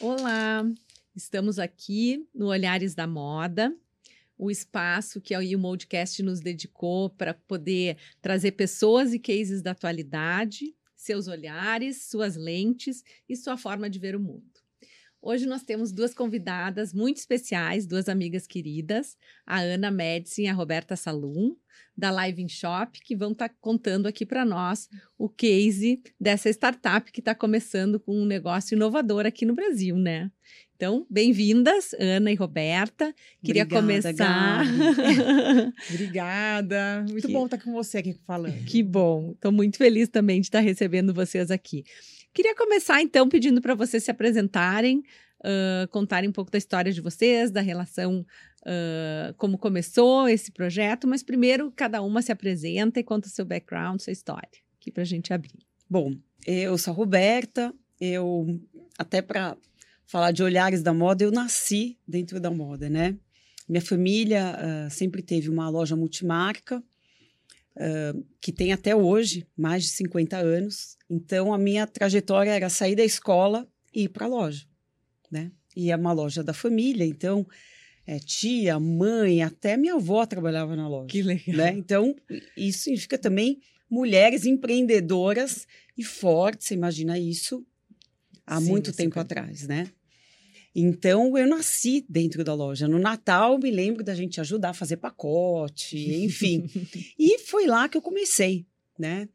Olá, 0.00 0.64
estamos 1.14 1.58
aqui 1.58 2.26
no 2.34 2.46
Olhares 2.46 2.94
da 2.94 3.06
Moda, 3.06 3.76
o 4.38 4.50
espaço 4.50 5.20
que 5.20 5.34
o 5.54 5.58
Moldcast 5.58 6.22
nos 6.22 6.40
dedicou 6.40 7.10
para 7.10 7.34
poder 7.34 7.98
trazer 8.22 8.52
pessoas 8.52 9.12
e 9.12 9.18
cases 9.18 9.60
da 9.60 9.72
atualidade, 9.72 10.77
seus 10.98 11.28
olhares, 11.28 12.08
suas 12.08 12.36
lentes 12.36 13.04
e 13.28 13.36
sua 13.36 13.56
forma 13.56 13.88
de 13.88 13.98
ver 14.00 14.16
o 14.16 14.20
mundo. 14.20 14.58
Hoje 15.22 15.46
nós 15.46 15.62
temos 15.62 15.90
duas 15.90 16.14
convidadas 16.14 16.92
muito 16.92 17.16
especiais, 17.16 17.86
duas 17.86 18.08
amigas 18.08 18.46
queridas, 18.46 19.16
a 19.44 19.60
Ana 19.60 19.90
Medicine 19.90 20.46
e 20.46 20.50
a 20.50 20.54
Roberta 20.54 20.94
Salum, 20.94 21.56
da 21.96 22.10
Live 22.10 22.42
in 22.42 22.48
Shop, 22.48 23.00
que 23.00 23.16
vão 23.16 23.32
estar 23.32 23.48
tá 23.48 23.54
contando 23.60 24.06
aqui 24.06 24.24
para 24.24 24.44
nós 24.44 24.88
o 25.16 25.28
case 25.28 26.00
dessa 26.20 26.48
startup 26.50 27.10
que 27.10 27.20
está 27.20 27.34
começando 27.34 27.98
com 27.98 28.16
um 28.16 28.24
negócio 28.24 28.76
inovador 28.76 29.26
aqui 29.26 29.44
no 29.44 29.54
Brasil, 29.54 29.96
né? 29.96 30.30
Então, 30.80 31.04
bem-vindas, 31.10 31.92
Ana 31.98 32.30
e 32.30 32.36
Roberta. 32.36 33.12
Queria 33.42 33.64
Obrigada, 33.64 33.82
começar. 33.82 34.62
Obrigada. 35.90 37.04
Muito 37.10 37.26
Que- 37.26 37.32
bom 37.32 37.46
estar 37.46 37.58
com 37.58 37.72
você 37.72 37.98
aqui 37.98 38.14
falando. 38.24 38.64
Que 38.64 38.80
bom. 38.80 39.32
Estou 39.32 39.50
muito 39.50 39.76
feliz 39.76 40.08
também 40.08 40.40
de 40.40 40.46
estar 40.46 40.60
recebendo 40.60 41.12
vocês 41.12 41.50
aqui. 41.50 41.82
Queria 42.32 42.54
começar, 42.54 43.02
então, 43.02 43.28
pedindo 43.28 43.60
para 43.60 43.74
vocês 43.74 44.04
se 44.04 44.10
apresentarem, 44.12 45.02
ah, 45.44 45.88
contarem 45.90 46.30
um 46.30 46.32
pouco 46.32 46.48
da 46.52 46.58
história 46.58 46.92
de 46.92 47.00
vocês, 47.00 47.50
da 47.50 47.60
relação, 47.60 48.24
ah, 48.64 49.34
como 49.36 49.58
começou 49.58 50.28
esse 50.28 50.52
projeto, 50.52 51.08
mas 51.08 51.24
primeiro 51.24 51.72
cada 51.74 52.00
uma 52.02 52.22
se 52.22 52.30
apresenta 52.30 53.00
e 53.00 53.02
conta 53.02 53.26
o 53.26 53.30
seu 53.32 53.44
background, 53.44 53.98
sua 53.98 54.12
história, 54.12 54.48
aqui 54.80 54.92
para 54.92 55.02
a 55.02 55.06
gente 55.06 55.32
abrir. 55.32 55.58
Bom, 55.90 56.14
eu 56.46 56.78
sou 56.78 56.92
a 56.92 56.96
Roberta, 56.96 57.74
eu, 58.00 58.46
até 58.96 59.20
para 59.20 59.56
falar 60.08 60.32
de 60.32 60.42
olhares 60.42 60.82
da 60.82 60.92
moda, 60.92 61.22
eu 61.22 61.30
nasci 61.30 61.98
dentro 62.08 62.40
da 62.40 62.50
moda, 62.50 62.88
né? 62.88 63.14
Minha 63.68 63.82
família 63.82 64.56
ah, 64.56 64.90
sempre 64.90 65.22
teve 65.22 65.50
uma 65.50 65.68
loja 65.68 65.94
multimarca, 65.94 66.82
ah, 67.76 68.14
que 68.40 68.50
tem 68.50 68.72
até 68.72 68.96
hoje 68.96 69.46
mais 69.56 69.84
de 69.84 69.90
50 69.90 70.38
anos. 70.38 70.96
Então, 71.08 71.52
a 71.52 71.58
minha 71.58 71.86
trajetória 71.86 72.50
era 72.50 72.70
sair 72.70 72.96
da 72.96 73.04
escola 73.04 73.68
e 73.94 74.04
ir 74.04 74.08
para 74.08 74.24
a 74.24 74.28
loja, 74.28 74.66
né? 75.30 75.52
E 75.76 75.90
é 75.92 75.96
uma 75.96 76.12
loja 76.12 76.42
da 76.42 76.54
família, 76.54 77.04
então, 77.04 77.46
é, 78.06 78.18
tia, 78.18 78.80
mãe, 78.80 79.42
até 79.42 79.76
minha 79.76 79.94
avó 79.94 80.24
trabalhava 80.24 80.74
na 80.74 80.88
loja 80.88 81.08
Que 81.08 81.22
legal. 81.22 81.54
né? 81.54 81.74
Então, 81.76 82.16
isso 82.56 82.84
significa 82.84 83.18
também 83.18 83.60
mulheres 83.90 84.46
empreendedoras 84.46 85.68
e 85.96 86.02
fortes, 86.02 86.66
você 86.66 86.74
imagina 86.74 87.18
isso 87.18 87.64
há 88.46 88.58
Sim, 88.58 88.68
muito 88.70 88.92
tempo 88.94 89.20
atrás, 89.20 89.68
né? 89.68 89.90
Então, 90.80 91.36
eu 91.36 91.46
nasci 91.46 92.04
dentro 92.08 92.44
da 92.44 92.54
loja. 92.54 92.86
No 92.86 92.98
Natal, 92.98 93.58
me 93.58 93.70
lembro 93.70 94.04
da 94.04 94.14
gente 94.14 94.40
ajudar 94.40 94.70
a 94.70 94.74
fazer 94.74 94.98
pacote, 94.98 95.98
enfim. 96.22 96.70
e 97.18 97.38
foi 97.40 97.66
lá 97.66 97.88
que 97.88 97.96
eu 97.96 98.02
comecei, 98.02 98.64
né? 98.98 99.28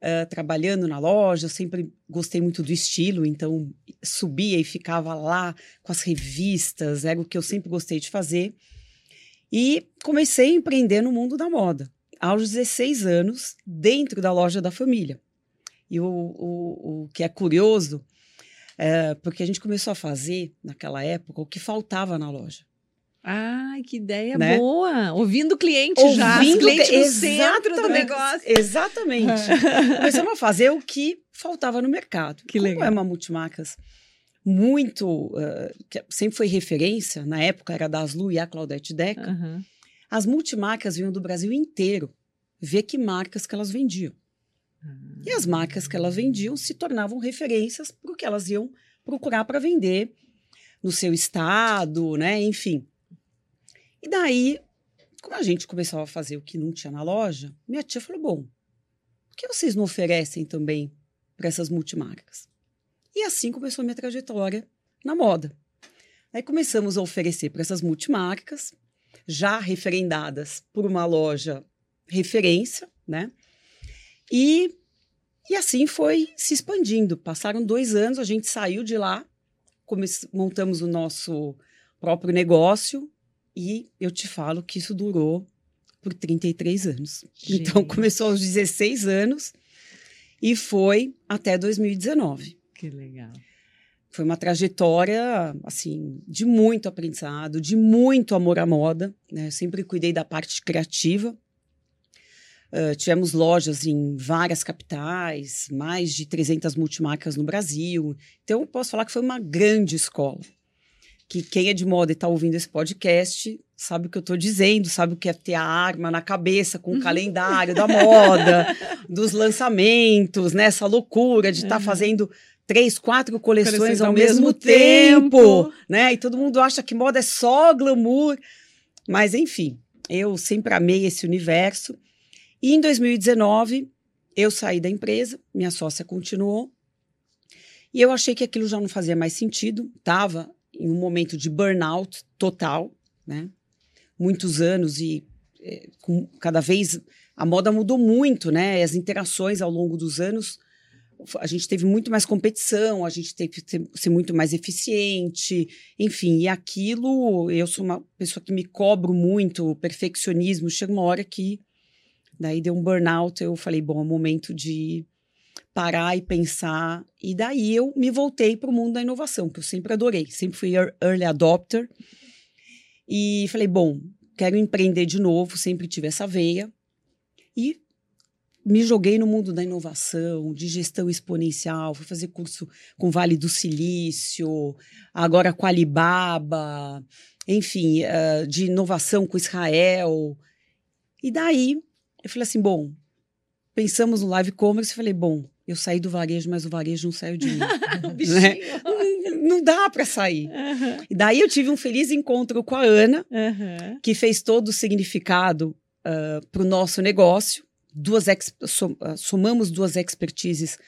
Ah, 0.00 0.26
trabalhando 0.26 0.86
na 0.86 0.98
loja, 0.98 1.46
eu 1.46 1.50
sempre 1.50 1.92
gostei 2.08 2.40
muito 2.40 2.62
do 2.62 2.72
estilo, 2.72 3.26
então 3.26 3.72
subia 4.02 4.58
e 4.58 4.62
ficava 4.62 5.12
lá 5.14 5.54
com 5.82 5.90
as 5.90 6.02
revistas, 6.02 7.04
era 7.04 7.20
o 7.20 7.24
que 7.24 7.36
eu 7.36 7.42
sempre 7.42 7.68
gostei 7.68 7.98
de 7.98 8.08
fazer. 8.08 8.54
E 9.50 9.88
comecei 10.04 10.50
a 10.50 10.54
empreender 10.54 11.00
no 11.00 11.10
mundo 11.10 11.36
da 11.36 11.50
moda, 11.50 11.90
aos 12.20 12.50
16 12.50 13.06
anos, 13.06 13.56
dentro 13.66 14.20
da 14.20 14.32
loja 14.32 14.60
da 14.60 14.70
família. 14.70 15.20
E 15.90 15.98
o, 15.98 16.06
o, 16.06 17.04
o 17.04 17.08
que 17.12 17.24
é 17.24 17.28
curioso, 17.28 18.04
é 18.78 19.14
porque 19.16 19.42
a 19.42 19.46
gente 19.46 19.60
começou 19.60 19.90
a 19.90 19.94
fazer, 19.94 20.54
naquela 20.62 21.02
época, 21.02 21.40
o 21.42 21.46
que 21.46 21.58
faltava 21.58 22.16
na 22.18 22.30
loja. 22.30 22.64
Ai, 23.22 23.82
que 23.82 23.96
ideia 23.96 24.38
Né? 24.38 24.56
boa! 24.56 25.12
Ouvindo 25.12 25.52
o 25.56 25.58
cliente 25.58 26.00
já, 26.14 26.36
Ouvindo 26.38 26.60
cliente 26.60 26.96
no 26.96 27.04
centro 27.04 27.74
do 27.74 27.88
negócio. 27.88 28.40
Exatamente. 28.46 29.32
Começamos 29.98 30.32
a 30.32 30.36
fazer 30.36 30.70
o 30.70 30.78
que 30.80 31.20
faltava 31.32 31.82
no 31.82 31.88
mercado. 31.88 32.42
Que 32.46 32.58
Como 32.58 32.70
legal. 32.70 32.84
é 32.84 32.90
uma 32.90 33.04
multimarcas 33.04 33.76
muito, 34.44 35.30
eh, 35.38 35.74
que 35.90 36.04
sempre 36.08 36.36
foi 36.36 36.46
referência, 36.46 37.26
na 37.26 37.42
época 37.42 37.74
era 37.74 37.88
da 37.88 38.00
Aslu 38.00 38.32
e 38.32 38.38
a 38.38 38.46
Claudete 38.46 38.94
Deca, 38.94 39.30
Aham. 39.30 39.62
as 40.10 40.24
multimarcas 40.24 40.96
vinham 40.96 41.12
do 41.12 41.20
Brasil 41.20 41.52
inteiro 41.52 42.10
ver 42.60 42.84
que 42.84 42.96
marcas 42.96 43.46
que 43.46 43.54
elas 43.54 43.70
vendiam. 43.70 44.12
E 45.24 45.30
as 45.32 45.44
marcas 45.44 45.88
que 45.88 45.96
elas 45.96 46.16
vendiam 46.16 46.56
se 46.56 46.74
tornavam 46.74 47.18
referências 47.18 47.90
para 47.90 48.12
o 48.12 48.16
que 48.16 48.24
elas 48.24 48.48
iam 48.48 48.70
procurar 49.04 49.44
para 49.44 49.58
vender 49.58 50.14
no 50.82 50.92
seu 50.92 51.12
estado, 51.12 52.16
né? 52.16 52.40
Enfim. 52.40 52.86
E 54.02 54.08
daí, 54.08 54.60
como 55.22 55.36
a 55.36 55.42
gente 55.42 55.66
começava 55.66 56.04
a 56.04 56.06
fazer 56.06 56.36
o 56.36 56.42
que 56.42 56.56
não 56.56 56.72
tinha 56.72 56.90
na 56.90 57.02
loja, 57.02 57.54
minha 57.66 57.82
tia 57.82 58.00
falou: 58.00 58.22
bom, 58.22 58.42
por 58.42 59.36
que 59.36 59.48
vocês 59.48 59.74
não 59.74 59.84
oferecem 59.84 60.44
também 60.44 60.92
para 61.36 61.48
essas 61.48 61.68
multimarcas? 61.68 62.48
E 63.14 63.22
assim 63.24 63.50
começou 63.50 63.82
a 63.82 63.84
minha 63.84 63.96
trajetória 63.96 64.68
na 65.04 65.14
moda. 65.14 65.56
Aí 66.32 66.42
começamos 66.42 66.96
a 66.96 67.02
oferecer 67.02 67.50
para 67.50 67.62
essas 67.62 67.82
multimarcas, 67.82 68.72
já 69.26 69.58
referendadas 69.58 70.62
por 70.72 70.86
uma 70.86 71.04
loja 71.04 71.64
referência, 72.06 72.88
né? 73.06 73.32
E, 74.30 74.74
e 75.48 75.56
assim 75.56 75.86
foi 75.86 76.28
se 76.36 76.54
expandindo. 76.54 77.16
Passaram 77.16 77.64
dois 77.64 77.94
anos, 77.94 78.18
a 78.18 78.24
gente 78.24 78.46
saiu 78.46 78.82
de 78.82 78.96
lá, 78.96 79.26
montamos 80.32 80.82
o 80.82 80.86
nosso 80.86 81.56
próprio 82.00 82.32
negócio 82.32 83.10
e 83.56 83.88
eu 83.98 84.10
te 84.10 84.28
falo 84.28 84.62
que 84.62 84.78
isso 84.78 84.94
durou 84.94 85.48
por 86.00 86.14
33 86.14 86.86
anos. 86.86 87.24
Então 87.48 87.82
Gente. 87.82 87.94
começou 87.94 88.28
aos 88.28 88.40
16 88.40 89.06
anos 89.06 89.52
e 90.40 90.54
foi 90.54 91.14
até 91.28 91.58
2019. 91.58 92.56
Que 92.74 92.88
legal. 92.88 93.32
Foi 94.10 94.24
uma 94.24 94.36
trajetória, 94.36 95.54
assim, 95.64 96.22
de 96.26 96.44
muito 96.44 96.88
aprendizado, 96.88 97.60
de 97.60 97.76
muito 97.76 98.34
amor 98.34 98.58
à 98.58 98.64
moda. 98.64 99.14
Né? 99.30 99.48
Eu 99.48 99.52
sempre 99.52 99.84
cuidei 99.84 100.12
da 100.12 100.24
parte 100.24 100.62
criativa. 100.62 101.36
Ah, 102.72 102.94
tivemos 102.94 103.32
lojas 103.32 103.86
em 103.86 104.14
várias 104.16 104.62
capitais, 104.64 105.66
mais 105.72 106.12
de 106.14 106.26
300 106.26 106.74
multimarcas 106.76 107.36
no 107.36 107.44
Brasil. 107.44 108.14
Então, 108.44 108.60
eu 108.60 108.66
posso 108.66 108.90
falar 108.90 109.04
que 109.04 109.12
foi 109.12 109.22
uma 109.22 109.38
grande 109.38 109.96
escola. 109.96 110.40
Que 111.28 111.42
quem 111.42 111.68
é 111.68 111.74
de 111.74 111.84
moda 111.84 112.12
e 112.12 112.14
está 112.14 112.26
ouvindo 112.26 112.54
esse 112.54 112.68
podcast 112.68 113.58
sabe 113.76 114.06
o 114.06 114.10
que 114.10 114.18
eu 114.18 114.20
estou 114.20 114.36
dizendo, 114.36 114.88
sabe 114.88 115.12
o 115.12 115.16
que 115.16 115.28
é 115.28 115.32
ter 115.32 115.54
a 115.54 115.62
arma 115.62 116.10
na 116.10 116.20
cabeça 116.20 116.78
com 116.80 116.96
o 116.96 117.00
calendário 117.00 117.74
da 117.74 117.86
moda, 117.86 118.66
dos 119.08 119.30
lançamentos, 119.32 120.52
né? 120.52 120.64
Essa 120.64 120.86
loucura 120.86 121.52
de 121.52 121.62
estar 121.64 121.76
Uhum. 121.78 121.84
fazendo 121.84 122.30
três, 122.66 122.98
quatro 122.98 123.38
coleções 123.38 123.76
Coleções 123.76 124.00
ao, 124.00 124.08
ao 124.08 124.12
mesmo, 124.12 124.34
mesmo 124.40 124.52
tempo, 124.52 125.38
tempo. 125.64 125.72
né? 125.88 126.12
E 126.12 126.16
todo 126.16 126.36
mundo 126.36 126.60
acha 126.60 126.82
que 126.82 126.94
moda 126.94 127.18
é 127.18 127.22
só 127.22 127.72
glamour. 127.74 128.36
Mas, 129.08 129.32
enfim, 129.32 129.78
eu 130.08 130.36
sempre 130.36 130.74
amei 130.74 131.04
esse 131.06 131.24
universo. 131.26 131.96
E 132.62 132.74
em 132.74 132.80
2019, 132.80 133.90
eu 134.36 134.50
saí 134.50 134.80
da 134.80 134.88
empresa, 134.88 135.40
minha 135.54 135.70
sócia 135.70 136.04
continuou. 136.04 136.72
E 137.92 138.00
eu 138.00 138.10
achei 138.12 138.34
que 138.34 138.44
aquilo 138.44 138.68
já 138.68 138.80
não 138.80 138.88
fazia 138.88 139.16
mais 139.16 139.32
sentido. 139.32 139.90
Estava 139.96 140.50
em 140.72 140.90
um 140.90 140.98
momento 140.98 141.36
de 141.36 141.48
burnout 141.48 142.24
total, 142.36 142.94
né? 143.26 143.48
Muitos 144.18 144.60
anos 144.60 145.00
e 145.00 145.26
eh, 145.60 145.88
com 146.00 146.26
cada 146.40 146.60
vez 146.60 147.00
a 147.36 147.46
moda 147.46 147.70
mudou 147.70 147.96
muito, 147.96 148.50
né? 148.50 148.82
As 148.82 148.94
interações 148.94 149.62
ao 149.62 149.70
longo 149.70 149.96
dos 149.96 150.20
anos, 150.20 150.58
a 151.38 151.46
gente 151.46 151.68
teve 151.68 151.84
muito 151.84 152.10
mais 152.10 152.24
competição, 152.24 153.04
a 153.04 153.10
gente 153.10 153.34
teve 153.34 153.60
que 153.60 153.88
ser 153.94 154.10
muito 154.10 154.34
mais 154.34 154.52
eficiente, 154.52 155.68
enfim. 155.98 156.38
E 156.38 156.48
aquilo, 156.48 157.50
eu 157.50 157.66
sou 157.66 157.84
uma 157.84 158.00
pessoa 158.16 158.42
que 158.44 158.52
me 158.52 158.64
cobro 158.64 159.12
muito, 159.12 159.74
perfeccionismo. 159.76 160.68
Chega 160.68 160.92
uma 160.92 161.02
hora 161.02 161.24
que 161.24 161.60
daí 162.38 162.60
deu 162.60 162.76
um 162.76 162.82
burnout. 162.82 163.42
Eu 163.42 163.56
falei, 163.56 163.80
bom, 163.80 164.00
é 164.00 164.04
momento 164.04 164.54
de 164.54 165.04
parar 165.74 166.16
e 166.16 166.22
pensar. 166.22 167.04
E 167.22 167.34
daí 167.34 167.74
eu 167.74 167.92
me 167.96 168.10
voltei 168.10 168.56
para 168.56 168.70
o 168.70 168.72
mundo 168.72 168.94
da 168.94 169.02
inovação, 169.02 169.48
que 169.48 169.58
eu 169.58 169.62
sempre 169.62 169.92
adorei, 169.92 170.26
sempre 170.30 170.58
fui 170.58 170.70
ear- 170.70 170.94
early 171.02 171.24
adopter. 171.24 171.88
E 173.08 173.46
falei, 173.48 173.66
bom, 173.66 174.00
quero 174.36 174.56
empreender 174.56 175.06
de 175.06 175.18
novo, 175.18 175.56
sempre 175.56 175.88
tive 175.88 176.08
essa 176.08 176.26
veia. 176.26 176.70
E 177.56 177.80
me 178.64 178.82
joguei 178.82 179.18
no 179.18 179.26
mundo 179.26 179.52
da 179.52 179.62
inovação, 179.62 180.52
de 180.52 180.68
gestão 180.68 181.08
exponencial, 181.08 181.94
fui 181.94 182.04
fazer 182.04 182.28
curso 182.28 182.68
com 182.98 183.10
Vale 183.10 183.36
do 183.36 183.48
Silício, 183.48 184.76
agora 185.14 185.52
com 185.52 185.64
Alibaba, 185.64 187.02
enfim, 187.46 188.02
uh, 188.04 188.46
de 188.46 188.66
inovação 188.66 189.26
com 189.26 189.38
Israel. 189.38 190.36
E 191.22 191.30
daí 191.30 191.80
eu 192.22 192.30
falei 192.30 192.42
assim, 192.42 192.60
bom, 192.60 192.92
pensamos 193.74 194.22
no 194.22 194.28
live 194.28 194.52
commerce, 194.52 194.94
falei, 194.94 195.12
bom, 195.12 195.48
eu 195.66 195.76
saí 195.76 196.00
do 196.00 196.10
varejo, 196.10 196.48
mas 196.48 196.64
o 196.64 196.70
varejo 196.70 197.08
não 197.08 197.12
saiu 197.12 197.36
de 197.36 197.46
mim. 197.46 197.58
né? 198.40 198.58
não, 199.42 199.62
dá 199.62 199.90
para 199.90 200.04
sair. 200.04 200.46
Uhum. 200.46 201.04
E 201.10 201.14
daí 201.14 201.40
eu 201.40 201.48
tive 201.48 201.68
um 201.68 201.76
feliz 201.76 202.10
encontro 202.10 202.64
com 202.64 202.74
a 202.74 202.82
Ana, 202.82 203.24
uhum. 203.30 204.00
que 204.02 204.14
fez 204.14 204.42
todo 204.42 204.68
o 204.68 204.72
significado 204.72 205.76
uh, 206.06 206.46
para 206.48 206.62
o 206.62 206.64
nosso 206.64 207.02
negócio. 207.02 207.64
Duas 207.94 208.24
som, 208.66 208.92
uh, 208.92 209.16
somamos 209.16 209.70
duas 209.70 209.96
expertises 209.96 210.78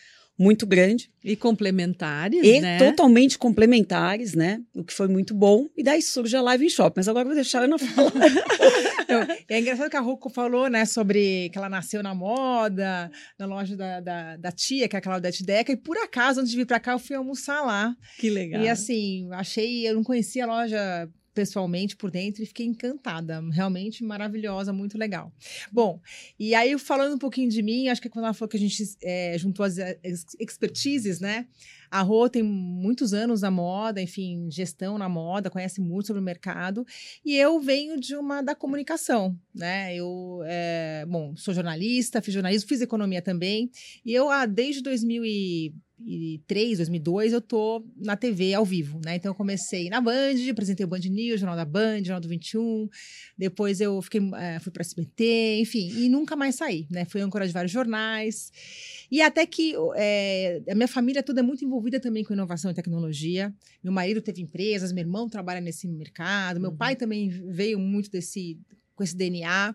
muito 0.40 0.66
grande. 0.66 1.10
E 1.22 1.36
complementares, 1.36 2.42
e 2.42 2.62
né? 2.62 2.78
totalmente 2.78 3.36
complementares, 3.36 4.32
né? 4.34 4.58
O 4.74 4.82
que 4.82 4.94
foi 4.94 5.06
muito 5.06 5.34
bom. 5.34 5.68
E 5.76 5.82
daí 5.82 6.00
surge 6.00 6.34
a 6.34 6.40
live 6.40 6.64
em 6.64 6.70
shopping. 6.70 6.94
Mas 6.96 7.08
agora 7.08 7.24
eu 7.24 7.26
vou 7.26 7.34
deixar 7.34 7.60
a 7.60 7.64
Ana 7.64 7.78
falar. 7.78 8.10
é 9.46 9.58
engraçado 9.60 9.90
que 9.90 9.96
a 9.98 10.00
Rocco 10.00 10.30
falou, 10.30 10.70
né, 10.70 10.86
sobre 10.86 11.50
que 11.50 11.58
ela 11.58 11.68
nasceu 11.68 12.02
na 12.02 12.14
moda, 12.14 13.10
na 13.38 13.44
loja 13.44 13.76
da, 13.76 14.00
da, 14.00 14.36
da 14.38 14.50
tia, 14.50 14.88
que 14.88 14.96
é 14.96 14.98
a 14.98 15.02
Claudete 15.02 15.44
Deca, 15.44 15.72
e 15.72 15.76
por 15.76 15.98
acaso, 15.98 16.40
antes 16.40 16.50
de 16.50 16.56
vir 16.56 16.66
para 16.66 16.80
cá, 16.80 16.92
eu 16.92 16.98
fui 16.98 17.14
almoçar 17.14 17.60
lá. 17.60 17.94
Que 18.18 18.30
legal. 18.30 18.62
E 18.62 18.68
assim, 18.68 19.28
achei, 19.32 19.86
eu 19.86 19.94
não 19.94 20.02
conhecia 20.02 20.44
a 20.44 20.46
loja 20.46 21.10
pessoalmente 21.34 21.96
por 21.96 22.10
dentro 22.10 22.42
e 22.42 22.46
fiquei 22.46 22.66
encantada. 22.66 23.40
Realmente 23.52 24.04
maravilhosa, 24.04 24.72
muito 24.72 24.98
legal. 24.98 25.32
Bom, 25.70 26.00
e 26.38 26.54
aí 26.54 26.78
falando 26.78 27.14
um 27.14 27.18
pouquinho 27.18 27.48
de 27.48 27.62
mim, 27.62 27.88
acho 27.88 28.00
que 28.00 28.08
quando 28.08 28.24
ela 28.24 28.34
falou 28.34 28.48
que 28.48 28.56
a 28.56 28.60
gente 28.60 28.82
é, 29.02 29.36
juntou 29.38 29.64
as 29.64 29.76
expertises, 30.38 31.20
né? 31.20 31.46
A 31.90 32.02
Rô 32.02 32.28
tem 32.28 32.42
muitos 32.42 33.12
anos 33.12 33.42
na 33.42 33.50
moda, 33.50 34.00
enfim, 34.00 34.48
gestão 34.48 34.96
na 34.96 35.08
moda, 35.08 35.50
conhece 35.50 35.80
muito 35.80 36.06
sobre 36.06 36.22
o 36.22 36.24
mercado. 36.24 36.86
E 37.24 37.34
eu 37.36 37.60
venho 37.60 37.98
de 37.98 38.14
uma 38.14 38.42
da 38.42 38.54
comunicação, 38.54 39.36
né? 39.52 39.94
Eu, 39.96 40.40
é, 40.44 41.04
bom, 41.08 41.34
sou 41.36 41.52
jornalista, 41.52 42.22
fiz 42.22 42.32
jornalismo, 42.32 42.68
fiz 42.68 42.80
economia 42.80 43.20
também. 43.20 43.70
E 44.04 44.14
eu, 44.14 44.30
ah, 44.30 44.46
desde 44.46 44.82
2000 44.82 45.24
e 45.24 45.74
2003, 46.00 46.78
2002, 46.78 47.32
eu 47.32 47.40
tô 47.40 47.84
na 47.96 48.16
TV 48.16 48.54
ao 48.54 48.64
vivo, 48.64 49.00
né? 49.04 49.16
Então 49.16 49.30
eu 49.30 49.34
comecei 49.34 49.88
na 49.88 50.00
Band, 50.00 50.34
apresentei 50.50 50.84
o 50.84 50.88
Band 50.88 51.00
News, 51.00 51.40
Jornal 51.40 51.56
da 51.56 51.64
Band, 51.64 51.98
Jornal 51.98 52.20
do 52.20 52.28
21, 52.28 52.88
depois 53.36 53.80
eu 53.80 54.00
fiquei, 54.02 54.20
é, 54.36 54.58
fui 54.58 54.72
para 54.72 54.82
SBT, 54.82 55.58
enfim, 55.60 55.90
e 55.96 56.08
nunca 56.08 56.34
mais 56.34 56.54
saí, 56.54 56.86
né? 56.90 57.04
Fui 57.04 57.20
âncora 57.20 57.46
de 57.46 57.52
vários 57.52 57.72
jornais. 57.72 58.50
E 59.10 59.20
até 59.20 59.44
que 59.44 59.74
é, 59.96 60.62
a 60.70 60.74
minha 60.74 60.88
família 60.88 61.22
toda 61.22 61.40
é 61.40 61.42
muito 61.42 61.64
envolvida 61.64 62.00
também 62.00 62.24
com 62.24 62.32
inovação 62.32 62.70
e 62.70 62.74
tecnologia. 62.74 63.52
Meu 63.82 63.92
marido 63.92 64.22
teve 64.22 64.40
empresas, 64.40 64.92
meu 64.92 65.02
irmão 65.02 65.28
trabalha 65.28 65.60
nesse 65.60 65.86
mercado, 65.88 66.60
meu 66.60 66.70
uhum. 66.70 66.76
pai 66.76 66.96
também 66.96 67.28
veio 67.28 67.78
muito 67.78 68.10
desse 68.10 68.58
com 69.00 69.04
esse 69.04 69.16
DNA. 69.16 69.74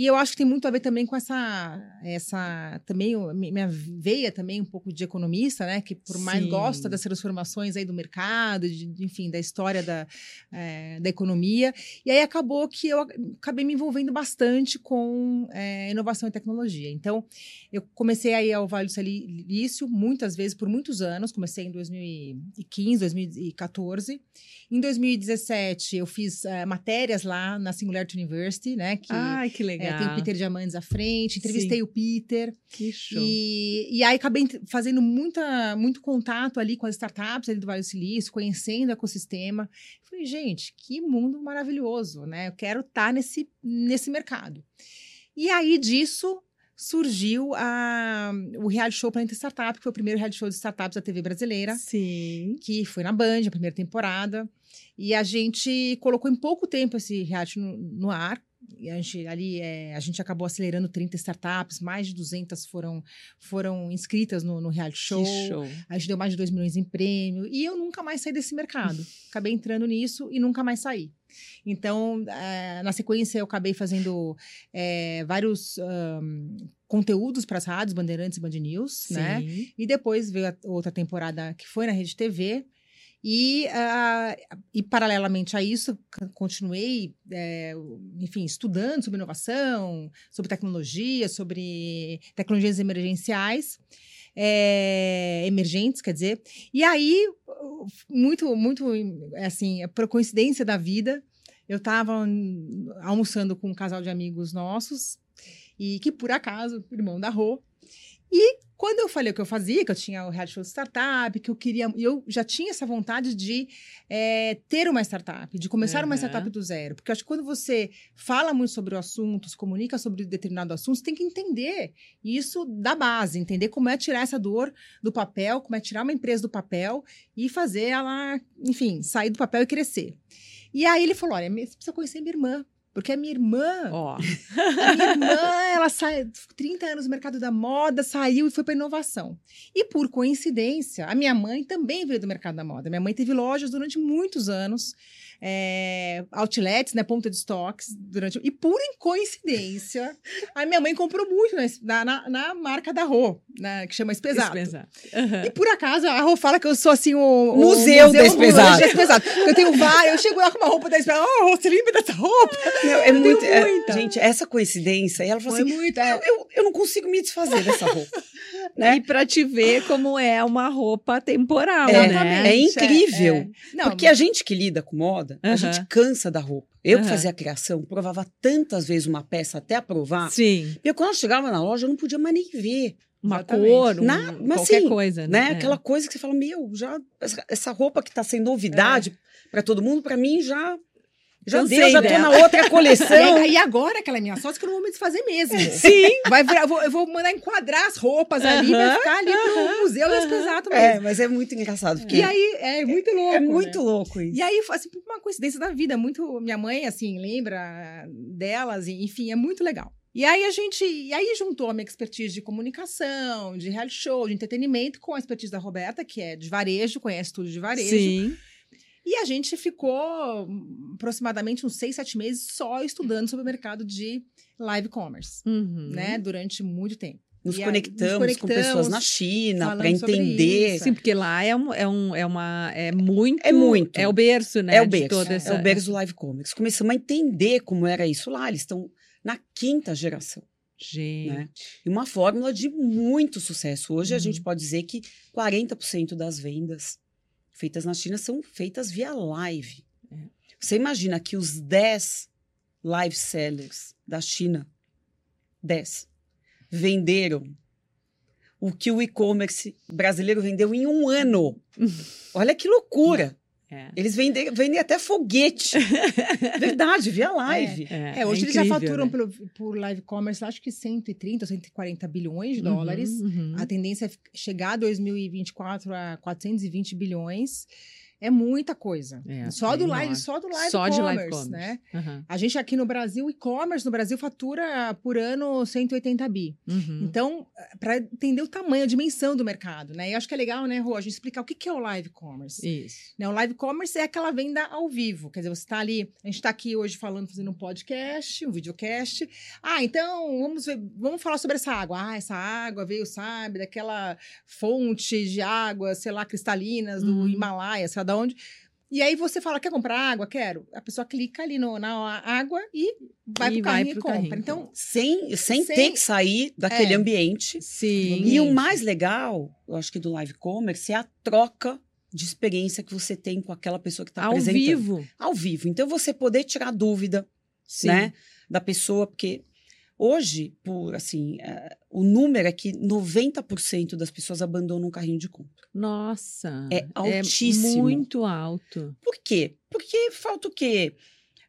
E 0.00 0.06
eu 0.06 0.16
acho 0.16 0.32
que 0.32 0.38
tem 0.38 0.46
muito 0.46 0.66
a 0.66 0.70
ver 0.70 0.80
também 0.80 1.04
com 1.04 1.14
essa, 1.14 1.78
essa 2.02 2.80
também 2.86 3.14
minha 3.34 3.68
veia 3.68 4.32
também 4.32 4.58
um 4.58 4.64
pouco 4.64 4.90
de 4.90 5.04
economista, 5.04 5.66
né? 5.66 5.82
Que 5.82 5.94
por 5.94 6.16
mais 6.16 6.42
Sim. 6.42 6.48
gosta 6.48 6.88
das 6.88 7.02
transformações 7.02 7.76
aí 7.76 7.84
do 7.84 7.92
mercado, 7.92 8.66
de, 8.66 8.90
enfim, 9.04 9.30
da 9.30 9.38
história 9.38 9.82
da, 9.82 10.06
é, 10.50 10.98
da 11.00 11.10
economia. 11.10 11.74
E 12.02 12.10
aí 12.10 12.22
acabou 12.22 12.66
que 12.66 12.88
eu 12.88 13.06
acabei 13.42 13.62
me 13.62 13.74
envolvendo 13.74 14.10
bastante 14.10 14.78
com 14.78 15.46
é, 15.52 15.90
inovação 15.90 16.26
e 16.30 16.32
tecnologia. 16.32 16.90
Então, 16.90 17.22
eu 17.70 17.82
comecei 17.94 18.32
aí 18.32 18.54
ao 18.54 18.66
Vale 18.66 18.86
do 18.86 18.92
Silício 18.92 19.86
muitas 19.86 20.34
vezes, 20.34 20.54
por 20.54 20.66
muitos 20.66 21.02
anos. 21.02 21.30
Comecei 21.30 21.66
em 21.66 21.70
2015, 21.70 23.00
2014. 23.00 24.18
Em 24.70 24.80
2017, 24.80 25.96
eu 25.96 26.06
fiz 26.06 26.46
é, 26.46 26.64
matérias 26.64 27.22
lá 27.22 27.58
na 27.58 27.74
Singularity 27.74 28.16
University, 28.16 28.76
né? 28.76 28.96
Que, 28.96 29.12
Ai, 29.12 29.50
que 29.50 29.62
legal. 29.62 29.89
É, 29.90 29.98
tem 29.98 30.06
o 30.06 30.14
Peter 30.14 30.34
Diamantes 30.34 30.74
à 30.74 30.80
frente, 30.80 31.38
entrevistei 31.38 31.78
Sim. 31.78 31.82
o 31.82 31.86
Peter. 31.86 32.52
Que 32.68 32.92
show. 32.92 33.20
E, 33.20 33.98
e 33.98 34.02
aí 34.02 34.16
acabei 34.16 34.46
fazendo 34.68 35.00
muita, 35.02 35.76
muito 35.76 36.00
contato 36.00 36.58
ali 36.58 36.76
com 36.76 36.86
as 36.86 36.94
startups 36.94 37.48
ali 37.48 37.58
do 37.58 37.66
Vale 37.66 37.80
do 37.80 37.86
Silício, 37.86 38.32
conhecendo 38.32 38.90
o 38.90 38.92
ecossistema. 38.92 39.68
Falei, 40.08 40.24
gente, 40.24 40.74
que 40.76 41.00
mundo 41.00 41.42
maravilhoso, 41.42 42.26
né? 42.26 42.48
Eu 42.48 42.52
quero 42.52 42.80
estar 42.80 43.06
tá 43.06 43.12
nesse, 43.12 43.48
nesse 43.62 44.10
mercado. 44.10 44.64
E 45.36 45.48
aí 45.50 45.78
disso 45.78 46.42
surgiu 46.80 47.54
a, 47.54 48.32
o 48.56 48.66
reality 48.66 48.96
show 48.96 49.12
Planeta 49.12 49.34
Startup, 49.34 49.78
que 49.78 49.82
foi 49.82 49.90
o 49.90 49.92
primeiro 49.92 50.18
reality 50.18 50.38
show 50.38 50.48
de 50.48 50.54
startups 50.54 50.94
da 50.94 51.02
TV 51.02 51.20
brasileira. 51.20 51.74
Sim. 51.74 52.56
Que 52.58 52.86
foi 52.86 53.02
na 53.02 53.12
Band, 53.12 53.42
a 53.46 53.50
primeira 53.50 53.76
temporada. 53.76 54.48
E 54.96 55.14
a 55.14 55.22
gente 55.22 55.98
colocou 56.00 56.30
em 56.30 56.34
pouco 56.34 56.66
tempo 56.66 56.96
esse 56.96 57.22
reality 57.22 57.58
no, 57.58 57.76
no 57.76 58.10
ar 58.10 58.42
a 58.90 58.94
gente, 58.96 59.26
ali 59.26 59.60
é, 59.60 59.94
a 59.94 60.00
gente 60.00 60.20
acabou 60.20 60.46
acelerando 60.46 60.88
30 60.88 61.16
startups, 61.16 61.80
mais 61.80 62.06
de 62.06 62.14
200 62.14 62.66
foram, 62.66 63.02
foram 63.38 63.90
inscritas 63.90 64.42
no, 64.42 64.60
no 64.60 64.68
reality 64.68 64.98
show. 64.98 65.24
show. 65.48 65.66
A 65.88 65.98
gente 65.98 66.08
deu 66.08 66.16
mais 66.16 66.32
de 66.32 66.36
2 66.36 66.50
milhões 66.50 66.76
em 66.76 66.84
prêmio. 66.84 67.46
E 67.46 67.64
eu 67.64 67.76
nunca 67.76 68.02
mais 68.02 68.20
saí 68.20 68.32
desse 68.32 68.54
mercado. 68.54 69.04
acabei 69.28 69.52
entrando 69.52 69.86
nisso 69.86 70.28
e 70.30 70.38
nunca 70.38 70.62
mais 70.62 70.80
saí. 70.80 71.10
Então, 71.64 72.24
é, 72.28 72.82
na 72.82 72.92
sequência, 72.92 73.38
eu 73.38 73.44
acabei 73.44 73.72
fazendo 73.72 74.36
é, 74.72 75.24
vários 75.24 75.78
um, 75.78 76.56
conteúdos 76.88 77.44
para 77.44 77.58
as 77.58 77.64
rádios, 77.64 77.94
Bandeirantes 77.94 78.38
e 78.38 78.40
Band 78.40 78.50
News, 78.50 79.06
né? 79.10 79.40
Sim. 79.40 79.46
né? 79.46 79.66
E 79.78 79.86
depois 79.86 80.30
veio 80.30 80.48
a 80.48 80.56
outra 80.64 80.90
temporada 80.90 81.54
que 81.54 81.68
foi 81.68 81.86
na 81.86 81.92
Rede 81.92 82.16
TV. 82.16 82.66
E, 83.22 83.66
uh, 83.66 84.58
e 84.72 84.82
paralelamente 84.82 85.56
a 85.56 85.62
isso, 85.62 85.98
continuei, 86.32 87.14
é, 87.30 87.74
enfim, 88.18 88.44
estudando 88.44 89.04
sobre 89.04 89.18
inovação, 89.18 90.10
sobre 90.30 90.48
tecnologia, 90.48 91.28
sobre 91.28 92.18
tecnologias 92.34 92.78
emergenciais, 92.78 93.78
é, 94.34 95.44
emergentes, 95.46 96.00
quer 96.00 96.14
dizer. 96.14 96.40
E 96.72 96.82
aí, 96.82 97.26
muito, 98.08 98.56
muito, 98.56 98.86
assim, 99.36 99.86
por 99.94 100.08
coincidência 100.08 100.64
da 100.64 100.78
vida, 100.78 101.22
eu 101.68 101.76
estava 101.76 102.26
almoçando 103.02 103.54
com 103.54 103.70
um 103.70 103.74
casal 103.74 104.00
de 104.00 104.08
amigos 104.08 104.52
nossos, 104.52 105.18
e 105.78 105.98
que 106.00 106.10
por 106.10 106.30
acaso, 106.30 106.84
irmão 106.90 107.20
da 107.20 107.28
Rô, 107.28 107.62
e 108.32 108.58
quando 108.80 109.00
eu 109.00 109.10
falei 109.10 109.30
o 109.30 109.34
que 109.34 109.40
eu 109.42 109.46
fazia, 109.46 109.84
que 109.84 109.90
eu 109.90 109.94
tinha 109.94 110.26
o 110.26 110.30
reality 110.30 110.54
show 110.54 110.64
startup, 110.64 111.38
que 111.38 111.50
eu 111.50 111.54
queria, 111.54 111.92
eu 111.98 112.24
já 112.26 112.42
tinha 112.42 112.70
essa 112.70 112.86
vontade 112.86 113.34
de 113.34 113.68
é, 114.08 114.58
ter 114.70 114.88
uma 114.88 115.02
startup, 115.02 115.58
de 115.58 115.68
começar 115.68 116.00
uhum. 116.00 116.06
uma 116.06 116.16
startup 116.16 116.48
do 116.48 116.62
zero. 116.62 116.94
Porque 116.94 117.10
eu 117.10 117.12
acho 117.12 117.22
que 117.22 117.28
quando 117.28 117.44
você 117.44 117.90
fala 118.14 118.54
muito 118.54 118.70
sobre 118.70 118.94
o 118.94 118.98
assunto, 118.98 119.50
se 119.50 119.56
comunica 119.56 119.98
sobre 119.98 120.24
determinado 120.24 120.72
assunto, 120.72 120.96
você 120.96 121.04
tem 121.04 121.14
que 121.14 121.22
entender 121.22 121.92
isso 122.24 122.64
da 122.64 122.94
base, 122.94 123.38
entender 123.38 123.68
como 123.68 123.90
é 123.90 123.98
tirar 123.98 124.22
essa 124.22 124.38
dor 124.38 124.72
do 125.02 125.12
papel, 125.12 125.60
como 125.60 125.76
é 125.76 125.80
tirar 125.80 126.02
uma 126.02 126.12
empresa 126.14 126.40
do 126.40 126.48
papel 126.48 127.04
e 127.36 127.50
fazer 127.50 127.88
ela, 127.88 128.40
enfim, 128.64 129.02
sair 129.02 129.28
do 129.28 129.36
papel 129.36 129.60
e 129.60 129.66
crescer. 129.66 130.16
E 130.72 130.86
aí 130.86 131.02
ele 131.02 131.14
falou: 131.14 131.36
olha, 131.36 131.50
você 131.50 131.76
precisa 131.76 131.92
conhecer 131.92 132.22
minha 132.22 132.32
irmã. 132.32 132.64
Porque 133.00 133.12
a 133.12 133.16
minha 133.16 133.32
irmã, 133.32 133.88
ó, 133.92 134.18
a 134.20 134.94
minha 134.94 135.10
irmã, 135.12 135.26
ela 135.74 135.88
sai 135.88 136.28
30 136.54 136.84
anos 136.84 137.04
no 137.06 137.10
mercado 137.10 137.40
da 137.40 137.50
moda, 137.50 138.02
saiu 138.02 138.46
e 138.46 138.50
foi 138.50 138.62
para 138.62 138.74
inovação. 138.74 139.38
E 139.74 139.86
por 139.86 140.06
coincidência, 140.10 141.06
a 141.06 141.14
minha 141.14 141.34
mãe 141.34 141.64
também 141.64 142.04
veio 142.04 142.20
do 142.20 142.26
mercado 142.26 142.56
da 142.56 142.62
moda. 142.62 142.90
Minha 142.90 143.00
mãe 143.00 143.14
teve 143.14 143.32
lojas 143.32 143.70
durante 143.70 143.98
muitos 143.98 144.50
anos 144.50 144.94
é, 145.42 146.24
outlets, 146.32 146.92
né, 146.94 147.02
ponta 147.02 147.30
de 147.30 147.36
estoques 147.36 147.94
durante 147.98 148.38
e 148.42 148.50
por 148.50 148.78
coincidência 148.98 150.14
a 150.54 150.66
minha 150.66 150.80
mãe 150.80 150.94
comprou 150.94 151.28
muito 151.28 151.56
na, 151.82 152.04
na, 152.04 152.28
na 152.28 152.54
marca 152.54 152.92
da 152.92 153.04
Rô, 153.04 153.40
né, 153.58 153.86
que 153.86 153.94
chama 153.94 154.12
Espesato. 154.12 154.56
Uhum. 154.56 155.44
E 155.46 155.50
por 155.50 155.66
acaso 155.68 156.06
a 156.06 156.20
Rô 156.20 156.36
fala 156.36 156.60
que 156.60 156.66
eu 156.66 156.74
sou 156.74 156.92
assim 156.92 157.14
o, 157.14 157.18
o 157.18 157.56
museu, 157.56 158.06
museu 158.06 158.20
da 158.20 158.26
Espesato. 158.86 159.28
Eu 159.28 159.54
tenho 159.54 159.76
vários, 159.76 160.12
eu 160.12 160.18
chego 160.18 160.40
lá 160.40 160.50
com 160.50 160.58
uma 160.58 160.68
roupa 160.68 160.90
da 160.90 160.98
Espesato, 160.98 161.26
oh, 161.26 161.44
Rô, 161.46 161.56
você 161.56 161.70
lembra 161.70 161.92
dessa 161.92 162.12
roupa? 162.12 162.56
Não, 162.84 162.98
é 163.00 163.12
muito, 163.12 163.44
é, 163.44 163.92
gente, 163.92 164.18
essa 164.18 164.46
coincidência, 164.46 165.24
e 165.24 165.28
ela 165.28 165.40
falou 165.40 165.58
Foi 165.58 165.66
assim, 165.66 165.76
muito, 165.76 165.98
é. 165.98 166.20
eu, 166.22 166.46
eu 166.56 166.64
não 166.64 166.72
consigo 166.72 167.08
me 167.08 167.22
desfazer 167.22 167.62
dessa 167.64 167.86
roupa. 167.86 168.22
Né? 168.76 168.96
E 168.96 169.00
para 169.00 169.24
te 169.26 169.44
ver 169.44 169.84
como 169.86 170.18
é 170.18 170.42
uma 170.44 170.68
roupa 170.68 171.20
temporal, 171.20 171.88
é, 171.88 172.08
né? 172.08 172.48
É 172.48 172.56
incrível. 172.56 173.34
É, 173.34 173.38
é. 173.38 173.48
Não, 173.74 173.84
porque 173.90 174.06
a 174.06 174.14
gente 174.14 174.44
que 174.44 174.54
lida 174.54 174.82
com 174.82 174.96
moda, 174.96 175.38
uh 175.42 175.48
-huh. 175.48 175.52
a 175.52 175.56
gente 175.56 175.84
cansa 175.86 176.30
da 176.30 176.40
roupa. 176.40 176.68
Eu 176.82 176.98
uh 176.98 177.00
-huh. 177.00 177.04
que 177.04 177.10
fazia 177.10 177.30
a 177.30 177.34
criação, 177.34 177.82
provava 177.82 178.26
tantas 178.40 178.86
vezes 178.86 179.06
uma 179.06 179.22
peça 179.22 179.58
até 179.58 179.76
aprovar. 179.76 180.30
Sim. 180.30 180.76
E 180.82 180.92
quando 180.94 181.10
eu 181.10 181.14
chegava 181.14 181.50
na 181.50 181.62
loja, 181.62 181.86
eu 181.86 181.90
não 181.90 181.96
podia 181.96 182.18
mais 182.18 182.34
nem 182.34 182.48
ver. 182.50 182.96
Uma 183.22 183.36
Exatamente. 183.36 183.68
cor, 183.68 184.00
um, 184.00 184.04
Na, 184.04 184.32
qualquer 184.32 184.78
assim, 184.78 184.88
coisa, 184.88 185.28
né? 185.28 185.28
né? 185.28 185.50
Aquela 185.50 185.76
coisa 185.76 186.06
que 186.06 186.12
você 186.14 186.18
fala, 186.18 186.32
meu, 186.32 186.70
já 186.72 186.98
essa 187.48 187.70
roupa 187.70 188.02
que 188.02 188.08
está 188.08 188.22
sendo 188.22 188.46
novidade 188.46 189.10
é. 189.10 189.50
para 189.50 189.62
todo 189.62 189.82
mundo, 189.82 190.00
para 190.00 190.16
mim 190.16 190.40
já 190.40 190.78
Já 191.46 191.60
Cansei 191.60 191.78
deu, 191.78 191.90
já 191.90 192.02
tô 192.02 192.08
dela. 192.08 192.28
na 192.30 192.38
outra 192.42 192.68
coleção. 192.68 193.38
E, 193.50 193.56
agora 193.56 194.02
que 194.02 194.10
ela 194.10 194.18
é 194.18 194.20
minha 194.20 194.36
sócia, 194.36 194.58
que 194.58 194.64
eu 194.64 194.68
não 194.68 194.74
vou 194.76 194.82
me 194.84 194.90
desfazer 194.90 195.22
mesmo. 195.24 195.58
Sim. 195.72 196.08
Vai 196.28 196.44
vou, 196.66 196.82
eu 196.82 196.90
vou 196.90 197.06
mandar 197.06 197.32
enquadrar 197.32 197.86
as 197.86 197.96
roupas 197.96 198.44
ali, 198.44 198.70
vai 198.70 198.86
Aham, 198.88 198.96
ficar 198.98 199.16
ali 199.18 199.32
pro 199.32 199.80
museu 199.80 200.08
das 200.08 200.26
pesadas 200.26 200.72
É, 200.72 200.88
mesmo. 200.92 201.02
mas 201.04 201.18
é 201.20 201.26
muito 201.28 201.54
engraçado. 201.54 201.98
Porque 202.00 202.16
E 202.16 202.22
aí, 202.22 202.56
é 202.60 202.84
muito 202.84 203.10
louco. 203.10 203.34
é 203.34 203.40
né? 203.40 203.46
muito 203.46 203.80
louco 203.80 204.20
isso. 204.20 204.36
E 204.38 204.42
aí, 204.42 204.62
assim, 204.70 204.90
uma 205.06 205.18
coincidência 205.20 205.58
da 205.58 205.70
vida, 205.70 205.96
muito. 205.96 206.40
Minha 206.40 206.58
mãe, 206.58 206.86
assim, 206.86 207.18
lembra 207.18 208.06
delas, 208.08 208.86
enfim, 208.86 209.32
é 209.32 209.36
muito 209.36 209.64
legal. 209.64 209.90
E 210.14 210.24
aí 210.24 210.44
a 210.44 210.50
gente. 210.50 210.84
E 210.84 211.12
aí 211.12 211.34
juntou 211.38 211.70
a 211.70 211.72
minha 211.74 211.84
expertise 211.86 212.34
de 212.34 212.42
comunicação, 212.42 213.56
de 213.56 213.70
reality 213.70 213.94
show, 213.94 214.26
de 214.26 214.34
entretenimento, 214.34 215.00
com 215.00 215.14
a 215.14 215.18
expertise 215.18 215.50
da 215.52 215.58
Roberta, 215.58 216.04
que 216.04 216.20
é 216.20 216.36
de 216.36 216.48
varejo, 216.48 217.00
conhece 217.00 217.32
tudo 217.32 217.48
de 217.48 217.60
varejo. 217.60 217.88
Sim. 217.90 218.36
E 219.04 219.16
a 219.16 219.24
gente 219.24 219.56
ficou 219.56 220.46
hum, 220.46 220.92
aproximadamente 220.94 221.64
uns 221.64 221.76
seis, 221.76 221.96
sete 221.96 222.16
meses 222.18 222.48
só 222.52 222.82
estudando 222.82 223.28
sobre 223.28 223.42
o 223.42 223.46
mercado 223.46 223.84
de 223.84 224.22
live 224.58 224.88
commerce, 224.88 225.42
Uhum. 225.46 225.90
né? 225.90 226.18
Durante 226.18 226.62
muito 226.62 226.96
tempo. 226.96 227.18
Nos 227.42 227.56
aí, 227.58 227.64
conectamos, 227.64 228.28
nos 228.28 228.36
com 228.36 228.46
pessoas 228.46 228.66
conectamos, 228.66 228.88
na 228.88 229.00
China 229.00 229.74
para 229.76 229.88
entender. 229.88 230.78
Sim, 230.78 230.92
porque 230.92 231.14
lá 231.14 231.42
é, 231.42 231.56
um, 231.56 231.72
é, 231.72 231.88
um, 231.88 232.14
é 232.14 232.26
uma. 232.26 232.70
É 232.74 232.92
muito. 232.92 233.40
É 233.42 233.50
muito. 233.50 233.96
É 233.98 234.06
o 234.06 234.12
berço, 234.12 234.62
né? 234.62 234.76
É 234.76 234.82
o 234.82 234.84
de 234.84 234.90
berço. 235.00 235.32
É, 235.32 235.34
essa- 235.36 235.54
o 235.54 235.62
berço 235.62 235.86
do 235.86 235.92
Live 235.92 236.12
Comics. 236.12 236.52
Começamos 236.52 236.92
a 236.92 236.94
entender 236.94 237.60
como 237.60 237.86
era 237.86 238.06
isso 238.06 238.28
lá. 238.30 238.46
Eles 238.48 238.60
estão 238.60 238.90
na 239.24 239.38
quinta 239.54 239.94
geração. 239.94 240.42
Gente. 240.78 241.28
Né? 241.30 241.48
E 241.86 241.88
uma 241.88 242.04
fórmula 242.04 242.52
de 242.52 242.68
muito 242.68 243.40
sucesso. 243.40 243.94
Hoje 243.94 244.12
a 244.12 244.16
Uhum. 244.18 244.22
gente 244.22 244.42
pode 244.42 244.60
dizer 244.60 244.82
que 244.82 245.00
40% 245.32 246.14
das 246.14 246.38
vendas 246.38 246.98
feitas 247.52 247.84
na 247.84 247.94
China 247.94 248.18
são 248.18 248.42
feitas 248.42 248.90
via 248.90 249.12
live. 249.12 249.84
É. 250.10 250.16
Você 250.58 250.76
imagina 250.76 251.18
que 251.18 251.36
os 251.36 251.60
10 251.60 252.28
live 252.82 253.14
sellers 253.14 253.94
da 254.06 254.20
China, 254.20 254.66
10, 255.62 256.08
venderam 256.70 257.56
o 258.60 258.70
que 258.70 258.90
o 258.90 259.00
e-commerce 259.00 259.74
brasileiro 259.88 260.42
vendeu 260.42 260.74
em 260.74 260.86
um 260.86 261.08
ano. 261.08 261.60
Olha 262.34 262.54
que 262.54 262.68
loucura! 262.68 263.39
É. 263.70 263.90
Eles 263.96 264.16
vendem, 264.16 264.52
vendem 264.52 264.80
até 264.80 264.98
foguete. 264.98 265.78
Verdade, 266.58 267.10
via 267.10 267.30
live. 267.30 267.86
É, 267.88 268.26
hoje 268.26 268.44
eles 268.46 268.54
já 268.54 268.64
incrível, 268.64 268.80
faturam 268.80 269.04
né? 269.04 269.10
pelo, 269.10 269.28
por 269.54 269.78
live 269.78 270.02
commerce, 270.02 270.44
acho 270.44 270.60
que 270.60 270.72
130 270.72 271.44
ou 271.44 271.46
140 271.48 272.08
bilhões 272.08 272.56
de 272.56 272.66
Uhum, 272.66 272.74
dólares. 272.74 273.10
uhum. 273.20 273.54
A 273.56 273.64
tendência 273.66 274.06
é 274.06 274.10
chegar 274.34 274.72
a 274.72 274.76
2024 274.76 275.94
a 275.94 276.16
420 276.20 276.96
bilhões. 276.96 277.66
É 278.20 278.28
muita 278.30 278.74
coisa. 278.74 279.22
É, 279.26 279.50
só 279.50 279.74
é 279.74 279.76
do 279.78 279.86
live, 279.86 280.14
só 280.14 280.38
do 280.38 280.48
live 280.48 280.70
Só 280.70 280.88
de 280.88 281.00
live 281.00 281.30
commerce. 281.30 281.50
né? 281.50 281.78
Aham. 281.94 282.24
A 282.28 282.36
gente 282.36 282.58
aqui 282.58 282.76
no 282.76 282.84
Brasil, 282.84 283.30
e-commerce 283.30 283.84
no 283.84 283.90
Brasil 283.90 284.18
fatura 284.18 284.92
por 285.02 285.16
ano 285.16 285.64
180 285.64 286.28
bi. 286.28 286.56
Uhum. 286.68 287.00
Então, 287.04 287.46
para 287.78 287.96
entender 287.96 288.42
o 288.42 288.48
tamanho, 288.48 288.84
a 288.84 288.86
dimensão 288.86 289.34
do 289.34 289.44
mercado, 289.44 289.94
né? 289.94 290.10
E 290.10 290.14
acho 290.14 290.28
que 290.28 290.34
é 290.34 290.36
legal, 290.36 290.66
né, 290.66 290.78
Rô, 290.80 290.96
a 290.96 291.00
gente 291.00 291.12
explicar 291.14 291.40
o 291.40 291.44
que 291.44 291.54
que 291.54 291.68
é 291.68 291.72
o 291.72 291.78
live 291.78 292.10
commerce. 292.10 292.66
Isso. 292.66 293.14
Né, 293.18 293.28
o 293.28 293.32
live 293.32 293.54
commerce 293.54 293.98
é 293.98 294.02
aquela 294.02 294.30
venda 294.30 294.64
ao 294.66 294.88
vivo. 294.88 295.30
Quer 295.30 295.40
dizer, 295.40 295.48
você 295.54 295.62
está 295.62 295.78
ali. 295.78 296.12
A 296.22 296.26
gente 296.28 296.36
está 296.36 296.50
aqui 296.50 296.76
hoje 296.76 296.96
falando, 296.96 297.28
fazendo 297.28 297.50
um 297.50 297.54
podcast, 297.54 298.46
um 298.46 298.50
videocast. 298.50 299.26
Ah, 299.62 299.82
então 299.82 300.40
vamos 300.40 300.66
ver, 300.66 300.78
vamos 300.96 301.22
falar 301.22 301.38
sobre 301.38 301.56
essa 301.56 301.72
água. 301.72 301.98
Ah, 302.10 302.16
essa 302.16 302.34
água 302.34 302.84
veio, 302.84 303.06
sabe, 303.06 303.58
daquela 303.60 304.16
fonte 304.46 305.24
de 305.28 305.40
água, 305.40 305.94
sei 305.94 306.12
lá, 306.12 306.24
cristalinas 306.24 307.02
do 307.02 307.10
Uhum. 307.10 307.28
Himalaia, 307.28 307.88
sei 307.88 308.00
lá 308.00 308.04
de 308.10 308.16
onde. 308.16 308.36
E 308.92 309.00
aí 309.02 309.14
você 309.14 309.40
fala, 309.40 309.60
quer 309.60 309.70
comprar 309.70 309.96
água? 309.96 310.26
Quero. 310.26 310.66
A 310.74 310.80
pessoa 310.80 311.04
clica 311.04 311.44
ali 311.44 311.58
no, 311.60 311.78
na 311.78 312.18
água 312.24 312.60
e 312.74 312.92
vai 313.38 313.50
E 313.50 313.54
pro 313.54 313.62
vai 313.62 313.72
carrinho 313.84 313.94
pro 313.94 314.00
e 314.00 314.02
compra. 314.02 314.14
carrinho. 314.18 314.34
Então, 314.40 314.70
Sem, 314.74 315.36
sem, 315.36 315.64
Sem- 315.64 315.76
ter 315.76 315.90
que 315.92 316.00
sair 316.00 316.52
daquele 316.58 316.92
É. 316.94 316.96
ambiente. 316.96 317.62
Sim. 317.62 318.22
E 318.24 318.40
o 318.40 318.52
mais 318.52 318.80
legal, 318.80 319.48
eu 319.68 319.76
acho 319.76 319.92
que 319.92 320.00
do 320.00 320.10
live 320.10 320.34
commerce, 320.34 320.90
é 320.92 320.96
a 320.96 321.06
troca 321.22 321.80
de 322.12 322.24
experiência 322.24 322.82
que 322.82 322.92
você 322.92 323.14
tem 323.14 323.40
com 323.40 323.52
aquela 323.52 323.78
pessoa 323.78 324.04
que 324.04 324.10
está 324.10 324.24
Ao 324.24 324.30
apresentando. 324.32 324.58
vivo. 324.60 325.08
Ao 325.16 325.32
vivo. 325.32 325.68
Então, 325.68 325.86
você 325.86 326.12
poder 326.12 326.42
tirar 326.42 326.72
dúvida, 326.72 327.28
Sim. 327.64 327.86
né? 327.86 328.12
Da 328.50 328.60
pessoa, 328.60 329.06
porque 329.06 329.44
hoje, 330.00 330.56
por 330.64 330.94
assim, 330.94 331.36
o 331.90 332.02
número 332.02 332.48
é 332.48 332.52
que 332.52 332.72
90% 332.72 333.96
das 333.96 334.10
pessoas 334.10 334.40
abandonam 334.40 334.88
o 334.88 334.90
carrinho 334.90 335.18
de 335.18 335.28
compra. 335.28 335.68
Nossa. 335.74 336.66
É 336.72 336.88
altíssimo. 336.94 337.82
muito 337.82 338.24
alto. 338.24 338.96
Por 339.02 339.16
quê? 339.22 339.56
Porque 339.68 340.10
falta 340.10 340.48
o 340.48 340.50
quê? 340.50 340.96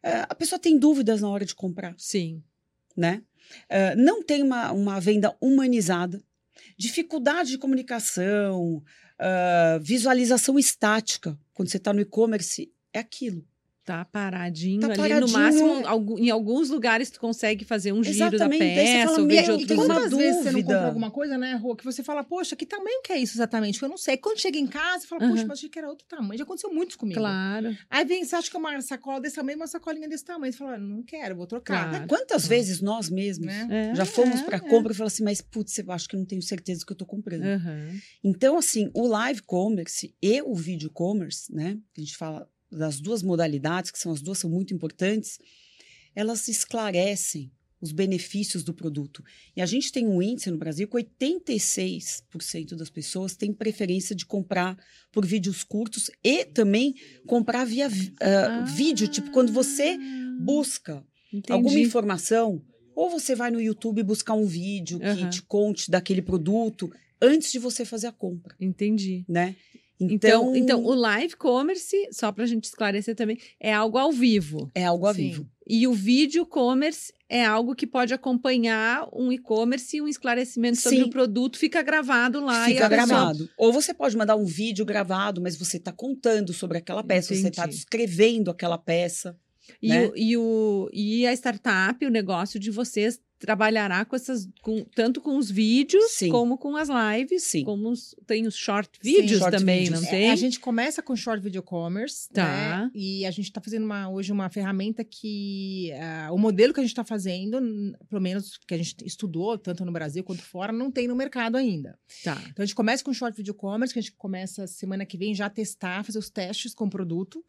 Eh, 0.03 0.25
a 0.27 0.36
pessoa 0.36 0.60
tem 0.60 0.77
dúvidas 0.77 1.22
na 1.22 1.29
hora 1.29 1.46
de 1.46 1.55
comprar. 1.55 1.96
Sim. 1.98 2.43
né? 2.96 3.24
Eh, 3.70 3.96
não 3.96 4.22
tem 4.22 4.43
uma, 4.43 4.72
uma 4.72 5.00
venda 5.00 5.36
humanizada, 5.39 6.22
dificuldade 6.77 7.51
de 7.51 7.58
comunicação, 7.58 8.84
visualização 9.81 10.58
estática. 10.58 11.39
Quando 11.53 11.70
você 11.70 11.77
está 11.77 11.93
no 11.93 12.01
e-commerce, 12.01 12.72
é 12.91 13.00
aquilo. 13.00 13.46
Tá 13.91 14.05
paradinho 14.05 14.79
Tá 14.81 14.88
ali. 14.88 14.95
paradinho, 14.95 15.27
no 15.27 15.29
máximo, 15.33 15.69
é. 16.19 16.21
em 16.24 16.29
alguns 16.29 16.69
lugares, 16.69 17.10
tu 17.10 17.19
consegue 17.19 17.65
fazer 17.65 17.91
um 17.91 18.01
giro 18.03 18.15
Exatamente, 18.15 18.60
da 18.60 18.65
peça, 18.81 19.05
fala, 19.07 19.19
ou 19.21 19.27
ver 19.27 19.33
"Meu, 19.36 19.43
de 19.43 19.51
outros 19.51 19.67
tem 19.67 19.77
uma 19.77 19.86
quantas 19.88 20.12
vezes 20.17 20.43
você 20.43 20.51
não 20.51 20.62
compra 20.62 20.86
alguma 20.88 21.12
coisa, 21.12 21.38
né, 21.38 21.53
Rô? 21.55 21.75
Que 21.75 21.83
você 21.83 22.01
fala, 22.03 22.24
poxa, 22.24 22.55
que 22.55 22.65
tamanho 22.65 23.01
que 23.03 23.12
é 23.12 23.17
isso 23.17 23.36
exatamente? 23.36 23.79
Que 23.79 23.86
eu 23.86 23.89
não 23.89 23.98
sei. 23.98 24.15
Quando 24.17 24.39
chega 24.39 24.57
em 24.57 24.67
casa, 24.67 25.00
você 25.01 25.07
fala, 25.07 25.21
poxa, 25.27 25.41
Aham. 25.41 25.48
mas 25.50 25.57
achei 25.60 25.69
que 25.69 25.77
era 25.77 25.89
outro 25.89 26.05
tamanho. 26.07 26.38
Já 26.38 26.43
aconteceu 26.43 26.74
muito 26.74 26.98
comigo. 26.98 27.19
Claro. 27.19 27.75
Aí 27.89 28.05
vem, 28.05 28.24
você 28.24 28.36
acha 28.36 28.50
que 28.50 28.55
é 28.55 28.60
uma 28.60 28.81
sacola 28.81 29.19
desse 29.19 29.36
tamanho, 29.36 29.57
uma 29.57 29.67
sacolinha 29.67 30.07
desse 30.07 30.24
tamanho. 30.25 30.53
Você 30.53 30.60
fala, 30.60 30.77
não 30.77 31.03
quero, 31.03 31.36
vou 31.36 31.45
trocar. 31.48 31.89
Claro. 31.89 32.07
Quantas 32.07 32.45
Ah. 32.45 32.48
vezes 32.48 32.81
nós 32.81 33.10
mesmos 33.10 33.48
Né? 33.48 33.67
É, 33.91 33.95
já 33.95 34.05
fomos 34.05 34.39
é, 34.41 34.43
para 34.43 34.57
é. 34.57 34.60
compra 34.60 34.91
e 34.93 34.95
falamos 34.95 35.13
assim, 35.13 35.24
mas 35.24 35.41
putz, 35.41 35.77
eu 35.79 35.91
acho 35.91 36.07
que 36.07 36.15
eu 36.15 36.19
não 36.19 36.25
tenho 36.25 36.41
certeza 36.41 36.86
que 36.86 36.91
eu 36.91 36.95
estou 36.95 37.07
comprando. 37.07 37.43
Aham. 37.43 37.89
Então, 38.24 38.57
assim, 38.57 38.89
o 38.93 39.07
live 39.07 39.41
commerce 39.41 40.13
e 40.21 40.41
o 40.41 40.53
video 40.55 40.89
commerce, 40.91 41.53
né? 41.53 41.77
que 41.93 42.01
A 42.01 42.03
gente 42.03 42.15
fala 42.17 42.48
das 42.72 43.00
duas 43.00 43.22
modalidades, 43.22 43.92
que 43.92 44.00
são 44.00 44.12
as 44.12 44.22
duas 44.22 44.38
são 44.40 44.50
muito 44.50 44.74
importantes, 44.74 45.40
elas 46.16 46.48
esclarecem 46.48 47.51
os 47.82 47.92
benefícios 47.92 48.63
do 48.63 48.74
produto. 48.74 49.24
E 49.56 49.62
a 49.62 49.66
gente 49.66 49.92
tem 49.92 50.06
um 50.08 50.22
índice 50.22 50.51
no 50.51 50.58
Brasil 50.58 50.88
que 50.88 50.96
86% 50.98 52.75
das 52.75 52.90
pessoas 52.90 53.36
têm 53.36 53.51
preferência 53.54 54.16
de 54.16 54.25
comprar 54.25 54.78
por 55.12 55.25
vídeos 55.25 55.63
curtos 55.63 56.10
e 56.24 56.46
também 56.46 56.94
comprar 57.25 57.66
via 57.66 57.90
vi- 57.90 58.13
ah, 58.22 58.63
vídeo, 58.75 59.08
tipo 59.08 59.32
quando 59.32 59.51
você 59.51 59.98
busca 60.40 61.04
Entendi. 61.34 61.51
alguma 61.54 61.80
informação, 61.80 62.62
ou 62.96 63.10
você 63.10 63.36
vai 63.36 63.50
no 63.50 63.60
YouTube 63.62 64.04
buscar 64.04 64.34
um 64.34 64.46
vídeo 64.46 65.00
que 65.00 65.30
te 65.30 65.42
conte 65.42 65.90
daquele 65.90 66.22
produto 66.22 66.92
antes 67.22 67.51
de 67.51 67.58
você 67.60 67.86
fazer 67.86 68.08
a 68.08 68.12
compra, 68.12 68.56
Entendi. 68.60 69.24
né? 69.28 69.56
Então, 70.10 70.55
então, 70.55 70.84
o 70.84 70.93
live 70.93 71.36
commerce, 71.36 71.96
só 72.12 72.31
para 72.31 72.43
a 72.43 72.48
gente 72.48 72.63
esclarecer 72.65 73.15
também, 73.15 73.38
é 73.60 73.74
algo 73.74 73.98
ao 73.98 74.12
vivo. 74.12 74.70
é 74.74 74.86
algo 74.86 75.05
a 75.05 75.13
Sim. 75.13 75.29
vivo. 75.29 75.48
E 75.67 75.88
o 75.88 75.93
vídeo 75.93 76.46
commerce 76.46 77.13
é 77.29 77.46
algo 77.46 77.74
que 77.75 77.88
pode 77.88 78.13
acompanhar 78.13 79.08
um 79.13 79.31
e-commerce 79.31 79.96
e 79.96 80.01
um 80.01 80.08
esclarecimento 80.08 80.77
sobre 80.81 80.98
Sim. 81.00 81.03
o 81.05 81.10
produto, 81.10 81.58
fica 81.58 81.81
gravado 81.81 82.43
lá. 82.43 82.70
e 82.70 82.74
Fica 82.74 82.88
a 82.88 82.89
pessoa- 82.89 83.05
gravado. 83.08 83.50
Ou 83.58 83.72
você 83.72 83.93
pode 83.93 84.17
mandar 84.17 84.36
um 84.36 84.43
vídeo 84.46 84.84
gravado, 84.84 85.39
mas 85.41 85.55
você 85.55 85.77
está 85.77 85.91
contando 85.93 86.51
sobre 86.51 86.77
aquela 86.79 87.03
peça, 87.03 87.34
você 87.34 87.48
está 87.48 87.62
Entendi. 87.63 87.77
descrevendo 87.77 88.51
aquela 88.51 88.77
peça. 88.77 89.38
E, 89.82 89.90
né? 89.90 90.08
o, 90.08 90.13
e, 90.16 90.38
o, 90.38 90.90
e 90.94 91.28
a 91.28 91.34
startup, 91.34 92.06
o 92.06 92.10
negócio 92.10 92.60
de 92.60 92.72
vocês 92.72 93.20
trabalhará 93.40 94.06
com 94.06 94.16
essas, 94.16 94.48
com, 94.62 94.84
tanto 94.96 95.20
com 95.20 95.36
os 95.36 95.50
vídeos 95.50 96.12
Sim. 96.12 96.30
como 96.30 96.60
com 96.60 96.78
as 96.78 96.90
lives, 96.90 97.42
Sim. 97.42 97.63
como 97.63 97.90
os, 97.90 98.16
tem 98.28 98.46
os 98.46 98.56
short 98.56 99.00
vídeos 99.04 99.40
short 99.40 99.58
também, 99.58 99.86
videos. 99.86 100.00
não 100.01 100.08
É, 100.08 100.12
tem? 100.12 100.30
a 100.30 100.36
gente 100.36 100.60
começa 100.60 101.01
com 101.01 101.16
short 101.16 101.42
video 101.44 101.63
commerce, 101.63 102.30
Tá. 102.32 102.44
né? 102.46 102.92
E 102.94 103.25
a 103.25 103.32
gente 103.32 103.46
está 103.46 103.60
fazendo 103.60 103.84
uma, 103.84 104.08
hoje 104.10 104.32
uma 104.32 104.48
ferramenta 104.48 105.04
que 105.04 105.92
ah, 105.94 106.30
o 106.32 106.38
modelo 106.38 106.72
que 106.72 106.82
a 106.82 106.84
gente 106.84 106.92
está 106.92 107.04
fazendo, 107.04 107.60
pelo 108.08 108.22
menos 108.22 108.58
que 108.60 108.75
a 108.75 108.78
gente 108.78 108.96
estudou 109.04 109.58
tanto 109.58 109.84
no 109.84 109.92
Brasil 109.92 110.24
quanto 110.24 110.44
fora, 110.44 110.72
não 110.72 110.92
tem 110.92 111.08
no 111.08 111.16
mercado 111.16 111.56
ainda. 111.58 111.98
Tá. 112.24 112.40
Então 112.48 112.62
a 112.62 112.66
gente 112.68 112.75
começa 112.75 113.04
com 113.04 113.12
short 113.12 113.36
video 113.36 113.56
commerce, 113.56 113.92
que 113.92 113.98
a 113.98 114.04
gente 114.04 114.13
começa 114.18 114.68
semana 114.68 115.04
que 115.04 115.18
vem 115.18 115.34
já 115.34 115.48
a 115.48 115.50
testar, 115.50 116.04
fazer 116.04 116.20
os 116.20 116.30
testes 116.30 116.75
com 116.75 116.86
o 116.86 116.90
produto. 116.92 117.44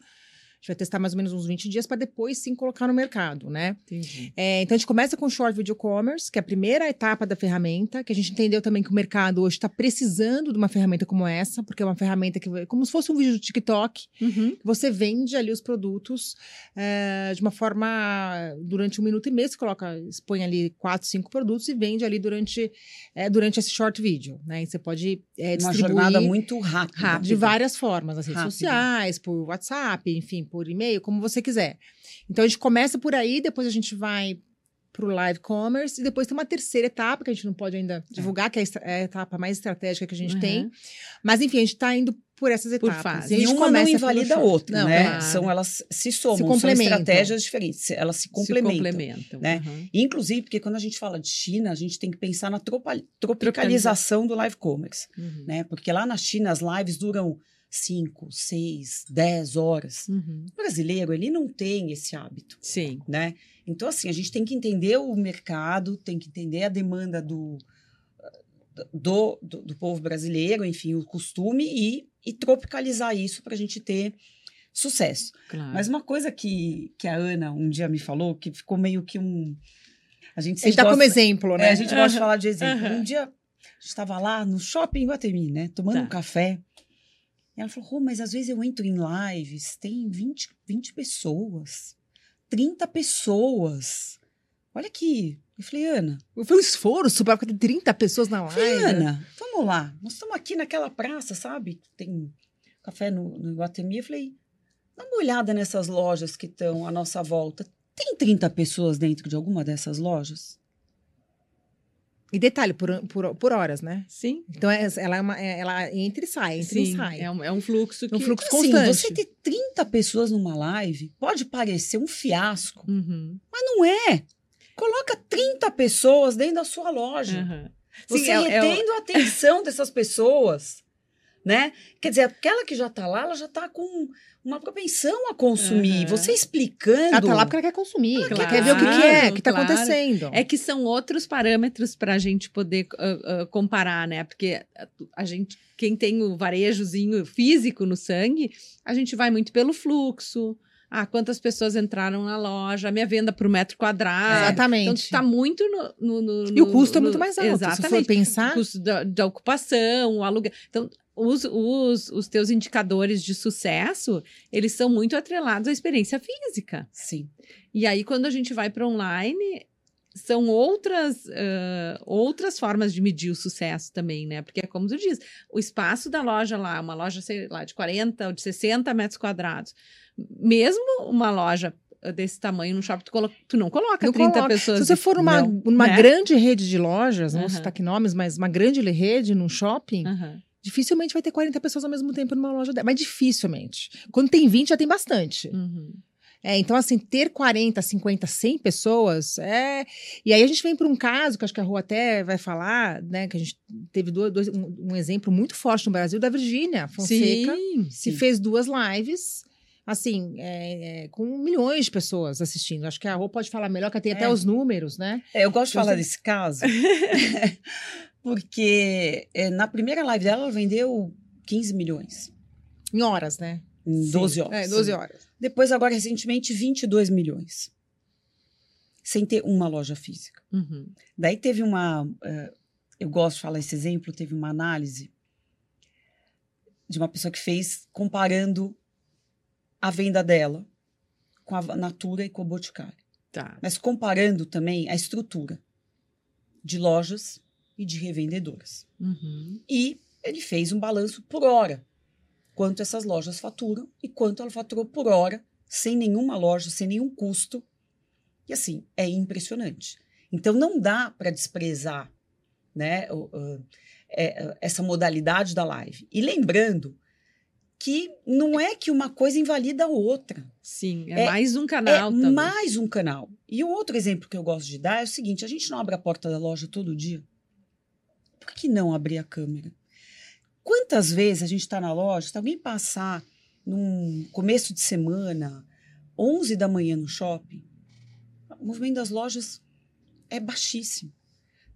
A 0.62 0.64
gente 0.64 0.68
vai 0.68 0.76
testar 0.76 1.00
mais 1.00 1.12
ou 1.12 1.16
menos 1.16 1.32
uns 1.32 1.44
20 1.44 1.68
dias 1.68 1.88
para 1.88 1.96
depois 1.96 2.38
sim 2.38 2.54
colocar 2.54 2.86
no 2.86 2.94
mercado, 2.94 3.50
né? 3.50 3.76
Entendi. 3.82 4.32
É, 4.36 4.62
então 4.62 4.76
a 4.76 4.78
gente 4.78 4.86
começa 4.86 5.16
com 5.16 5.28
short 5.28 5.56
video 5.56 5.74
commerce, 5.74 6.30
que 6.30 6.38
é 6.38 6.40
a 6.40 6.42
primeira 6.42 6.88
etapa 6.88 7.26
da 7.26 7.34
ferramenta, 7.34 8.04
que 8.04 8.12
a 8.12 8.14
gente 8.14 8.30
entendeu 8.30 8.62
também 8.62 8.80
que 8.80 8.88
o 8.88 8.94
mercado 8.94 9.42
hoje 9.42 9.56
está 9.56 9.68
precisando 9.68 10.52
de 10.52 10.58
uma 10.58 10.68
ferramenta 10.68 11.04
como 11.04 11.26
essa, 11.26 11.64
porque 11.64 11.82
é 11.82 11.86
uma 11.86 11.96
ferramenta 11.96 12.38
que 12.38 12.48
é 12.48 12.64
como 12.64 12.86
se 12.86 12.92
fosse 12.92 13.10
um 13.10 13.16
vídeo 13.16 13.32
do 13.32 13.40
TikTok, 13.40 14.06
Uhum. 14.20 14.56
você 14.62 14.88
vende 14.88 15.34
ali 15.34 15.50
os 15.50 15.60
produtos 15.60 16.36
é, 16.76 17.32
de 17.34 17.40
uma 17.42 17.50
forma 17.50 18.54
durante 18.60 19.00
um 19.00 19.04
minuto 19.04 19.28
e 19.28 19.32
meio, 19.32 19.48
você 19.48 19.56
coloca, 19.56 19.98
expõe 20.08 20.44
ali 20.44 20.70
quatro, 20.78 21.08
cinco 21.08 21.28
produtos 21.28 21.66
e 21.68 21.74
vende 21.74 22.04
ali 22.04 22.20
durante, 22.20 22.70
é, 23.16 23.28
durante 23.28 23.58
esse 23.58 23.70
short 23.70 24.00
video, 24.00 24.40
né? 24.46 24.62
E 24.62 24.66
você 24.66 24.78
pode 24.78 25.20
é, 25.36 25.50
Uma 25.54 25.56
distribuir 25.56 25.88
jornada 25.88 26.20
muito 26.20 26.56
rápida. 26.60 27.18
de 27.18 27.34
várias 27.34 27.74
formas, 27.76 28.14
nas 28.16 28.26
redes 28.28 28.42
sociais, 28.42 29.18
por 29.18 29.48
WhatsApp, 29.48 30.08
enfim, 30.16 30.44
por 30.52 30.68
e-mail, 30.68 31.00
como 31.00 31.20
você 31.20 31.40
quiser. 31.40 31.78
Então 32.30 32.44
a 32.44 32.48
gente 32.48 32.58
começa 32.58 32.98
por 32.98 33.14
aí, 33.14 33.40
depois 33.40 33.66
a 33.66 33.70
gente 33.70 33.94
vai 33.94 34.38
para 34.92 35.06
o 35.06 35.08
live 35.08 35.38
commerce 35.40 35.98
e 35.98 36.04
depois 36.04 36.26
tem 36.26 36.36
uma 36.36 36.44
terceira 36.44 36.86
etapa 36.86 37.24
que 37.24 37.30
a 37.30 37.32
gente 37.34 37.46
não 37.46 37.54
pode 37.54 37.74
ainda 37.78 38.04
divulgar, 38.10 38.50
que 38.50 38.58
é 38.58 38.64
é 38.82 38.94
a 38.96 39.02
etapa 39.04 39.38
mais 39.38 39.56
estratégica 39.56 40.06
que 40.06 40.14
a 40.14 40.18
gente 40.18 40.34
Uhum. 40.34 40.40
tem. 40.40 40.70
Mas 41.24 41.40
enfim, 41.40 41.56
a 41.56 41.60
gente 41.60 41.72
está 41.72 41.96
indo 41.96 42.14
por 42.36 42.50
essas 42.52 42.76
Por 42.78 42.90
etapas. 42.90 43.02
fase. 43.02 43.32
E 43.32 43.36
a 43.36 43.40
gente 43.40 43.52
E 43.52 43.56
uma 43.56 43.70
não 43.70 43.88
invalida 43.88 44.34
a 44.34 44.38
outra, 44.40 44.80
Não, 44.80 44.88
né? 44.88 45.04
claro. 45.04 45.22
São, 45.24 45.50
elas 45.50 45.82
se 45.90 46.12
somam, 46.12 46.38
são 46.38 46.46
complementam. 46.48 46.98
estratégias 46.98 47.42
diferentes, 47.42 47.90
elas 47.90 48.16
se 48.16 48.28
complementam. 48.28 48.70
Se 48.72 48.76
complementam. 48.92 49.40
né? 49.40 49.62
uhum. 49.64 49.88
Inclusive, 49.94 50.42
porque 50.42 50.60
quando 50.60 50.74
a 50.74 50.78
gente 50.80 50.98
fala 50.98 51.18
de 51.18 51.28
China, 51.28 51.70
a 51.70 51.74
gente 51.74 51.98
tem 51.98 52.10
que 52.10 52.18
pensar 52.18 52.50
na 52.50 52.58
tropa- 52.60 53.00
tropicalização 53.18 54.26
do 54.26 54.34
live 54.34 54.56
commerce, 54.56 55.06
Uhum. 55.16 55.44
né? 55.46 55.64
Porque 55.64 55.90
lá 55.92 56.04
na 56.04 56.16
China 56.16 56.50
as 56.50 56.60
lives 56.60 56.96
duram 56.98 57.38
5, 57.74 58.30
6, 58.30 59.06
10 59.08 59.56
horas. 59.56 60.06
Uhum. 60.06 60.44
O 60.52 60.56
brasileiro, 60.56 61.14
ele 61.14 61.30
não 61.30 61.48
tem 61.48 61.90
esse 61.90 62.14
hábito, 62.14 62.58
Sim. 62.60 63.00
né? 63.08 63.34
Então, 63.66 63.88
assim, 63.88 64.10
a 64.10 64.12
gente 64.12 64.30
tem 64.30 64.44
que 64.44 64.54
entender 64.54 64.98
o 64.98 65.16
mercado, 65.16 65.96
tem 65.96 66.18
que 66.18 66.28
entender 66.28 66.64
a 66.64 66.68
demanda 66.68 67.22
do, 67.22 67.56
do, 68.92 69.38
do, 69.42 69.62
do 69.62 69.76
povo 69.76 70.00
brasileiro, 70.02 70.64
enfim, 70.64 70.94
o 70.94 71.04
costume 71.04 71.64
e, 71.64 72.06
e 72.26 72.32
tropicalizar 72.32 73.16
isso 73.16 73.42
para 73.42 73.54
a 73.54 73.56
gente 73.56 73.80
ter 73.80 74.14
sucesso. 74.72 75.32
Claro. 75.48 75.72
Mas 75.72 75.88
uma 75.88 76.02
coisa 76.02 76.30
que, 76.30 76.92
que 76.98 77.06
a 77.08 77.14
Ana 77.16 77.52
um 77.52 77.70
dia 77.70 77.88
me 77.88 77.98
falou, 77.98 78.34
que 78.34 78.52
ficou 78.52 78.76
meio 78.76 79.02
que 79.02 79.18
um... 79.18 79.56
A 80.34 80.40
gente 80.40 80.60
sempre 80.60 80.76
dá 80.76 80.82
gosta- 80.84 80.94
como 80.96 81.02
exemplo, 81.02 81.54
é, 81.54 81.58
né? 81.58 81.70
a 81.70 81.74
gente 81.74 81.94
gosta 81.94 82.08
de 82.10 82.18
falar 82.18 82.36
de 82.36 82.48
exemplo. 82.48 82.86
aham. 82.86 82.96
Um 82.96 83.02
dia, 83.02 83.22
a 83.22 83.26
gente 83.26 83.88
estava 83.88 84.18
lá 84.18 84.44
no 84.46 84.58
shopping 84.58 85.06
Guatemi, 85.06 85.50
né? 85.50 85.68
Tomando 85.74 85.96
Tá. 85.96 86.02
um 86.02 86.08
café. 86.08 86.58
E 87.56 87.60
ela 87.60 87.68
falou, 87.68 87.88
Rô, 87.88 88.00
mas 88.00 88.20
às 88.20 88.32
vezes 88.32 88.48
eu 88.48 88.62
entro 88.62 88.84
em 88.84 88.96
lives, 88.96 89.76
tem 89.76 90.08
20, 90.08 90.48
20 90.66 90.94
pessoas, 90.94 91.96
30 92.48 92.86
pessoas. 92.88 94.18
Olha 94.74 94.86
aqui. 94.86 95.38
Eu 95.58 95.64
falei, 95.64 95.86
Ana, 95.86 96.18
Foi 96.44 96.56
um 96.56 96.60
esforço 96.60 97.24
para 97.24 97.36
ter 97.36 97.54
30 97.54 97.92
pessoas 97.94 98.28
na 98.28 98.38
eu 98.38 98.48
falei, 98.48 98.80
live. 98.80 98.96
Ana, 98.96 99.26
vamos 99.38 99.66
lá. 99.66 99.94
Nós 100.02 100.14
estamos 100.14 100.34
aqui 100.34 100.56
naquela 100.56 100.90
praça, 100.90 101.34
sabe? 101.34 101.80
Tem 101.96 102.32
café 102.82 103.10
no, 103.10 103.38
no 103.38 103.54
Guatemi. 103.54 103.98
Eu 103.98 104.04
falei, 104.04 104.34
dá 104.96 105.04
uma 105.04 105.18
olhada 105.18 105.52
nessas 105.52 105.88
lojas 105.88 106.36
que 106.36 106.46
estão 106.46 106.86
à 106.86 106.90
nossa 106.90 107.22
volta. 107.22 107.66
Tem 107.94 108.16
30 108.16 108.48
pessoas 108.50 108.98
dentro 108.98 109.28
de 109.28 109.36
alguma 109.36 109.62
dessas 109.62 109.98
lojas? 109.98 110.58
E 112.32 112.38
detalhe, 112.38 112.72
por, 112.72 113.06
por, 113.08 113.34
por 113.34 113.52
horas, 113.52 113.82
né? 113.82 114.04
Sim. 114.08 114.42
Então, 114.56 114.70
é- 114.70 114.88
ela, 114.96 115.16
é 115.16 115.20
uma, 115.20 115.38
é- 115.38 115.58
ela 115.60 115.92
entra 115.94 116.24
e 116.24 116.26
sai, 116.26 116.60
entra 116.60 116.78
e 116.80 116.86
Sim. 116.86 116.96
sai. 116.96 117.20
É 117.20 117.30
um, 117.30 117.44
é 117.44 117.52
um 117.52 117.60
fluxo 117.60 118.08
que... 118.08 118.14
Um 118.16 118.20
fluxo 118.20 118.46
Assim, 118.48 118.70
constante. 118.72 118.86
você 118.96 119.12
ter 119.12 119.30
30 119.42 119.84
pessoas 119.84 120.30
numa 120.30 120.56
live 120.56 121.12
pode 121.20 121.44
parecer 121.44 121.98
um 121.98 122.06
fiasco, 122.06 122.90
Uhum. 122.90 123.38
mas 123.52 123.62
não 123.66 123.84
é. 123.84 124.22
Coloca 124.74 125.14
30 125.28 125.70
pessoas 125.72 126.34
dentro 126.34 126.54
da 126.54 126.64
sua 126.64 126.88
loja. 126.90 127.40
Aham. 127.40 127.70
Você 128.08 128.24
Sim, 128.24 128.30
é- 128.30 128.34
é 128.54 128.60
retendo 128.62 128.92
a 128.92 128.98
atenção 128.98 129.62
dessas 129.62 129.90
pessoas, 129.90 130.81
né? 131.44 131.72
Quer 132.00 132.10
dizer, 132.10 132.22
aquela 132.22 132.64
que 132.64 132.74
já 132.74 132.86
está 132.86 133.06
lá, 133.06 133.22
ela 133.22 133.34
já 133.34 133.46
está 133.46 133.68
com 133.68 134.08
uma 134.44 134.60
propensão 134.60 135.30
a 135.30 135.34
consumir. 135.34 136.06
Aham. 136.06 136.06
Você 136.06 136.32
explicando. 136.32 137.14
Ela 137.14 137.20
tá 137.20 137.34
lá 137.34 137.44
porque 137.44 137.56
ela 137.56 137.62
quer 137.62 137.72
consumir. 137.72 138.16
Claro, 138.16 138.34
Ela 138.34 138.46
quer 138.46 138.62
ver 138.62 138.72
o 138.72 138.76
que, 138.76 138.84
que 138.84 139.02
é, 139.02 139.28
o 139.28 139.32
que 139.32 139.38
está 139.38 139.52
claro. 139.52 139.72
acontecendo. 139.72 140.30
É 140.32 140.44
que 140.44 140.58
são 140.58 140.84
outros 140.84 141.26
parâmetros 141.26 141.94
para 141.94 142.14
a 142.14 142.18
gente 142.18 142.50
poder 142.50 142.86
ah, 142.98 143.18
ah, 143.24 143.46
comparar, 143.46 144.06
né? 144.08 144.24
Porque 144.24 144.64
a 145.16 145.24
gente, 145.24 145.58
quem 145.76 145.96
tem 145.96 146.22
o 146.22 146.36
varejozinho 146.36 147.24
físico 147.24 147.86
no 147.86 147.96
sangue, 147.96 148.52
a 148.84 148.94
gente 148.94 149.14
vai 149.14 149.30
muito 149.30 149.52
pelo 149.52 149.72
fluxo. 149.72 150.56
Ah, 150.94 151.06
quantas 151.06 151.40
pessoas 151.40 151.74
entraram 151.74 152.22
na 152.22 152.36
loja, 152.36 152.88
a 152.88 152.92
minha 152.92 153.06
venda 153.06 153.32
por 153.32 153.48
metro 153.48 153.78
quadrado. 153.78 154.44
Exatamente. 154.44 154.82
Então, 154.82 154.92
está 154.94 155.22
muito 155.22 155.66
no, 155.70 155.94
no- 155.98 156.20
no- 156.22 156.48
E 156.50 156.60
o 156.60 156.66
no- 156.66 156.72
custo 156.72 156.98
é 156.98 157.00
no- 157.00 157.04
muito 157.06 157.18
mais 157.18 157.38
alto. 157.38 157.50
Se 157.50 157.58
for 157.64 157.72
Exatamente. 157.72 158.06
pensar, 158.06 158.50
O 158.50 158.54
custo 158.54 158.78
da, 158.78 159.02
da 159.02 159.24
ocupação, 159.24 160.18
o 160.18 160.22
aluguel. 160.22 160.52
Então, 160.68 160.90
os, 161.16 161.44
os, 161.44 162.10
os 162.10 162.28
teus 162.28 162.50
indicadores 162.50 163.22
de 163.22 163.34
sucesso, 163.34 164.22
eles 164.52 164.72
são 164.72 164.90
muito 164.90 165.16
atrelados 165.16 165.66
à 165.66 165.72
experiência 165.72 166.20
física. 166.20 166.86
Sim. 166.92 167.26
E 167.72 167.86
aí, 167.86 168.04
quando 168.04 168.26
a 168.26 168.30
gente 168.30 168.52
vai 168.52 168.68
para 168.68 168.86
online, 168.86 169.66
são 170.14 170.46
outras, 170.48 171.26
ah, 171.30 172.02
outras 172.04 172.58
formas 172.58 172.92
de 172.92 173.00
medir 173.00 173.30
o 173.30 173.34
sucesso 173.34 173.90
também, 173.94 174.26
né? 174.26 174.42
Porque 174.42 174.60
é 174.60 174.66
como 174.66 174.86
tu 174.86 174.96
diz, 174.98 175.18
o 175.50 175.58
espaço 175.58 176.10
da 176.10 176.20
loja 176.20 176.58
lá, 176.58 176.78
uma 176.82 176.92
loja, 176.94 177.22
sei 177.22 177.48
lá, 177.48 177.64
de 177.64 177.72
40 177.74 178.26
ou 178.26 178.32
de 178.34 178.42
60 178.42 178.92
metros 178.92 179.16
quadrados, 179.16 179.74
mesmo 180.40 180.82
uma 181.08 181.30
loja 181.30 181.74
ah, 182.02 182.10
desse 182.10 182.38
tamanho 182.40 182.74
no 182.76 182.82
shopping, 182.82 183.04
tu, 183.04 183.12
colo- 183.12 183.30
tu 183.48 183.56
não 183.56 183.70
coloca 183.70 184.04
Não 184.06 184.12
30 184.12 184.32
coloca. 184.32 184.48
pessoas. 184.54 184.78
se 184.80 184.86
você 184.86 184.96
for 184.96 185.16
numa, 185.16 185.42
não, 185.42 185.62
numa 185.64 185.86
né? 185.86 185.96
grande 185.96 186.34
rede 186.34 186.68
de 186.68 186.78
lojas, 186.78 187.32
não 187.32 187.40
vou 187.40 187.48
Aham. 187.48 187.56
citar 187.56 187.68
aqui 187.68 187.82
nomes, 187.82 188.12
mas 188.14 188.36
uma 188.36 188.48
grande 188.48 188.80
rede 188.90 189.34
num 189.34 189.48
shopping, 189.48 190.06
Aham. 190.06 190.42
dificilmente 190.62 191.12
vai 191.14 191.22
ter 191.22 191.30
40 191.32 191.60
pessoas 191.60 191.84
ao 191.84 191.90
mesmo 191.90 192.12
tempo 192.12 192.34
numa 192.34 192.52
loja 192.52 192.72
dela. 192.72 192.84
Mas 192.84 192.96
dificilmente. 192.96 193.90
Quando 194.10 194.28
tem 194.28 194.48
20, 194.48 194.68
já 194.70 194.76
tem 194.76 194.86
bastante. 194.86 195.48
Uhum. 195.48 195.92
É, 196.44 196.58
então, 196.58 196.74
assim, 196.74 196.98
ter 196.98 197.30
40, 197.30 197.80
50, 197.80 198.26
100 198.26 198.58
pessoas 198.58 199.38
é. 199.38 199.84
E 200.26 200.32
aí 200.32 200.42
a 200.42 200.46
gente 200.48 200.60
vem 200.60 200.74
para 200.74 200.88
um 200.88 200.96
caso 200.96 201.38
que 201.38 201.44
acho 201.44 201.54
que 201.54 201.60
a 201.60 201.62
Rua 201.62 201.78
até 201.78 202.24
vai 202.24 202.36
falar, 202.36 203.00
né? 203.00 203.28
Que 203.28 203.36
a 203.36 203.40
gente 203.40 203.56
teve 203.92 204.10
dois, 204.10 204.32
dois- 204.32 204.48
um, 204.48 204.88
um 204.90 204.96
exemplo 204.96 205.32
muito 205.32 205.54
forte 205.54 205.86
no 205.86 205.92
Brasil 205.92 206.18
da 206.18 206.28
Virgínia 206.28 206.88
Fonseca, 206.88 207.54
Sim, 207.54 207.84
que 207.84 207.90
sim. 207.92 208.12
fez 208.16 208.40
duas 208.40 208.66
lives. 208.66 209.44
Assim, 209.84 210.36
é, 210.38 211.04
é, 211.04 211.08
com 211.08 211.24
milhões 211.38 211.86
de 211.86 211.90
pessoas 211.90 212.40
assistindo. 212.40 212.84
Acho 212.84 213.00
que 213.00 213.08
a 213.08 213.14
Rô 213.16 213.28
pode 213.28 213.50
falar 213.50 213.68
melhor, 213.68 213.90
que 213.90 214.00
tem 214.00 214.12
até 214.12 214.24
É. 214.26 214.28
os 214.28 214.44
números, 214.44 214.96
né? 214.96 215.22
É, 215.34 215.44
eu 215.44 215.50
gosto 215.50 215.72
de 215.72 215.78
falar 215.78 215.96
desse 215.96 216.20
caso, 216.22 216.60
porque 218.22 219.28
é, 219.34 219.50
na 219.50 219.66
primeira 219.66 220.02
live 220.04 220.24
dela, 220.24 220.42
ela 220.44 220.52
vendeu 220.52 221.12
15 221.46 221.74
milhões 221.74 222.32
Em 222.92 223.02
horas, 223.02 223.38
né? 223.38 223.60
em 223.84 224.04
Sim. 224.04 224.10
12 224.12 224.40
horas. 224.40 224.66
É, 224.66 224.68
12 224.68 224.92
horas. 224.92 225.20
Depois, 225.40 225.72
agora, 225.72 225.92
recentemente, 225.92 226.52
22 226.52 227.10
milhões. 227.10 227.72
Sem 229.02 229.26
ter 229.26 229.42
uma 229.42 229.66
loja 229.66 229.96
física. 229.96 230.40
Uhum. 230.52 230.86
Daí 231.18 231.36
teve 231.36 231.60
uma. 231.64 232.08
eh, 232.22 232.52
eu 233.00 233.08
gosto 233.10 233.34
de 233.36 233.42
falar 233.42 233.58
esse 233.58 233.74
exemplo, 233.74 234.12
teve 234.12 234.32
uma 234.32 234.50
análise 234.50 235.10
de 236.88 236.98
uma 236.98 237.08
pessoa 237.08 237.32
que 237.32 237.38
fez 237.40 237.88
comparando 237.92 238.76
a 239.82 239.90
venda 239.90 240.22
dela 240.22 240.64
com 241.44 241.56
a 241.56 241.76
Natura 241.76 242.24
e 242.24 242.30
com 242.30 242.42
o 242.42 242.44
Boticário. 242.44 243.02
Tá. 243.32 243.58
Mas 243.60 243.76
comparando 243.76 244.46
também 244.46 244.88
a 244.88 244.94
estrutura 244.94 245.60
de 246.62 246.78
lojas 246.78 247.40
e 247.76 247.84
de 247.84 247.98
revendedoras. 247.98 248.86
Uhum. 249.00 249.60
E 249.68 250.00
ele 250.22 250.40
fez 250.40 250.70
um 250.70 250.78
balanço 250.78 251.20
por 251.22 251.42
hora. 251.42 251.84
Quanto 252.54 252.80
essas 252.80 253.04
lojas 253.04 253.40
faturam 253.40 253.88
e 254.00 254.08
quanto 254.08 254.42
ela 254.42 254.50
faturou 254.50 254.84
por 254.84 255.08
hora, 255.08 255.44
sem 255.66 255.96
nenhuma 255.96 256.36
loja, 256.36 256.70
sem 256.70 256.86
nenhum 256.86 257.12
custo. 257.12 257.62
E 258.48 258.52
assim, 258.52 258.84
é 258.96 259.08
impressionante. 259.08 259.98
Então 260.30 260.52
não 260.52 260.78
dá 260.78 261.10
para 261.10 261.30
desprezar 261.30 262.12
né, 262.74 263.08
é, 264.10 264.56
essa 264.60 264.82
modalidade 264.82 265.54
da 265.54 265.64
live. 265.64 266.06
E 266.12 266.20
lembrando 266.20 266.96
que 267.82 268.10
não 268.24 268.60
é 268.60 268.76
que 268.76 268.92
uma 268.92 269.10
coisa 269.10 269.38
invalida 269.40 269.84
a 269.84 269.88
outra. 269.88 270.46
Sim, 270.62 271.06
é, 271.10 271.22
É- 271.22 271.26
mais 271.26 271.56
um 271.56 271.64
É 271.64 271.66
canal 271.66 272.12
também. 272.12 272.32
mais 272.32 272.76
um 272.76 272.86
canal. 272.86 273.28
E 273.48 273.64
um 273.64 273.70
outro 273.70 273.96
exemplo 273.96 274.28
que 274.28 274.36
eu 274.36 274.42
gosto 274.42 274.68
de 274.68 274.78
dar 274.78 275.00
é 275.00 275.04
o 275.04 275.06
seguinte: 275.08 275.44
a 275.44 275.48
gente 275.48 275.68
não 275.68 275.78
abre 275.80 275.94
a 275.94 275.98
porta 275.98 276.30
da 276.30 276.38
loja 276.38 276.68
todo 276.68 276.94
dia. 276.94 277.20
Por 278.38 278.54
que 278.54 278.68
não 278.68 278.94
abrir 278.94 279.18
a 279.18 279.24
câmera? 279.24 279.72
Quantas 280.62 281.10
vezes 281.10 281.42
a 281.42 281.46
gente 281.46 281.62
está 281.62 281.80
na 281.80 281.92
loja, 281.92 282.28
se 282.28 282.36
alguém 282.36 282.56
passar 282.56 283.24
num 283.66 284.28
começo 284.30 284.72
de 284.72 284.80
semana, 284.80 285.66
11 286.16 286.54
da 286.54 286.68
manhã 286.68 286.96
no 286.96 287.08
shopping, 287.08 287.64
o 288.60 288.64
movimento 288.64 288.94
das 288.94 289.10
lojas 289.10 289.60
é 290.30 290.38
baixíssimo. 290.38 291.12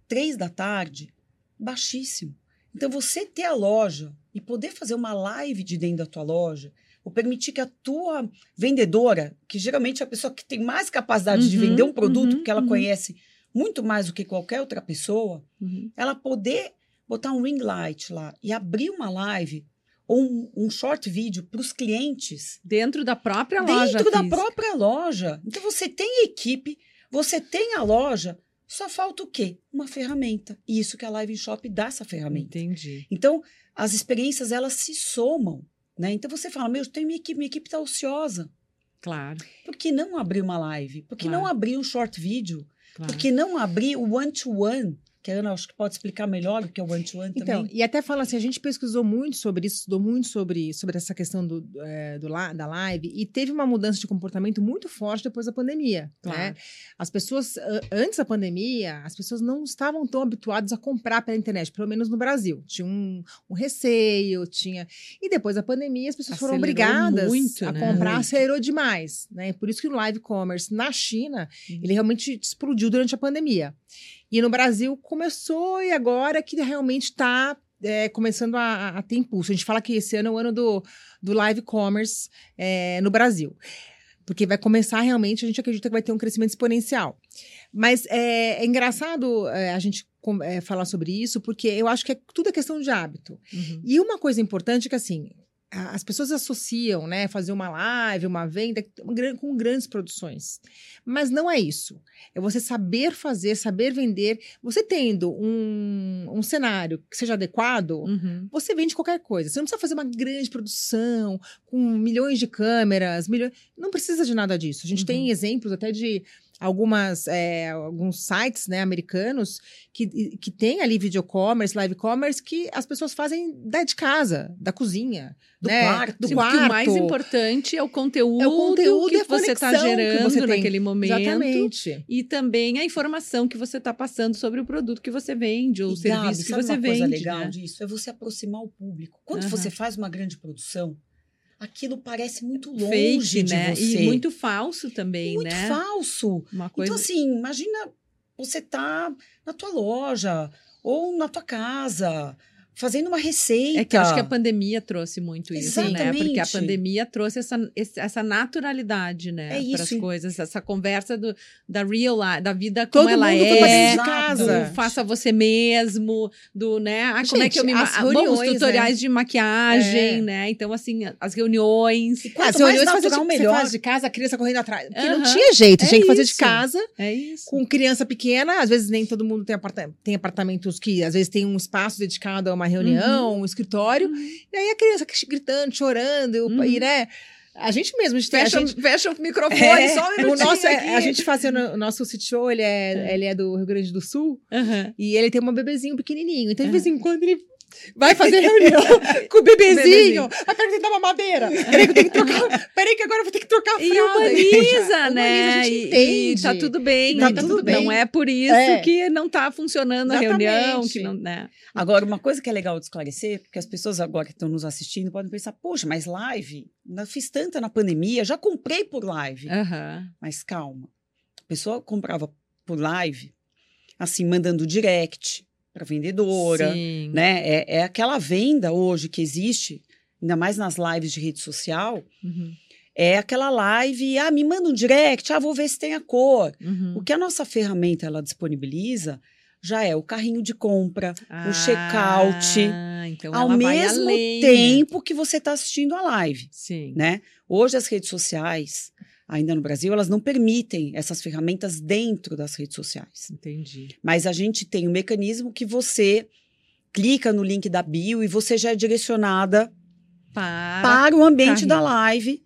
Três 0.07 0.37
da 0.37 0.47
tarde, 0.47 1.13
baixíssimo. 1.59 2.33
Então, 2.73 2.89
você 2.89 3.25
ter 3.25 3.43
a 3.43 3.53
loja 3.53 4.15
e 4.37 4.41
poder 4.41 4.71
fazer 4.71 4.93
uma 4.93 5.13
live 5.13 5.63
de 5.63 5.77
dentro 5.79 5.97
da 5.97 6.05
tua 6.05 6.21
loja, 6.21 6.71
ou 7.03 7.11
permitir 7.11 7.51
que 7.51 7.59
a 7.61 7.65
tua 7.81 8.29
vendedora, 8.55 9.35
que 9.47 9.57
geralmente 9.57 10.01
é 10.01 10.05
a 10.05 10.07
pessoa 10.09 10.31
que 10.33 10.45
tem 10.45 10.59
mais 10.63 10.89
capacidade 10.91 11.49
de 11.49 11.57
Uhum, 11.57 11.67
vender 11.69 11.83
um 11.83 11.91
produto, 11.93 12.31
uhum, 12.33 12.37
porque 12.37 12.51
ela 12.51 12.61
uhum. 12.61 12.67
conhece 12.67 13.15
muito 13.53 13.83
mais 13.83 14.05
do 14.07 14.13
que 14.13 14.23
qualquer 14.23 14.61
outra 14.61 14.79
pessoa, 14.81 15.43
Uhum. 15.59 15.91
ela 15.97 16.13
poder 16.13 16.71
botar 17.07 17.31
um 17.31 17.41
ring 17.41 17.57
light 17.57 18.13
lá 18.13 18.31
e 18.43 18.53
abrir 18.53 18.91
uma 18.91 19.09
live 19.09 19.65
ou 20.07 20.21
um, 20.21 20.51
um 20.55 20.69
short 20.69 21.09
vídeo 21.09 21.43
para 21.43 21.59
os 21.61 21.73
clientes 21.73 22.59
Dentro 22.63 23.03
da 23.03 23.15
própria 23.15 23.61
loja. 23.61 23.97
dentro 23.97 24.11
da 24.11 24.19
física. 24.19 24.35
própria 24.35 24.73
loja. 24.75 25.41
Então 25.45 25.61
você 25.63 25.89
tem 25.89 26.23
equipe, 26.25 26.77
você 27.09 27.41
tem 27.41 27.75
a 27.75 27.83
loja, 27.83 28.37
só 28.67 28.89
falta 28.89 29.23
o 29.23 29.27
quê? 29.27 29.57
Uma 29.71 29.87
ferramenta. 29.87 30.57
E 30.67 30.79
isso 30.79 30.97
que 30.97 31.05
a 31.05 31.09
Live 31.09 31.37
Shop 31.37 31.67
dá 31.69 31.85
essa 31.85 32.03
ferramenta. 32.03 32.57
Entendi. 32.59 33.07
Então, 33.09 33.41
as 33.75 33.93
experiências 33.93 34.51
elas 34.51 34.73
se 34.73 34.93
somam, 34.93 35.63
né? 35.97 36.11
Então 36.11 36.29
você 36.29 36.49
fala, 36.49 36.67
meu, 36.69 36.83
eu 36.83 36.89
tenho 36.89 37.07
minha 37.07 37.17
equipe, 37.17 37.37
minha 37.37 37.47
equipe 37.47 37.67
está 37.67 37.79
ociosa. 37.79 38.51
Claro. 39.01 39.37
Por 39.63 39.75
que 39.75 39.91
não 39.91 40.17
abrir 40.17 40.41
uma 40.41 40.57
live? 40.57 41.03
Por 41.03 41.17
que 41.17 41.27
Claro. 41.27 41.41
não 41.43 41.47
abrir 41.47 41.77
um 41.77 41.83
short 41.83 42.19
vídeo? 42.19 42.67
claro. 42.95 43.13
Por 43.13 43.17
que 43.19 43.31
não 43.31 43.57
abrir 43.57 43.95
o 43.95 44.15
one-to-one? 44.15 44.97
Que 45.27 45.31
a 45.33 45.39
Ana 45.39 45.51
acho 45.51 45.67
que 45.67 45.75
pode 45.75 45.93
explicar 45.93 46.25
melhor 46.25 46.63
o 46.63 46.69
que 46.69 46.81
o 46.81 46.89
one-to-one 46.89 47.33
Então, 47.35 47.63
também. 47.63 47.75
e 47.75 47.83
até 47.83 48.01
fala 48.01 48.23
assim, 48.23 48.37
a 48.37 48.39
gente 48.39 48.61
pesquisou 48.61 49.03
muito 49.03 49.35
sobre 49.35 49.67
isso, 49.67 49.79
estudou 49.79 49.99
muito 49.99 50.29
sobre, 50.29 50.73
sobre 50.73 50.95
essa 50.95 51.13
questão 51.13 51.45
do, 51.45 51.67
é, 51.81 52.17
do 52.17 52.29
da 52.29 52.65
live 52.65 53.11
e 53.13 53.25
teve 53.25 53.51
uma 53.51 53.65
mudança 53.67 53.99
de 53.99 54.07
comportamento 54.07 54.61
muito 54.61 54.87
forte 54.87 55.25
depois 55.25 55.45
da 55.45 55.51
pandemia. 55.51 56.09
Claro. 56.21 56.39
Né? 56.39 56.55
As 56.97 57.09
pessoas, 57.09 57.55
antes 57.91 58.15
da 58.17 58.23
pandemia, 58.23 59.01
as 59.03 59.17
pessoas 59.17 59.41
não 59.41 59.65
estavam 59.65 60.07
tão 60.07 60.21
habituadas 60.21 60.71
a 60.71 60.77
comprar 60.77 61.21
pela 61.21 61.37
internet, 61.37 61.73
pelo 61.73 61.89
menos 61.89 62.07
no 62.07 62.15
Brasil. 62.15 62.63
Tinha 62.65 62.85
um, 62.87 63.21
um 63.49 63.53
receio, 63.53 64.47
tinha... 64.47 64.87
E 65.21 65.29
depois 65.29 65.57
da 65.57 65.63
pandemia, 65.63 66.09
as 66.09 66.15
pessoas 66.15 66.39
foram 66.39 66.53
Acelerou 66.55 66.71
obrigadas 66.85 67.27
muito, 67.27 67.65
a 67.65 67.71
né? 67.73 67.79
comprar, 67.81 68.11
Muito. 68.13 68.21
acelerou 68.27 68.59
demais. 68.61 69.27
Né? 69.29 69.51
Por 69.51 69.69
isso 69.69 69.81
que 69.81 69.89
o 69.89 69.91
live 69.91 70.19
commerce 70.21 70.73
na 70.73 70.89
China, 70.89 71.49
Uhum. 71.69 71.79
ele 71.83 71.91
realmente 71.91 72.39
explodiu 72.41 72.89
durante 72.89 73.13
a 73.13 73.17
pandemia. 73.17 73.75
E 74.31 74.41
no 74.41 74.49
Brasil 74.49 74.97
começou 74.97 75.81
e 75.81 75.91
agora 75.91 76.43
que 76.43 76.55
realmente 76.57 77.05
está 77.05 77.57
começando 78.13 78.55
a, 78.55 78.89
a 78.89 79.01
ter 79.01 79.17
impulso. 79.17 79.51
A 79.51 79.55
gente 79.55 79.65
fala 79.65 79.81
que 79.81 79.93
esse 79.93 80.15
ano 80.15 80.29
é 80.29 80.31
o 80.31 80.37
ano 80.37 80.51
do, 80.51 80.83
do 81.21 81.33
live 81.33 81.61
commerce 81.61 82.29
é, 82.57 82.99
no 83.01 83.11
Brasil. 83.11 83.55
Porque 84.25 84.45
vai 84.45 84.57
começar 84.57 84.99
realmente, 85.01 85.45
a 85.45 85.47
gente 85.47 85.61
acredita 85.61 85.87
que 85.87 85.93
vai 85.93 86.01
ter 86.01 86.11
um 86.11 86.17
crescimento 86.17 86.49
exponencial. 86.49 87.17
Mas 87.71 88.05
é, 88.07 88.61
é 88.61 88.65
engraçado 88.65 89.47
é, 89.47 89.73
a 89.73 89.79
gente 89.79 90.05
é, 90.43 90.59
falar 90.59 90.85
sobre 90.85 91.11
isso, 91.11 91.39
porque 91.39 91.67
eu 91.67 91.87
acho 91.87 92.03
que 92.03 92.11
é, 92.11 92.19
tudo 92.33 92.49
é 92.49 92.51
questão 92.51 92.81
de 92.81 92.89
hábito. 92.89 93.39
Uhum. 93.53 93.81
E 93.85 93.99
uma 93.99 94.17
coisa 94.17 94.41
importante 94.41 94.87
é 94.87 94.89
que, 94.89 94.95
assim, 94.95 95.29
as 95.69 96.01
pessoas 96.03 96.31
associam, 96.31 97.05
né, 97.07 97.27
fazer 97.27 97.51
uma 97.51 97.67
live, 97.69 98.25
uma 98.25 98.45
venda 98.45 98.81
com 99.01 99.13
gran- 99.13 99.35
com 99.35 99.55
grandes 99.57 99.85
produções. 99.85 100.61
Mas 101.03 101.29
não 101.29 101.51
é 101.51 101.59
isso. 101.59 102.01
É 102.33 102.39
você 102.39 102.59
saber 102.59 103.11
fazer, 103.11 103.53
saber 103.55 103.91
vender. 103.93 104.39
Você 104.63 104.81
tendo 104.81 105.29
um, 105.33 106.25
um 106.31 106.41
cenário 106.41 107.03
que 107.11 107.17
seja 107.17 107.33
adequado, 107.33 107.91
Uhum. 108.03 108.47
você 108.49 108.73
vende 108.73 108.95
qualquer 108.95 109.19
coisa. 109.19 109.49
Você 109.49 109.59
não 109.59 109.65
precisa 109.65 109.81
fazer 109.81 109.93
uma 109.93 110.05
grande 110.05 110.49
produção 110.49 111.39
com 111.65 111.77
milhões 111.97 112.39
de 112.39 112.47
câmeras, 112.47 113.27
milhões. 113.27 113.51
Não 113.77 113.91
precisa 113.91 114.23
de 114.25 114.33
nada 114.33 114.57
disso. 114.57 114.81
A 114.85 114.87
gente 114.87 115.01
Uhum. 115.01 115.05
tem 115.05 115.29
exemplos 115.29 115.71
até 115.73 115.91
de 115.91 116.23
algumas 116.59 117.27
é, 117.27 117.69
alguns 117.69 118.25
sites 118.25 118.67
né, 118.67 118.81
americanos 118.81 119.59
que, 119.93 120.37
que 120.37 120.51
tem 120.51 120.81
ali 120.81 120.97
videocommerce, 120.97 121.75
live 121.75 121.95
commerce, 121.95 122.41
que 122.41 122.69
as 122.73 122.85
pessoas 122.85 123.13
fazem 123.13 123.53
da 123.65 123.83
de 123.83 123.95
casa, 123.95 124.55
da 124.59 124.71
cozinha, 124.71 125.35
Do 125.61 125.67
né? 125.69 125.81
quarto. 125.83 126.17
do 126.19 126.27
Sim, 126.27 126.33
quarto. 126.35 126.51
porque 126.51 126.65
o 126.65 126.69
mais 126.69 126.95
importante 126.95 127.77
é 127.77 127.81
o 127.83 127.89
conteúdo, 127.89 128.43
É 128.43 128.47
o 128.47 128.51
conteúdo 128.51 129.09
que 129.09 129.23
você 129.23 129.51
está 129.51 129.73
gerando 129.73 130.23
você 130.23 130.45
naquele 130.45 130.79
momento. 130.79 131.19
Exatamente. 131.19 132.05
E 132.07 132.23
também 132.23 132.79
a 132.79 132.85
informação 132.85 133.47
que 133.47 133.57
você 133.57 133.77
está 133.77 133.93
passando 133.93 134.35
sobre 134.35 134.59
o 134.59 134.65
produto 134.65 135.01
que 135.01 135.11
você 135.11 135.33
vende, 135.35 135.83
ou 135.83 135.91
o 135.91 135.95
serviço 135.95 136.23
Gabi, 136.23 136.37
que 136.37 136.43
sabe 136.43 136.63
você 136.63 136.71
uma 136.73 136.81
vende. 136.81 136.99
coisa 136.99 137.07
legal 137.15 137.39
né? 137.39 137.49
disso? 137.49 137.83
É 137.83 137.87
você 137.87 138.09
aproximar 138.09 138.61
o 138.61 138.67
público. 138.67 139.19
Quando 139.25 139.47
você 139.49 139.69
faz 139.69 139.97
uma 139.97 140.09
grande 140.09 140.37
produção, 140.37 140.97
aquilo 141.59 141.97
parece 141.97 142.45
muito 142.45 142.71
longe 142.71 142.87
Fake, 142.87 143.43
de 143.43 143.55
né? 143.55 143.75
você. 143.75 144.03
E 144.03 144.05
muito 144.05 144.31
falso 144.31 144.91
também, 144.91 145.35
muito 145.35 145.49
né? 145.49 145.67
falso. 145.67 146.43
Uma 146.51 146.69
coisa. 146.69 146.91
Então, 146.91 147.01
assim, 147.01 147.37
imagina 147.37 147.89
você 148.37 148.61
tá 148.61 149.11
na 149.45 149.53
tua 149.53 149.69
loja 149.69 150.51
ou 150.83 151.17
na 151.17 151.27
tua 151.27 151.41
casa, 151.41 152.37
fazendo 152.77 153.07
uma 153.07 153.17
receita. 153.17 153.79
É 153.81 153.85
que 153.85 153.97
eu 153.97 154.01
acho 154.01 154.13
que 154.13 154.19
a 154.19 154.23
pandemia 154.23 154.79
trouxe 154.81 155.19
muito 155.19 155.53
isso, 155.53 155.81
né? 155.91 156.11
Porque 156.13 156.39
a 156.39 156.45
pandemia 156.45 157.05
trouxe 157.05 157.39
essa, 157.39 157.57
essa 157.95 158.23
naturalidade, 158.23 159.31
né? 159.31 159.59
É 159.59 159.71
Para 159.75 159.83
as 159.83 159.89
coisas, 159.91 160.39
essa 160.39 160.61
conversa 160.61 161.17
do, 161.17 161.35
da 161.67 161.83
real 161.83 162.17
life, 162.17 162.41
da 162.41 162.53
vida 162.53 162.85
Todo 162.85 163.03
como 163.03 163.09
ela 163.13 163.31
mundo 163.31 163.43
é. 163.43 163.91
de 163.91 163.97
casa. 163.97 164.65
do 164.69 164.73
faça 164.75 165.03
você 165.03 165.31
mesmo, 165.31 166.31
do, 166.53 166.79
né? 166.79 167.03
Ah, 167.05 167.23
como 167.27 167.41
é 167.41 167.45
Gente, 167.45 167.53
que 167.53 167.59
eu 167.59 167.65
me... 167.65 167.73
as 167.73 167.91
ma- 167.91 168.01
Bom, 168.03 168.07
os 168.09 168.13
reuniões, 168.39 168.53
tutoriais 168.53 168.99
de 168.99 169.09
maquiagem, 169.09 169.99
É. 170.19 170.21
né? 170.21 170.49
Então, 170.49 170.71
assim, 170.71 171.01
as 171.19 171.33
reuniões. 171.33 172.25
E 172.25 172.33
Ah, 172.35 172.39
mais 172.39 172.55
reuniões 172.55 172.85
fazer 172.89 173.09
natural, 173.09 173.25
de, 173.25 173.31
você 173.31 173.37
melhor. 173.37 173.55
faz 173.55 173.71
de 173.71 173.79
casa, 173.79 174.07
a 174.07 174.09
criança 174.09 174.37
correndo 174.37 174.57
atrás. 174.57 174.87
Porque 174.87 175.09
não 175.09 175.23
tinha 175.23 175.53
jeito, 175.53 175.83
É 175.83 175.87
tinha 175.87 176.01
que 176.01 176.07
fazer 176.07 176.23
de 176.23 176.35
casa. 176.35 176.79
É 176.97 177.13
isso. 177.13 177.45
com 177.47 177.65
criança 177.65 178.05
pequena, 178.05 178.61
às 178.61 178.69
vezes 178.69 178.89
nem 178.89 179.05
todo 179.05 179.23
mundo 179.25 179.43
tem, 179.45 179.55
aparta 179.55 179.89
tem 180.03 180.15
apartamentos 180.15 180.79
que 180.79 181.03
às 181.03 181.13
vezes 181.13 181.29
tem 181.29 181.45
um 181.45 181.55
espaço 181.57 181.99
dedicado 181.99 182.49
a 182.49 182.53
uma 182.53 182.66
reunião, 182.67 183.39
um 183.39 183.45
escritório, 183.45 184.09
e 184.15 184.57
aí 184.57 184.69
a 184.71 184.75
criança 184.75 185.05
gritando, 185.27 185.75
chorando, 185.75 186.35
e 186.35 186.41
Uhum. 186.41 186.63
e, 186.63 186.79
né? 186.79 187.07
A 187.59 187.71
gente 187.71 187.91
mesmo, 187.97 188.17
a 188.17 188.19
gente, 188.19 188.29
tem- 188.29 188.41
a 188.41 188.43
Fecha, 188.43 188.59
gente, 188.59 188.79
fecha 188.79 189.11
o 189.11 189.19
microfone, 189.19 189.61
É, 189.61 189.87
só 189.89 190.07
um 190.19 190.31
o 190.31 190.35
nosso, 190.35 190.67
é- 190.67 190.75
aqui. 190.75 190.87
a 190.89 190.99
gente 190.99 191.23
fazendo 191.23 191.57
o 191.73 191.77
nosso 191.77 192.05
city 192.05 192.23
show, 192.25 192.51
ele 192.51 192.61
é, 192.61 193.13
ele 193.15 193.25
é 193.25 193.33
do 193.33 193.55
Rio 193.55 193.65
Grande 193.65 193.91
do 193.91 193.99
Sul, 193.99 194.39
Aham. 194.51 194.93
e 194.97 195.15
ele 195.15 195.31
tem 195.31 195.41
um 195.41 195.51
bebezinho 195.51 195.95
pequenininho, 195.97 196.51
então 196.51 196.63
de 196.65 196.69
Ah. 196.69 196.71
vez 196.71 196.85
em 196.85 196.99
quando 196.99 197.23
ele 197.23 197.39
vai 197.95 198.15
fazer 198.15 198.39
reunião 198.39 198.81
com 199.29 199.37
o 199.39 199.43
bebezinho, 199.43 199.75
Bebezinho. 199.83 200.29
ah, 200.47 200.55
peraí 200.55 200.55
que 200.55 200.71
tem 200.71 200.71
que 200.71 200.79
dar 200.79 200.89
uma 200.89 200.99
madeira, 200.99 201.49
peraí 201.49 201.85
que 201.85 201.89
eu 201.89 201.93
tenho 201.93 202.09
que 202.11 202.11
trocar, 202.11 202.69
peraí 202.73 202.95
que 202.95 203.03
agora 203.03 203.19
eu 203.19 203.23
vou 203.23 203.31
ter 203.31 203.39
que 203.39 203.45
trocar 203.47 203.75
a 203.77 203.81
E 203.83 203.89
fralda. 203.89 204.19
humaniza, 204.19 205.09
né? 205.09 205.41
Humaniza, 205.41 205.59
a 205.59 205.63
gente 205.63 205.73
E- 205.75 205.85
entende. 205.87 206.39
E 206.39 206.43
tá 206.43 206.55
tudo 206.55 206.79
bem. 206.79 207.17
Tá 207.17 207.29
não- 207.29 207.41
tudo 207.47 207.63
bem. 207.63 207.75
Não 207.83 207.91
é 207.91 208.05
por 208.05 208.27
isso 208.29 208.53
É. 208.53 208.79
que 208.81 209.09
não 209.09 209.29
tá 209.29 209.51
funcionando 209.51 210.11
a 210.11 210.17
reunião, 210.19 210.53
Exatamente. 210.81 210.93
que 210.93 210.99
não, 211.01 211.13
né? 211.13 211.49
Agora, 211.73 212.05
uma 212.05 212.19
coisa 212.19 212.41
que 212.41 212.49
é 212.49 212.53
legal 212.53 212.79
de 212.79 212.85
esclarecer, 212.85 213.41
porque 213.41 213.59
as 213.59 213.65
pessoas 213.65 213.99
agora 213.99 214.25
que 214.25 214.31
estão 214.33 214.49
nos 214.49 214.65
assistindo 214.65 215.11
podem 215.11 215.29
pensar, 215.31 215.51
poxa, 215.53 215.85
mas 215.87 216.05
live, 216.05 216.65
não 216.85 217.05
fiz 217.05 217.29
tanta 217.29 217.59
na 217.61 217.69
pandemia, 217.69 218.23
já 218.25 218.37
comprei 218.37 218.83
por 218.83 219.03
live. 219.03 219.49
Aham. 219.49 220.03
Mas 220.21 220.43
calma, 220.43 220.87
a 221.41 221.45
pessoa 221.47 221.81
comprava 221.81 222.29
por 222.65 222.79
live, 222.79 223.33
assim, 223.97 224.25
mandando 224.25 224.65
direct 224.67 225.45
para 225.77 225.85
vendedora, 225.85 226.73
Sim. 226.73 227.11
né? 227.13 227.41
É, 227.47 227.77
é 227.77 227.83
aquela 227.83 228.17
venda 228.17 228.71
hoje 228.71 229.07
que 229.07 229.21
existe, 229.21 229.81
ainda 230.21 230.35
mais 230.35 230.57
nas 230.57 230.75
lives 230.77 231.11
de 231.11 231.19
rede 231.19 231.39
social, 231.39 232.03
Uhum. 232.23 232.51
é 232.95 233.17
aquela 233.19 233.49
live, 233.51 234.17
ah, 234.17 234.31
me 234.31 234.43
manda 234.43 234.67
um 234.69 234.73
direct, 234.73 235.31
ah, 235.31 235.37
vou 235.39 235.53
ver 235.53 235.69
se 235.69 235.77
tem 235.77 235.93
a 235.93 236.01
cor. 236.01 236.51
Uhum. 236.59 236.95
O 236.97 237.03
que 237.03 237.13
a 237.13 237.17
nossa 237.17 237.45
ferramenta 237.45 238.07
ela 238.07 238.23
disponibiliza 238.23 239.21
já 239.61 239.83
é 239.83 239.95
o 239.95 240.01
carrinho 240.03 240.41
de 240.41 240.53
compra, 240.53 241.13
o 241.49 241.53
checkout, 241.53 242.59
Ah, 242.71 243.07
então 243.09 243.33
ao 243.35 243.49
mesmo 243.49 244.03
além, 244.03 244.41
né? 244.41 244.47
tempo 244.47 245.01
que 245.01 245.13
você 245.13 245.37
está 245.37 245.51
assistindo 245.51 245.93
a 245.95 246.01
live, 246.01 246.47
Sim. 246.51 246.93
né? 246.95 247.21
Hoje 247.47 247.77
as 247.77 247.87
redes 247.87 248.09
sociais, 248.09 248.91
ainda 249.27 249.53
no 249.53 249.61
Brasil, 249.61 249.91
elas 249.91 250.07
não 250.07 250.19
permitem 250.19 250.91
essas 250.95 251.21
ferramentas 251.21 251.81
dentro 251.81 252.35
das 252.37 252.55
redes 252.55 252.75
sociais. 252.75 253.29
Entendi. 253.31 253.97
Mas 254.01 254.25
a 254.25 254.31
gente 254.31 254.65
tem 254.65 254.87
um 254.87 254.91
mecanismo 254.91 255.51
que 255.51 255.65
você 255.65 256.27
clica 256.93 257.33
no 257.33 257.43
link 257.43 257.67
da 257.67 257.83
bio 257.83 258.23
e 258.23 258.27
você 258.27 258.57
já 258.57 258.71
é 258.71 258.75
direcionada 258.75 259.71
Para. 260.33 260.81
para 260.81 261.15
o 261.15 261.23
ambiente 261.23 261.65
da 261.65 261.81
live. 261.81 262.41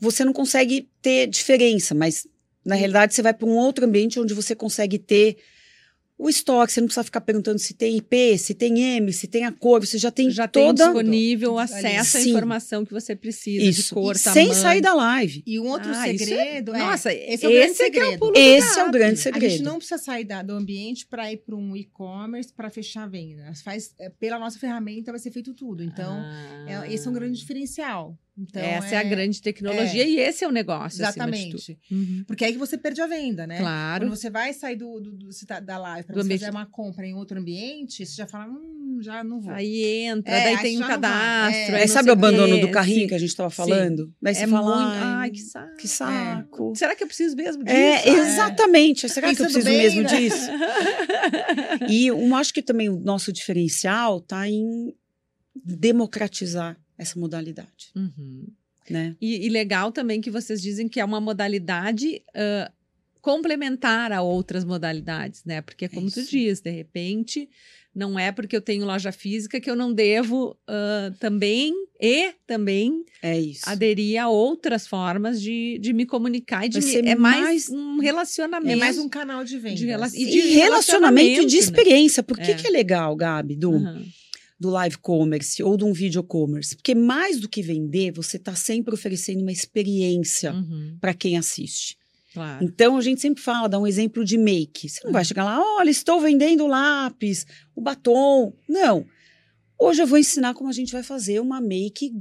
Você 0.00 0.24
não 0.24 0.32
consegue 0.32 0.88
ter 1.00 1.26
diferença, 1.26 1.94
mas 1.94 2.26
na 2.64 2.76
realidade 2.76 3.14
você 3.14 3.22
vai 3.22 3.34
para 3.34 3.46
um 3.46 3.56
outro 3.56 3.84
ambiente 3.84 4.20
onde 4.20 4.32
você 4.32 4.54
consegue 4.54 4.98
ter 4.98 5.36
o 6.24 6.28
estoque. 6.28 6.72
Você 6.72 6.80
não 6.80 6.86
precisa 6.86 7.04
ficar 7.04 7.20
perguntando 7.20 7.58
se 7.58 7.74
tem 7.74 7.96
IP, 7.96 8.38
se 8.38 8.54
tem 8.54 8.78
M, 8.96 9.12
se 9.12 9.26
tem 9.26 9.44
a 9.44 9.52
cor. 9.52 9.84
Você 9.84 9.98
já 9.98 10.10
tem 10.10 10.30
já 10.30 10.46
tem 10.46 10.64
toda 10.66 10.84
disponível 10.84 11.54
o 11.54 11.58
acesso 11.58 12.16
à 12.16 12.20
Sim. 12.20 12.30
informação 12.30 12.84
que 12.84 12.92
você 12.92 13.16
precisa 13.16 13.62
de 13.62 13.68
isso 13.70 13.94
cor, 13.94 14.14
e 14.16 14.18
tamanho. 14.18 14.46
sem 14.46 14.54
sair 14.54 14.80
da 14.80 14.94
live. 14.94 15.42
E 15.46 15.58
um 15.58 15.66
outro 15.68 15.90
Ah, 15.94 16.08
é- 16.08 16.16
segredo 16.16 16.74
é, 16.74 16.78
Nossa, 16.78 17.12
esse 17.12 17.44
é 17.44 17.48
o 17.48 17.52
grande 17.52 17.70
esse 17.72 17.82
é 17.82 17.90
que 17.90 17.98
é 17.98 18.02
o 18.02 18.10
segredo. 18.12 18.32
do 18.32 18.38
Esse 18.38 18.78
é 18.78 18.84
o 18.84 18.90
grande 18.90 19.04
A 19.12 19.14
gente 19.14 19.22
segredo. 19.22 19.64
não 19.64 19.76
precisa 19.78 19.98
sair 19.98 20.24
da- 20.24 20.42
do 20.42 20.52
ambiente 20.54 21.06
para 21.06 21.32
ir 21.32 21.38
para 21.38 21.56
um 21.56 21.76
e-commerce 21.76 22.52
para 22.52 22.70
fechar 22.70 23.04
a 23.04 23.08
venda. 23.08 23.52
Faz, 23.64 23.94
é, 23.98 24.08
pela 24.08 24.38
nossa 24.38 24.58
ferramenta 24.58 25.10
vai 25.10 25.18
ser 25.20 25.30
feito 25.30 25.52
tudo. 25.54 25.82
Então, 25.82 26.14
Ah. 26.14 26.84
é- 26.86 26.92
esse 26.94 27.06
é 27.06 27.10
um 27.10 27.14
grande 27.14 27.38
diferencial. 27.38 28.16
Então, 28.38 28.62
Essa 28.62 28.94
é, 28.94 28.98
a 28.98 29.02
grande 29.02 29.42
tecnologia 29.42 30.06
e 30.06 30.18
esse 30.18 30.42
é 30.42 30.48
o 30.48 30.50
negócio, 30.50 31.04
acima 31.06 31.30
de 31.30 31.50
tudo. 31.50 31.56
Exatamente. 31.56 31.78
Uhum. 31.90 32.24
Porque 32.26 32.44
é 32.44 32.46
aí 32.46 32.52
que 32.54 32.58
você 32.58 32.78
perde 32.78 32.98
a 33.02 33.06
venda, 33.06 33.46
né? 33.46 33.58
Claro. 33.58 34.06
Quando 34.06 34.16
você 34.16 34.30
vai 34.30 34.54
sair 34.54 34.74
do, 34.76 35.00
do, 35.00 35.12
do- 35.12 35.28
tá- 35.46 35.60
da 35.60 35.76
live 35.76 36.06
para 36.06 36.14
você 36.14 36.20
ambiente- 36.22 36.40
fazer 36.40 36.50
uma 36.50 36.64
compra 36.64 37.06
em 37.06 37.12
outro 37.14 37.38
ambiente, 37.38 38.06
você 38.06 38.14
já 38.16 38.26
fala, 38.26 38.46
hum, 38.50 39.00
já 39.02 39.22
não 39.22 39.38
vou. 39.38 39.52
Aí 39.52 39.84
entra, 40.06 40.32
É, 40.32 40.44
daí 40.44 40.54
aí 40.56 40.62
tem 40.62 40.78
um 40.78 40.86
cadastro. 40.86 41.74
É. 41.76 41.82
aí 41.82 41.88
sabe 41.88 42.08
o 42.08 42.12
abandono 42.12 42.58
do 42.58 42.70
carrinho 42.70 43.00
sim. 43.02 43.06
que 43.08 43.14
a 43.14 43.18
gente 43.18 43.28
estava 43.28 43.50
Sim. 43.50 43.56
falando? 43.56 44.10
Daí 44.20 44.34
você 44.34 44.44
É 44.44 44.48
fala, 44.48 44.76
muito. 44.76 45.04
ai, 45.04 45.30
que 45.30 45.40
saco. 45.42 45.76
que 45.76 45.88
saco. 45.88 46.72
Será 46.74 46.96
que 46.96 47.02
eu 47.04 47.08
preciso 47.08 47.36
mesmo 47.36 47.62
disso? 47.62 47.76
É, 47.76 48.08
exatamente. 48.08 49.08
Será 49.10 49.34
que 49.34 49.42
eu 49.42 49.44
preciso 49.44 49.66
bem, 49.66 49.76
mesmo 49.78 50.02
né? 50.02 50.08
disso? 50.08 50.46
E 51.88 52.06
eu 52.06 52.34
acho 52.34 52.52
que 52.54 52.62
também 52.62 52.88
o 52.88 52.98
nosso 52.98 53.30
diferencial 53.32 54.18
está 54.18 54.48
em 54.48 54.94
democratizar 55.54 56.78
essa 56.98 57.18
modalidade, 57.18 57.90
Uhum. 57.96 58.46
né? 58.90 59.16
E, 59.20 59.46
e 59.46 59.48
legal 59.48 59.90
também 59.92 60.20
que 60.20 60.30
vocês 60.30 60.60
dizem 60.60 60.88
que 60.88 61.00
é 61.00 61.04
uma 61.04 61.20
modalidade 61.20 62.22
ah, 62.34 62.70
complementar 63.20 64.12
a 64.12 64.20
outras 64.22 64.64
modalidades, 64.64 65.44
né? 65.44 65.62
Porque, 65.62 65.88
como 65.88 66.10
tu 66.10 66.20
isso. 66.20 66.30
diz, 66.30 66.60
de 66.60 66.70
repente, 66.70 67.48
não 67.94 68.18
é 68.18 68.32
porque 68.32 68.56
eu 68.56 68.60
tenho 68.60 68.84
loja 68.84 69.12
física 69.12 69.60
que 69.60 69.70
eu 69.70 69.76
não 69.76 69.92
devo 69.92 70.56
ah, 70.66 71.12
também 71.20 71.72
e 72.00 72.32
também 72.48 73.04
É 73.22 73.38
isso. 73.38 73.62
aderir 73.68 74.20
a 74.20 74.28
outras 74.28 74.88
formas 74.88 75.40
de, 75.40 75.78
de 75.80 75.92
me 75.92 76.04
comunicar 76.04 76.66
e 76.66 76.68
de 76.68 76.78
me, 76.78 76.82
ser 76.82 77.04
é 77.06 77.14
mais, 77.14 77.40
mais- 77.40 77.68
um 77.70 77.98
relacionamento. 78.00 78.72
É 78.72 78.76
mais 78.76 78.98
um 78.98 79.08
canal 79.08 79.44
de 79.44 79.56
venda. 79.56 79.76
de 79.76 79.86
rela- 79.86 80.08
E, 80.12 80.26
de 80.26 80.40
relacionamento 80.40 80.42
e 80.42 80.50
de 80.50 80.58
relacionamento, 80.58 81.42
né? 81.52 81.58
experiência. 81.58 82.22
Por 82.24 82.36
que, 82.38 82.50
É. 82.50 82.54
que 82.54 82.66
é 82.66 82.70
legal, 82.70 83.14
Gabi, 83.14 83.54
do, 83.54 83.72
Aham. 83.76 84.04
Do 84.62 84.70
live 84.70 84.96
commerce 84.98 85.62
ou 85.62 85.76
de 85.76 85.84
um 85.84 85.92
video 85.92 86.22
commerce? 86.22 86.74
Porque 86.76 86.94
mais 86.94 87.38
do 87.40 87.48
que 87.48 87.60
vender, 87.60 88.12
você 88.12 88.36
está 88.36 88.54
sempre 88.54 88.94
oferecendo 88.94 89.42
uma 89.42 89.52
experiência 89.52 90.52
Uhum, 90.54 90.96
para 91.00 91.12
quem 91.12 91.36
assiste. 91.36 91.96
claro. 92.32 92.64
Então 92.64 92.96
a 92.96 93.00
gente 93.02 93.20
sempre 93.20 93.42
fala, 93.42 93.68
dá 93.68 93.78
um 93.78 93.86
exemplo 93.86 94.24
de 94.24 94.38
make. 94.38 94.88
Você 94.88 95.00
não 95.04 95.12
vai 95.12 95.22
Uhum. 95.22 95.26
chegar 95.26 95.44
lá, 95.44 95.60
olha, 95.78 95.90
estou 95.90 96.20
vendendo 96.20 96.66
lápis, 96.66 97.44
o 97.76 97.80
batom. 97.82 98.54
Não. 98.68 99.04
Hoje 99.78 100.00
eu 100.02 100.06
vou 100.06 100.16
ensinar 100.18 100.54
como 100.54 100.70
a 100.70 100.72
gente 100.72 100.92
vai 100.92 101.02
fazer 101.02 101.40
uma 101.40 101.60
make 101.60 102.12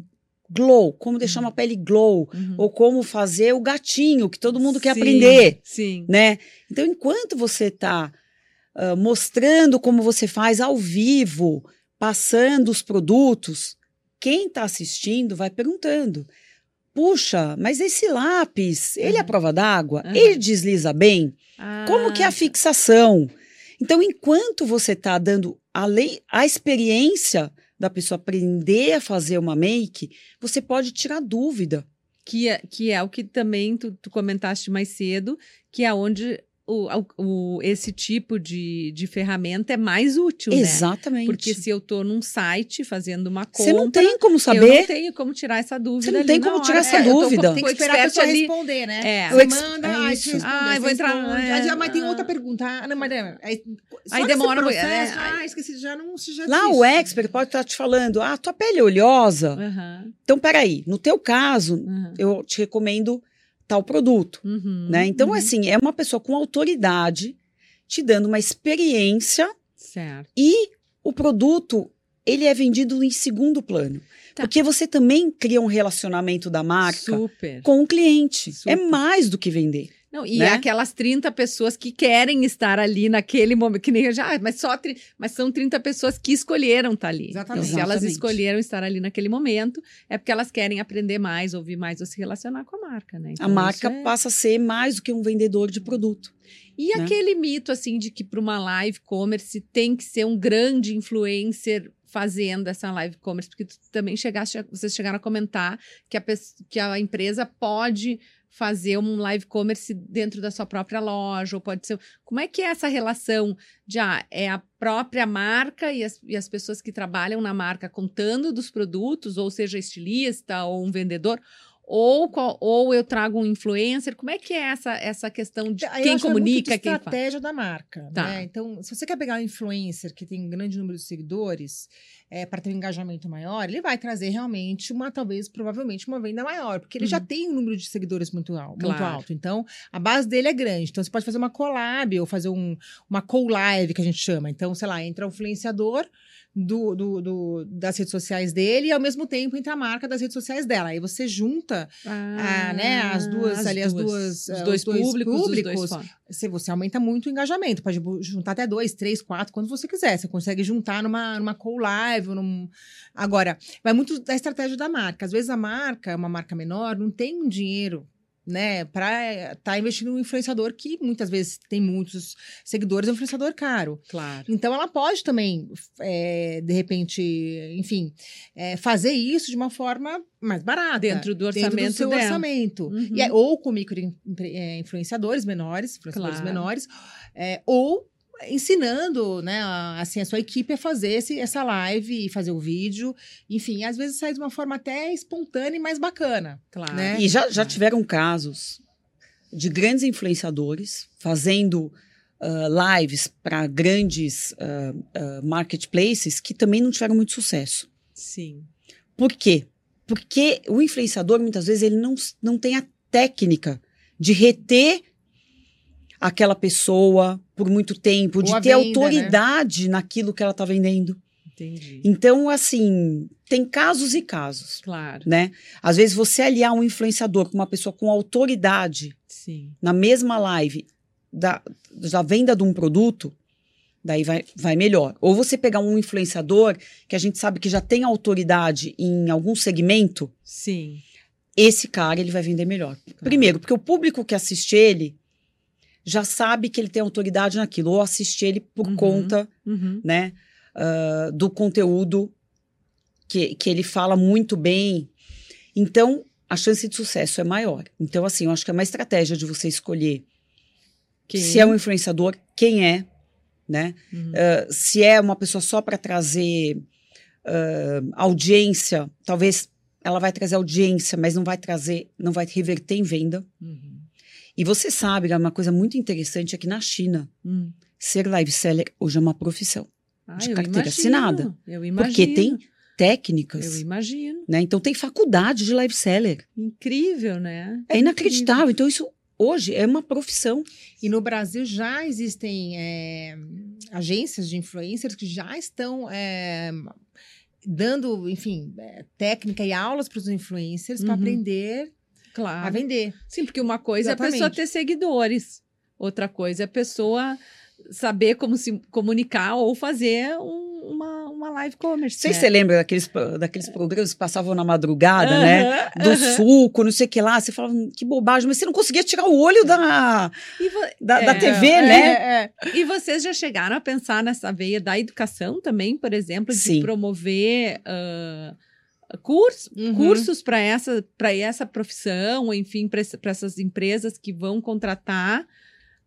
glow, 0.49 0.91
como 0.91 1.17
deixar 1.17 1.39
Uhum. 1.39 1.45
uma 1.45 1.51
pele 1.51 1.75
glow, 1.77 2.27
Uhum. 2.33 2.55
ou 2.57 2.69
como 2.69 3.03
fazer 3.03 3.53
o 3.53 3.61
gatinho 3.61 4.29
que 4.29 4.37
todo 4.39 4.59
mundo 4.59 4.79
quer 4.81 4.93
Sim, 4.95 4.99
aprender, 4.99 5.59
Sim. 5.63 6.05
né? 6.09 6.39
Então, 6.69 6.85
enquanto 6.85 7.37
você 7.37 7.65
está 7.65 8.11
mostrando 8.97 9.79
como 9.79 10.01
você 10.01 10.27
faz 10.27 10.59
ao 10.61 10.77
vivo, 10.77 11.63
passando 12.01 12.69
os 12.69 12.81
produtos, 12.81 13.77
quem 14.19 14.47
está 14.47 14.63
assistindo 14.63 15.35
vai 15.35 15.51
perguntando. 15.51 16.27
Puxa, 16.95 17.55
mas 17.59 17.79
esse 17.79 18.07
lápis, 18.07 18.97
ele 18.97 19.17
é 19.17 19.19
Uhum. 19.19 19.25
prova 19.27 19.53
d'água? 19.53 20.01
Uhum. 20.03 20.15
Ele 20.15 20.35
desliza 20.35 20.91
bem? 20.93 21.35
Como 21.85 22.11
que 22.11 22.23
é 22.23 22.25
a 22.25 22.29
Ah, 22.29 22.31
fixação? 22.31 23.29
Então, 23.79 24.01
enquanto 24.01 24.65
você 24.65 24.93
está 24.93 25.19
dando 25.19 25.59
a, 25.71 25.85
lei, 25.85 26.23
a 26.27 26.43
experiência 26.43 27.51
da 27.79 27.87
pessoa 27.87 28.15
aprender 28.15 28.93
a 28.93 29.01
fazer 29.01 29.37
uma 29.37 29.55
make, 29.55 30.09
você 30.39 30.59
pode 30.59 30.91
tirar 30.91 31.19
dúvida. 31.21 31.85
que 32.25 32.47
é, 32.47 32.59
que 32.67 32.89
é 32.91 33.01
o 33.03 33.09
que 33.09 33.23
também 33.23 33.77
tu, 33.77 33.91
tu 34.01 34.09
comentaste 34.09 34.71
mais 34.71 34.89
cedo, 34.89 35.37
que 35.71 35.83
é 35.83 35.93
onde 35.93 36.43
o, 36.71 37.05
o- 37.17 37.59
esse 37.61 37.91
tipo 37.91 38.39
de, 38.39 38.91
de 38.93 39.07
ferramenta 39.07 39.73
é 39.73 39.77
mais 39.77 40.17
útil, 40.17 40.53
né? 40.53 40.59
Exatamente. 40.59 41.25
Porque 41.25 41.53
se 41.53 41.69
eu 41.69 41.79
tô 41.81 42.03
num 42.03 42.21
site 42.21 42.83
fazendo 42.83 43.27
uma 43.27 43.45
compra, 43.45 43.63
você 43.65 43.73
não 43.73 43.91
tem 43.91 44.17
como 44.17 44.35
eu 44.35 44.39
saber. 44.39 44.79
não 44.79 44.85
tenho 44.87 45.13
como 45.13 45.33
tirar 45.33 45.57
essa 45.59 45.77
dúvida. 45.77 46.11
Você 46.11 46.17
não 46.17 46.25
tem 46.25 46.39
como 46.39 46.55
hora. 46.55 46.63
tirar 46.65 46.79
essa 46.79 46.97
É, 46.97 46.99
eu 47.01 47.03
tô 47.13 47.21
dúvida. 47.21 47.49
com 47.49 47.55
Tem 47.55 47.63
o 47.63 47.67
que 47.67 47.71
esperar 47.73 47.95
a 47.95 47.97
expert 48.05 48.09
pessoa 48.13 48.27
ali. 48.27 48.39
responder, 48.39 48.85
né? 48.87 49.01
É. 49.03 49.29
Você 49.29 49.41
ex- 49.41 49.61
manda, 49.61 49.87
é 49.87 49.95
aí 49.95 50.13
isso. 50.13 50.23
você 50.23 50.31
responde, 50.33 50.53
Ah, 50.55 50.75
eu 50.75 50.81
vou 50.81 50.89
entrar- 50.89 51.39
é, 51.39 51.63
já- 51.63 51.75
mas 51.75 51.91
tem 51.91 52.01
ah. 52.03 52.07
outra 52.09 52.25
pergunta. 52.25 52.65
Ah, 52.65 52.87
não, 52.87 52.95
mas, 52.95 53.11
é, 53.11 53.37
aí, 53.43 53.63
só 54.07 54.15
Aí 54.15 54.25
demora, 54.27 54.61
processo, 54.61 55.13
é, 55.13 55.17
ah, 55.17 55.45
esqueci, 55.45 55.77
já 55.77 55.95
não 55.95 56.15
já 56.17 56.45
Lá 56.47 56.59
disse. 56.67 56.73
o 56.79 56.83
expert 56.83 57.29
pode 57.29 57.49
estar 57.49 57.63
te 57.63 57.75
falando, 57.75 58.21
ah, 58.21 58.37
tua 58.37 58.53
pele 58.53 58.79
é 58.79 58.83
oleosa. 58.83 59.51
Aham, 59.53 60.11
Então, 60.23 60.39
peraí, 60.39 60.83
no 60.87 60.97
teu 60.97 61.19
caso, 61.19 61.83
aham, 61.87 62.13
eu 62.17 62.43
te 62.43 62.59
recomendo 62.59 63.21
tal 63.71 63.81
produto, 63.81 64.41
uhum, 64.43 64.89
né? 64.89 65.05
Então, 65.05 65.29
uhum. 65.29 65.33
assim, 65.33 65.69
é 65.69 65.77
uma 65.77 65.93
pessoa 65.93 66.19
com 66.19 66.35
autoridade 66.35 67.37
te 67.87 68.03
dando 68.03 68.25
uma 68.25 68.37
experiência 68.37 69.49
Certo. 69.73 70.29
e 70.35 70.71
o 71.01 71.13
produto, 71.13 71.89
ele 72.25 72.43
é 72.43 72.53
vendido 72.53 73.01
em 73.01 73.09
segundo 73.09 73.61
plano. 73.61 74.01
Tá. 74.35 74.43
Porque 74.43 74.61
você 74.61 74.85
também 74.85 75.31
cria 75.31 75.61
um 75.61 75.67
relacionamento 75.67 76.49
da 76.49 76.61
marca 76.61 77.15
Super. 77.15 77.61
com 77.61 77.81
o 77.81 77.87
cliente. 77.87 78.51
Super. 78.51 78.71
É 78.71 78.75
mais 78.75 79.29
do 79.29 79.37
que 79.37 79.49
vender. 79.49 79.89
Não, 80.11 80.25
e 80.25 80.39
né? 80.39 80.49
aquelas 80.49 80.91
30 80.91 81.31
pessoas 81.31 81.77
que 81.77 81.89
querem 81.91 82.43
estar 82.43 82.77
ali 82.79 83.07
naquele 83.07 83.55
momento, 83.55 83.81
que 83.81 83.91
nem 83.91 84.11
já, 84.11 84.35
ah, 84.35 84.39
mas 84.41 84.55
só 84.59 84.77
mas 85.17 85.31
são 85.31 85.49
30 85.49 85.79
pessoas 85.79 86.17
que 86.17 86.33
escolheram 86.33 86.93
estar 86.93 87.07
ali. 87.07 87.29
Exatamente. 87.29 87.63
Então, 87.67 87.75
se 87.75 87.79
elas 87.79 87.95
Exatamente. 88.03 88.11
escolheram 88.13 88.59
estar 88.59 88.83
ali 88.83 88.99
naquele 88.99 89.29
momento, 89.29 89.81
é 90.09 90.17
porque 90.17 90.31
elas 90.31 90.51
querem 90.51 90.81
aprender 90.81 91.17
mais, 91.17 91.53
ouvir 91.53 91.77
mais 91.77 92.01
ou 92.01 92.05
se 92.05 92.17
relacionar 92.17 92.65
com 92.65 92.75
a 92.75 92.89
marca, 92.89 93.17
né? 93.17 93.31
Então, 93.31 93.45
a 93.45 93.49
marca 93.49 93.87
é- 93.87 94.03
passa 94.03 94.27
a 94.27 94.31
ser 94.31 94.57
mais 94.59 94.95
do 94.97 95.01
que 95.01 95.13
um 95.13 95.21
vendedor 95.21 95.71
de 95.71 95.79
produto. 95.79 96.33
E 96.77 96.95
né? 96.97 97.03
aquele 97.03 97.33
mito, 97.35 97.71
assim, 97.71 97.97
de 97.97 98.11
que 98.11 98.23
para 98.23 98.39
uma 98.39 98.59
live 98.59 98.99
commerce 99.01 99.61
tem 99.71 99.95
que 99.95 100.03
ser 100.03 100.25
um 100.25 100.37
grande 100.37 100.93
influencer 100.95 101.89
fazendo 102.05 102.67
essa 102.67 102.91
live 102.91 103.15
commerce, 103.17 103.49
porque 103.49 103.63
tu 103.63 103.75
também 103.89 104.17
chegaste, 104.17 104.57
a- 104.57 104.65
vocês 104.69 104.93
chegaram 104.93 105.15
a 105.15 105.19
comentar 105.19 105.79
que 106.09 106.17
a, 106.17 106.23
que 106.69 106.79
a 106.79 106.99
empresa 106.99 107.45
pode 107.45 108.19
fazer 108.51 108.97
um 108.97 109.15
live 109.15 109.45
commerce 109.45 109.93
dentro 109.93 110.41
da 110.41 110.51
sua 110.51 110.65
própria 110.65 110.99
loja, 110.99 111.55
ou 111.55 111.61
pode 111.61 111.87
ser. 111.87 111.97
Como 112.23 112.39
é 112.39 112.47
que 112.47 112.61
é 112.61 112.65
essa 112.65 112.89
relação 112.89 113.55
de 113.87 113.97
ah, 113.97 114.25
é 114.29 114.49
a 114.49 114.61
própria 114.77 115.25
marca 115.25 115.91
e 115.91 116.03
as, 116.03 116.19
e 116.23 116.35
as 116.35 116.49
pessoas 116.49 116.81
que 116.81 116.91
trabalham 116.91 117.39
na 117.39 117.53
marca 117.53 117.87
contando 117.87 118.51
dos 118.51 118.69
produtos, 118.69 119.37
ou 119.37 119.49
seja, 119.49 119.79
estilista 119.79 120.65
ou 120.65 120.85
um 120.85 120.91
vendedor, 120.91 121.39
ou, 121.83 122.29
qual- 122.29 122.57
ou 122.61 122.93
eu 122.93 123.03
trago 123.03 123.39
um 123.39 123.45
influencer? 123.45 124.15
Como 124.15 124.29
é 124.29 124.37
que 124.37 124.53
é 124.53 124.59
essa, 124.71 124.93
essa 124.93 125.29
questão 125.29 125.73
de 125.73 125.85
eu 125.85 125.91
quem 125.91 126.03
que 126.03 126.09
é 126.09 126.19
comunica, 126.19 126.71
de 126.73 126.79
quem 126.79 126.91
faz? 126.91 126.99
estratégia 127.01 127.39
da 127.41 127.51
marca. 127.51 128.09
Tá. 128.13 128.23
né? 128.27 128.43
Então, 128.43 128.81
se 128.81 128.95
você 128.95 129.05
quer 129.05 129.17
pegar 129.17 129.35
um 129.35 129.41
influencer 129.41 130.13
que 130.13 130.25
tem 130.25 130.45
um 130.45 130.49
grande 130.49 130.77
número 130.77 130.97
de 130.97 131.03
seguidores 131.03 131.89
para 132.49 132.61
ter 132.61 132.69
um 132.69 132.77
engajamento 132.77 133.27
maior, 133.27 133.67
ele 133.67 133.81
vai 133.81 133.97
trazer 133.97 134.29
realmente 134.29 134.93
uma, 134.93 135.11
talvez, 135.11 135.49
provavelmente, 135.49 136.07
uma 136.07 136.19
venda 136.19 136.43
maior, 136.43 136.79
porque 136.79 136.97
ele 136.97 137.05
já 137.05 137.17
Uhum. 137.19 137.25
tem 137.25 137.49
um 137.49 137.53
número 137.55 137.75
de 137.75 137.85
seguidores 137.87 138.31
muito, 138.31 138.55
al 138.55 138.69
muito 138.69 138.85
Claro. 138.85 139.03
alto. 139.15 139.33
Então, 139.33 139.65
a 139.91 139.99
base 139.99 140.27
dele 140.29 140.47
é 140.47 140.53
grande. 140.53 140.89
Então, 140.91 141.03
você 141.03 141.09
pode 141.11 141.25
fazer 141.25 141.37
uma 141.37 141.49
collab 141.49 142.17
ou 142.19 142.25
fazer 142.25 142.47
um, 142.49 142.77
uma 143.09 143.21
co-live, 143.21 143.93
que 143.93 144.01
a 144.01 144.05
gente 144.05 144.17
chama. 144.17 144.49
Então, 144.49 144.73
sei 144.73 144.87
lá, 144.87 145.03
entra 145.03 145.25
o 145.25 145.29
influenciador 145.29 146.05
do, 146.53 146.93
do- 146.95 147.21
do- 147.21 147.65
das 147.65 147.97
redes 147.97 148.11
sociais 148.11 148.51
dele 148.51 148.87
e, 148.87 148.91
ao 148.91 148.99
mesmo 148.99 149.25
tempo, 149.25 149.55
entra 149.55 149.73
a 149.73 149.75
marca 149.75 150.07
das 150.07 150.19
redes 150.19 150.33
sociais 150.33 150.65
dela. 150.65 150.89
Aí 150.89 150.99
você 150.99 151.27
junta 151.27 151.87
ah, 152.05 152.73
né, 152.73 153.01
as 153.03 153.25
duas 153.27 153.65
ali, 153.65 153.81
as 153.81 153.93
duas, 153.93 154.47
os 154.47 154.49
eh, 154.49 154.63
dois 154.63 154.81
os 154.81 154.85
dois 154.85 155.01
públicos, 155.01 155.33
os 155.33 155.41
públicos, 155.41 155.89
dois 155.89 156.05
você, 156.29 156.47
você 156.49 156.71
aumenta 156.71 156.99
muito 156.99 157.27
o 157.27 157.29
engajamento. 157.29 157.81
Pode 157.81 158.01
juntar 158.21 158.51
até 158.51 158.67
dois, 158.67 158.93
três, 158.93 159.21
quatro, 159.21 159.53
quando 159.53 159.69
você 159.69 159.87
quiser. 159.87 160.17
Você 160.17 160.27
consegue 160.27 160.63
juntar 160.63 161.01
numa, 161.01 161.39
numa 161.39 161.53
call 161.53 161.77
live. 161.77 162.29
Num... 162.29 162.69
Agora, 163.15 163.57
vai 163.83 163.93
muito 163.93 164.19
da 164.19 164.35
estratégia 164.35 164.75
da 164.75 164.89
marca. 164.89 165.25
Às 165.25 165.31
vezes 165.31 165.49
a 165.49 165.57
marca, 165.57 166.15
uma 166.15 166.29
marca 166.29 166.55
menor, 166.55 166.97
não 166.97 167.09
tem 167.09 167.41
um 167.41 167.47
dinheiro. 167.47 168.05
Né, 168.45 168.85
para 168.85 169.53
estar 169.53 169.77
investindo 169.77 170.07
em 170.09 170.13
um 170.15 170.19
influenciador 170.19 170.73
que 170.73 170.97
muitas 170.99 171.29
vezes 171.29 171.59
tem 171.69 171.79
muitos 171.79 172.35
seguidores, 172.65 173.07
é 173.07 173.11
um 173.11 173.13
influenciador 173.13 173.53
caro. 173.53 174.01
Claro. 174.09 174.45
Então, 174.49 174.73
ela 174.73 174.87
pode 174.87 175.23
também, 175.23 175.69
é, 175.99 176.59
de 176.59 176.73
repente, 176.73 177.21
enfim, 177.77 178.11
é, 178.55 178.75
fazer 178.77 179.11
isso 179.11 179.51
de 179.51 179.55
uma 179.55 179.69
forma 179.69 180.19
mais 180.41 180.63
barata. 180.63 180.97
Dentro 180.99 181.35
do 181.35 181.45
Dentro 181.51 181.61
orçamento 181.65 181.91
do 181.91 181.97
seu 181.97 182.09
dela. 182.09 182.21
orçamento. 182.23 182.87
Uhum. 182.87 183.09
E 183.15 183.21
é- 183.21 183.31
ou 183.31 183.59
com 183.59 183.71
micro 183.71 183.99
é, 184.39 184.79
influenciadores 184.79 185.45
menores, 185.45 185.97
influenciadores 185.97 186.39
Claro. 186.39 186.53
menores, 186.55 186.87
é, 187.35 187.61
ou 187.63 188.09
ensinando, 188.47 189.41
né, 189.41 189.61
a, 189.61 190.01
assim, 190.01 190.19
a 190.19 190.25
sua 190.25 190.39
equipe 190.39 190.73
a 190.73 190.77
fazer 190.77 191.13
esse, 191.13 191.39
essa 191.39 191.63
live 191.63 192.25
e 192.25 192.29
fazer 192.29 192.51
o 192.51 192.59
vídeo. 192.59 193.15
Enfim, 193.49 193.83
às 193.83 193.97
vezes 193.97 194.17
sai 194.17 194.33
de 194.33 194.39
uma 194.39 194.49
forma 194.49 194.75
até 194.75 195.13
espontânea 195.13 195.77
e 195.77 195.79
mais 195.79 195.99
bacana. 195.99 196.61
Claro. 196.71 196.93
né? 196.93 197.17
E 197.19 197.27
já, 197.27 197.49
já 197.49 197.65
tiveram 197.65 198.03
casos 198.03 198.81
de 199.51 199.69
grandes 199.69 200.03
influenciadores 200.03 201.07
fazendo 201.19 201.91
ah, 202.39 202.99
lives 202.99 203.27
para 203.43 203.67
grandes 203.67 204.53
ah, 204.57 204.93
ah, 205.13 205.41
marketplaces 205.43 206.39
que 206.39 206.53
também 206.53 206.81
não 206.81 206.89
tiveram 206.89 207.15
muito 207.15 207.33
sucesso. 207.33 207.87
Sim. 208.13 208.63
Por 209.15 209.31
quê? 209.33 209.67
Porque 210.07 210.61
o 210.67 210.81
influenciador, 210.81 211.39
muitas 211.39 211.67
vezes, 211.67 211.83
ele 211.83 211.97
não, 211.97 212.15
não 212.41 212.57
tem 212.57 212.75
a 212.75 212.85
técnica 213.11 213.79
de 214.19 214.33
reter 214.33 215.03
aquela 216.19 216.55
pessoa 216.55 217.39
por 217.63 217.69
muito 217.69 217.93
tempo, 217.99 218.39
Ou 218.39 218.43
de 218.43 218.51
ter 218.53 218.75
venda, 218.75 218.77
né? 218.77 218.87
autoridade 218.87 219.87
naquilo 219.87 220.33
que 220.33 220.41
ela 220.41 220.51
está 220.51 220.65
vendendo. 220.65 221.15
Entendi. 221.53 222.01
Então, 222.03 222.49
assim, 222.49 223.29
tem 223.47 223.63
casos 223.65 224.15
e 224.15 224.21
casos, 224.23 224.81
Claro. 224.81 225.21
né? 225.27 225.51
Às 225.81 225.97
vezes, 225.97 226.15
você 226.15 226.41
aliar 226.41 226.73
um 226.73 226.83
influenciador 226.83 227.49
com 227.49 227.55
uma 227.55 227.67
pessoa 227.67 227.93
com 227.93 228.09
autoridade 228.09 229.15
Sim. 229.27 229.69
na 229.79 229.93
mesma 229.93 230.39
live 230.39 230.87
da, 231.31 231.61
da 231.91 232.23
venda 232.23 232.55
de 232.55 232.63
um 232.63 232.73
produto, 232.73 233.31
daí 234.03 234.23
vai, 234.23 234.43
vai 234.55 234.75
melhor. 234.75 235.15
Ou 235.21 235.35
você 235.35 235.55
pegar 235.55 235.81
um 235.81 235.99
influenciador 235.99 236.75
que 237.07 237.15
a 237.15 237.19
gente 237.19 237.37
sabe 237.37 237.59
que 237.59 237.69
já 237.69 237.79
tem 237.79 238.03
autoridade 238.03 238.95
em 238.97 239.29
algum 239.29 239.55
segmento, 239.55 240.31
Sim. 240.43 240.97
esse 241.55 241.87
cara 241.87 242.19
ele 242.19 242.31
vai 242.31 242.41
vender 242.41 242.65
melhor. 242.65 242.97
Primeiro, 243.19 243.59
porque 243.59 243.73
o 243.73 243.77
público 243.77 244.25
que 244.25 244.33
assiste 244.33 244.75
ele 244.75 245.15
já 246.05 246.23
sabe 246.23 246.69
que 246.69 246.79
ele 246.81 246.89
tem 246.89 247.01
autoridade 247.01 247.57
naquilo, 247.57 247.91
ou 247.91 248.01
assiste 248.01 248.45
ele 248.45 248.59
por 248.59 248.87
Uhum. 248.87 248.95
conta, 248.95 249.47
Uhum. 249.65 250.01
né, 250.03 250.33
ah, 250.75 251.29
do 251.33 251.49
conteúdo 251.49 252.31
que, 253.27 253.55
que 253.55 253.69
ele 253.69 253.83
fala 253.83 254.15
muito 254.15 254.57
bem. 254.57 255.09
Então, 255.75 256.25
a 256.49 256.57
chance 256.57 256.87
de 256.87 256.95
sucesso 256.95 257.39
é 257.39 257.43
maior. 257.43 257.83
Então, 257.99 258.25
assim, 258.25 258.45
eu 258.45 258.51
acho 258.51 258.65
que 258.65 258.71
é 258.71 258.73
uma 258.73 258.83
estratégia 258.83 259.37
de 259.37 259.45
você 259.45 259.67
escolher 259.69 260.23
Quem? 261.27 261.41
se 261.41 261.59
é 261.59 261.65
um 261.65 261.73
influenciador, 261.75 262.35
quem 262.57 262.85
é, 262.85 263.05
né? 263.67 263.95
Uhum. 264.11 264.31
Uh, 264.31 264.73
se 264.73 265.01
é 265.01 265.21
uma 265.21 265.35
pessoa 265.35 265.61
só 265.61 265.81
para 265.81 265.97
trazer 265.97 266.75
uh, 267.45 268.11
audiência, 268.13 269.09
talvez 269.25 269.69
ela 270.03 270.19
vai 270.19 270.31
trazer 270.33 270.55
audiência, 270.55 271.17
mas 271.17 271.35
não 271.35 271.43
vai 271.43 271.57
trazer, 271.57 272.09
não 272.17 272.31
vai 272.33 272.45
reverter 272.45 272.95
em 272.95 273.03
venda. 273.03 273.45
Uhum. 273.61 274.00
E 274.57 274.63
você 274.63 274.91
sabe, 274.91 275.31
é 275.31 275.37
uma 275.37 275.51
coisa 275.51 275.71
muito 275.71 275.97
interessante 275.97 276.55
aqui 276.55 276.67
na 276.67 276.79
China, 276.81 277.29
Hum. 277.45 277.71
ser 277.99 278.27
live 278.27 278.51
seller 278.51 278.85
hoje 278.99 279.17
é 279.17 279.21
uma 279.21 279.33
profissão, 279.33 279.87
Ah, 280.27 280.37
De 280.37 280.47
carteira 280.53 280.79
imagino, 280.87 280.89
assinada. 280.89 281.55
Eu 281.67 281.83
imagino. 281.83 282.13
porque 282.15 282.27
tem 282.33 282.57
técnicas, 282.97 283.75
Eu 283.75 283.81
imagino. 283.81 284.43
né? 284.47 284.61
Então 284.61 284.79
tem 284.79 284.93
faculdade 284.93 285.65
de 285.65 285.73
live 285.73 285.93
seller. 285.93 286.45
Incrível, 286.57 287.39
né? 287.39 287.83
É 287.89 287.97
inacreditável. 287.97 288.69
Então 288.69 288.87
isso 288.87 289.09
hoje 289.37 289.73
é 289.73 289.85
uma 289.85 290.03
profissão. 290.03 290.63
E 291.01 291.09
no 291.09 291.19
Brasil 291.19 291.65
já 291.65 292.05
existem 292.05 292.77
é, 292.77 293.37
agências 293.91 294.47
de 294.47 294.55
influencers 294.57 295.15
que 295.15 295.25
já 295.25 295.57
estão 295.57 296.09
é, 296.11 296.71
dando, 297.65 298.29
enfim, 298.29 298.73
é, 298.77 299.05
técnica 299.17 299.65
e 299.65 299.73
aulas 299.73 300.07
para 300.07 300.19
os 300.19 300.27
influencers 300.27 301.01
para 301.01 301.09
Uhum. 301.13 301.19
aprender 301.19 301.91
Claro. 302.33 302.67
a 302.67 302.69
vender. 302.69 303.13
Sim, 303.27 303.45
porque 303.45 303.61
uma 303.61 303.77
coisa 303.79 304.11
é 304.11 304.13
a 304.13 304.15
pessoa 304.15 304.29
Exatamente. 304.35 304.55
ter 304.57 304.67
seguidores, 304.67 305.61
outra 305.97 306.27
coisa 306.27 306.63
é 306.63 306.65
a 306.65 306.67
pessoa 306.67 307.37
saber 307.89 308.35
como 308.35 308.55
se 308.57 308.79
comunicar 308.91 309.55
ou 309.55 309.73
fazer 309.73 310.37
um- 310.37 310.71
uma, 310.83 311.29
uma 311.29 311.49
live 311.51 311.75
commerce. 311.77 312.17
Não 312.17 312.21
sei 312.21 312.29
né? 312.31 312.33
se 312.35 312.39
você 312.41 312.49
lembra 312.49 312.75
daqueles, 312.77 313.07
daqueles 313.39 313.69
programas 313.69 314.13
que 314.13 314.19
passavam 314.19 314.53
na 314.55 314.63
madrugada, 314.63 315.37
né? 315.39 315.61
Aham, 315.63 315.89
Do 316.03 316.09
aham. 316.11 316.35
suco, 316.35 316.83
não 316.83 316.91
sei 316.91 317.05
o 317.05 317.09
que 317.09 317.21
lá. 317.21 317.39
Você 317.39 317.51
falava, 317.51 317.73
que 317.95 318.03
bobagem, 318.05 318.47
mas 318.47 318.57
você 318.57 318.65
não 318.65 318.73
conseguia 318.73 319.03
tirar 319.03 319.25
o 319.25 319.39
olho 319.39 319.63
da, 319.63 320.31
da, 320.99 321.21
da 321.21 321.31
É, 321.31 321.39
TV, 321.39 321.67
É, 321.67 321.81
né? 321.81 322.07
é. 322.13 322.51
e 322.73 322.83
vocês 322.83 323.21
já 323.23 323.31
chegaram 323.33 323.75
a 323.75 323.79
pensar 323.81 324.23
nessa 324.23 324.51
veia 324.51 324.79
da 324.81 324.97
educação 324.97 325.61
também, 325.61 325.95
por 325.97 326.13
exemplo, 326.13 326.53
de 326.53 326.59
Sim. 326.59 326.81
promover 326.81 327.79
ah, 327.85 328.55
curso, 329.21 329.69
Uhum. 329.75 329.95
cursos 329.95 330.41
para 330.41 330.59
essa, 330.59 331.03
para 331.17 331.33
essa 331.35 331.65
profissão, 331.65 332.53
enfim, 332.53 332.87
para 332.87 333.01
essas 333.31 333.57
empresas 333.57 334.17
que 334.17 334.31
vão 334.33 334.61
contratar 334.61 335.45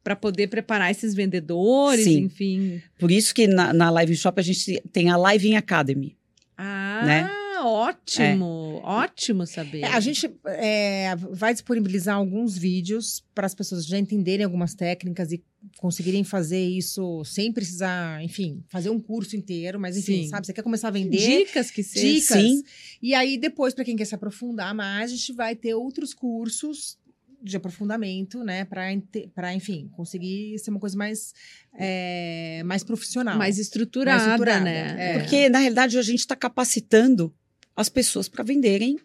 para 0.03 0.15
poder 0.15 0.49
preparar 0.49 0.91
esses 0.91 1.15
vendedores, 1.15 2.05
Sim. 2.05 2.25
enfim. 2.25 2.83
Por 2.99 3.11
isso 3.11 3.35
que 3.35 3.47
na, 3.47 3.73
na 3.73 3.91
Live 3.91 4.15
Shop 4.17 4.39
a 4.39 4.43
gente 4.43 4.83
tem 4.93 5.11
a 5.11 5.17
Live 5.17 5.55
Academy. 5.57 6.17
Ah, 6.59 7.03
Né? 7.05 7.31
Ótimo, 7.65 8.81
ótimo 8.85 9.47
saber. 9.47 9.81
É, 9.81 9.87
a 9.87 10.01
gente 10.01 10.31
é, 10.47 11.15
vai 11.31 11.53
disponibilizar 11.53 12.17
alguns 12.17 12.57
vídeos 12.57 13.25
para 13.35 13.47
as 13.47 13.55
pessoas 13.55 13.87
já 13.87 13.99
entenderem 13.99 14.45
algumas 14.45 14.75
técnicas 14.75 15.33
e 15.33 15.43
conseguirem 15.79 16.25
fazer 16.25 16.63
isso 16.63 17.25
sem 17.25 17.53
precisar, 17.53 18.23
enfim, 18.23 18.63
fazer 18.69 18.91
um 18.91 19.01
curso 19.01 19.37
inteiro, 19.37 19.81
mas 19.81 19.97
enfim, 19.97 20.25
Sim. 20.25 20.29
sabe, 20.29 20.47
você 20.47 20.53
quer 20.53 20.63
começar 20.63 20.89
a 20.89 20.93
vender, 20.93 21.45
dicas 21.45 21.71
que 21.71 21.83
sejam. 21.83 22.13
dicas. 22.13 22.39
Sim. 22.39 22.63
E 23.03 23.15
aí 23.15 23.39
depois, 23.39 23.75
para 23.75 23.85
quem 23.85 23.97
quer 23.97 24.05
se 24.05 24.15
aprofundar 24.15 24.75
mais, 24.75 25.11
a 25.11 25.15
gente 25.17 25.33
vai 25.33 25.57
ter 25.57 25.75
outros 25.75 26.13
cursos 26.13 26.99
de 27.43 27.57
aprofundamento, 27.59 28.43
né, 28.43 28.65
para 28.65 29.55
enfim, 29.55 29.91
conseguir 29.93 30.59
ser 30.59 30.71
uma 30.71 30.81
coisa 30.81 30.97
mais 30.97 31.35
é, 31.79 32.63
mais 32.65 32.83
profissional. 32.83 33.37
mais 33.37 33.59
estruturada, 33.59 34.17
Mais 34.17 34.33
estruturada, 34.33 34.65
né? 34.65 34.97
é. 34.99 35.19
Porque, 35.19 35.51
na 35.51 35.59
realidade, 35.59 35.99
a 35.99 36.03
gente 36.03 36.21
está 36.21 36.35
capacitando 36.35 37.35
as 37.77 37.89
pessoas 37.89 38.29
para 38.29 38.45
venderem 38.45 38.99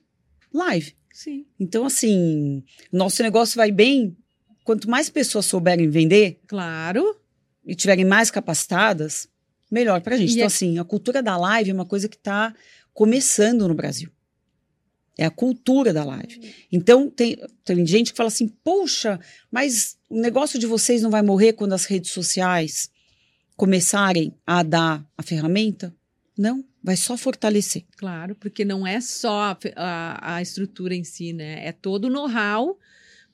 live. 0.53 0.95
Sim. 1.13 1.45
Então, 1.59 1.85
assim, 1.85 2.63
nosso 2.91 3.21
negócio 3.23 3.55
vai 3.57 3.71
bem. 3.71 4.15
Quanto 4.63 4.89
mais 4.89 5.09
pessoas 5.09 5.45
souberem 5.45 5.89
vender 5.89 6.39
Claro. 6.47 7.19
e 7.65 7.75
tiverem 7.75 8.05
mais 8.05 8.29
capacitadas, 8.31 9.27
melhor 9.71 10.01
para 10.01 10.15
a 10.15 10.17
gente. 10.17 10.29
E 10.29 10.33
então, 10.33 10.43
é- 10.43 10.47
assim, 10.47 10.77
a 10.79 10.83
cultura 10.83 11.21
da 11.23 11.35
live 11.37 11.71
é 11.71 11.73
uma 11.73 11.85
coisa 11.85 12.07
que 12.07 12.15
está 12.17 12.53
começando 12.93 13.67
no 13.67 13.73
Brasil. 13.73 14.09
É 15.17 15.25
a 15.25 15.29
cultura 15.31 15.91
da 15.91 16.03
live. 16.05 16.53
Então, 16.71 17.09
tem, 17.09 17.35
tem 17.65 17.85
gente 17.85 18.11
que 18.11 18.17
fala 18.17 18.27
assim: 18.29 18.47
poxa, 18.47 19.19
mas 19.51 19.97
o 20.09 20.19
negócio 20.21 20.57
de 20.57 20.65
vocês 20.65 21.01
não 21.01 21.09
vai 21.09 21.21
morrer 21.21 21.53
quando 21.53 21.73
as 21.73 21.83
redes 21.85 22.11
sociais 22.11 22.89
começarem 23.57 24.33
a 24.45 24.63
dar 24.63 25.05
a 25.17 25.23
ferramenta? 25.23 25.93
Não, 26.37 26.63
vai 26.83 26.95
só 26.95 27.17
fortalecer. 27.17 27.83
Claro, 27.97 28.35
porque 28.35 28.63
não 28.63 28.85
é 28.85 29.01
só 29.01 29.55
a 29.75 30.35
a, 30.35 30.41
estrutura 30.41 30.95
em 30.95 31.03
si, 31.03 31.33
né? 31.33 31.65
É 31.67 31.71
todo 31.71 32.05
o 32.05 32.09
know-how, 32.09 32.77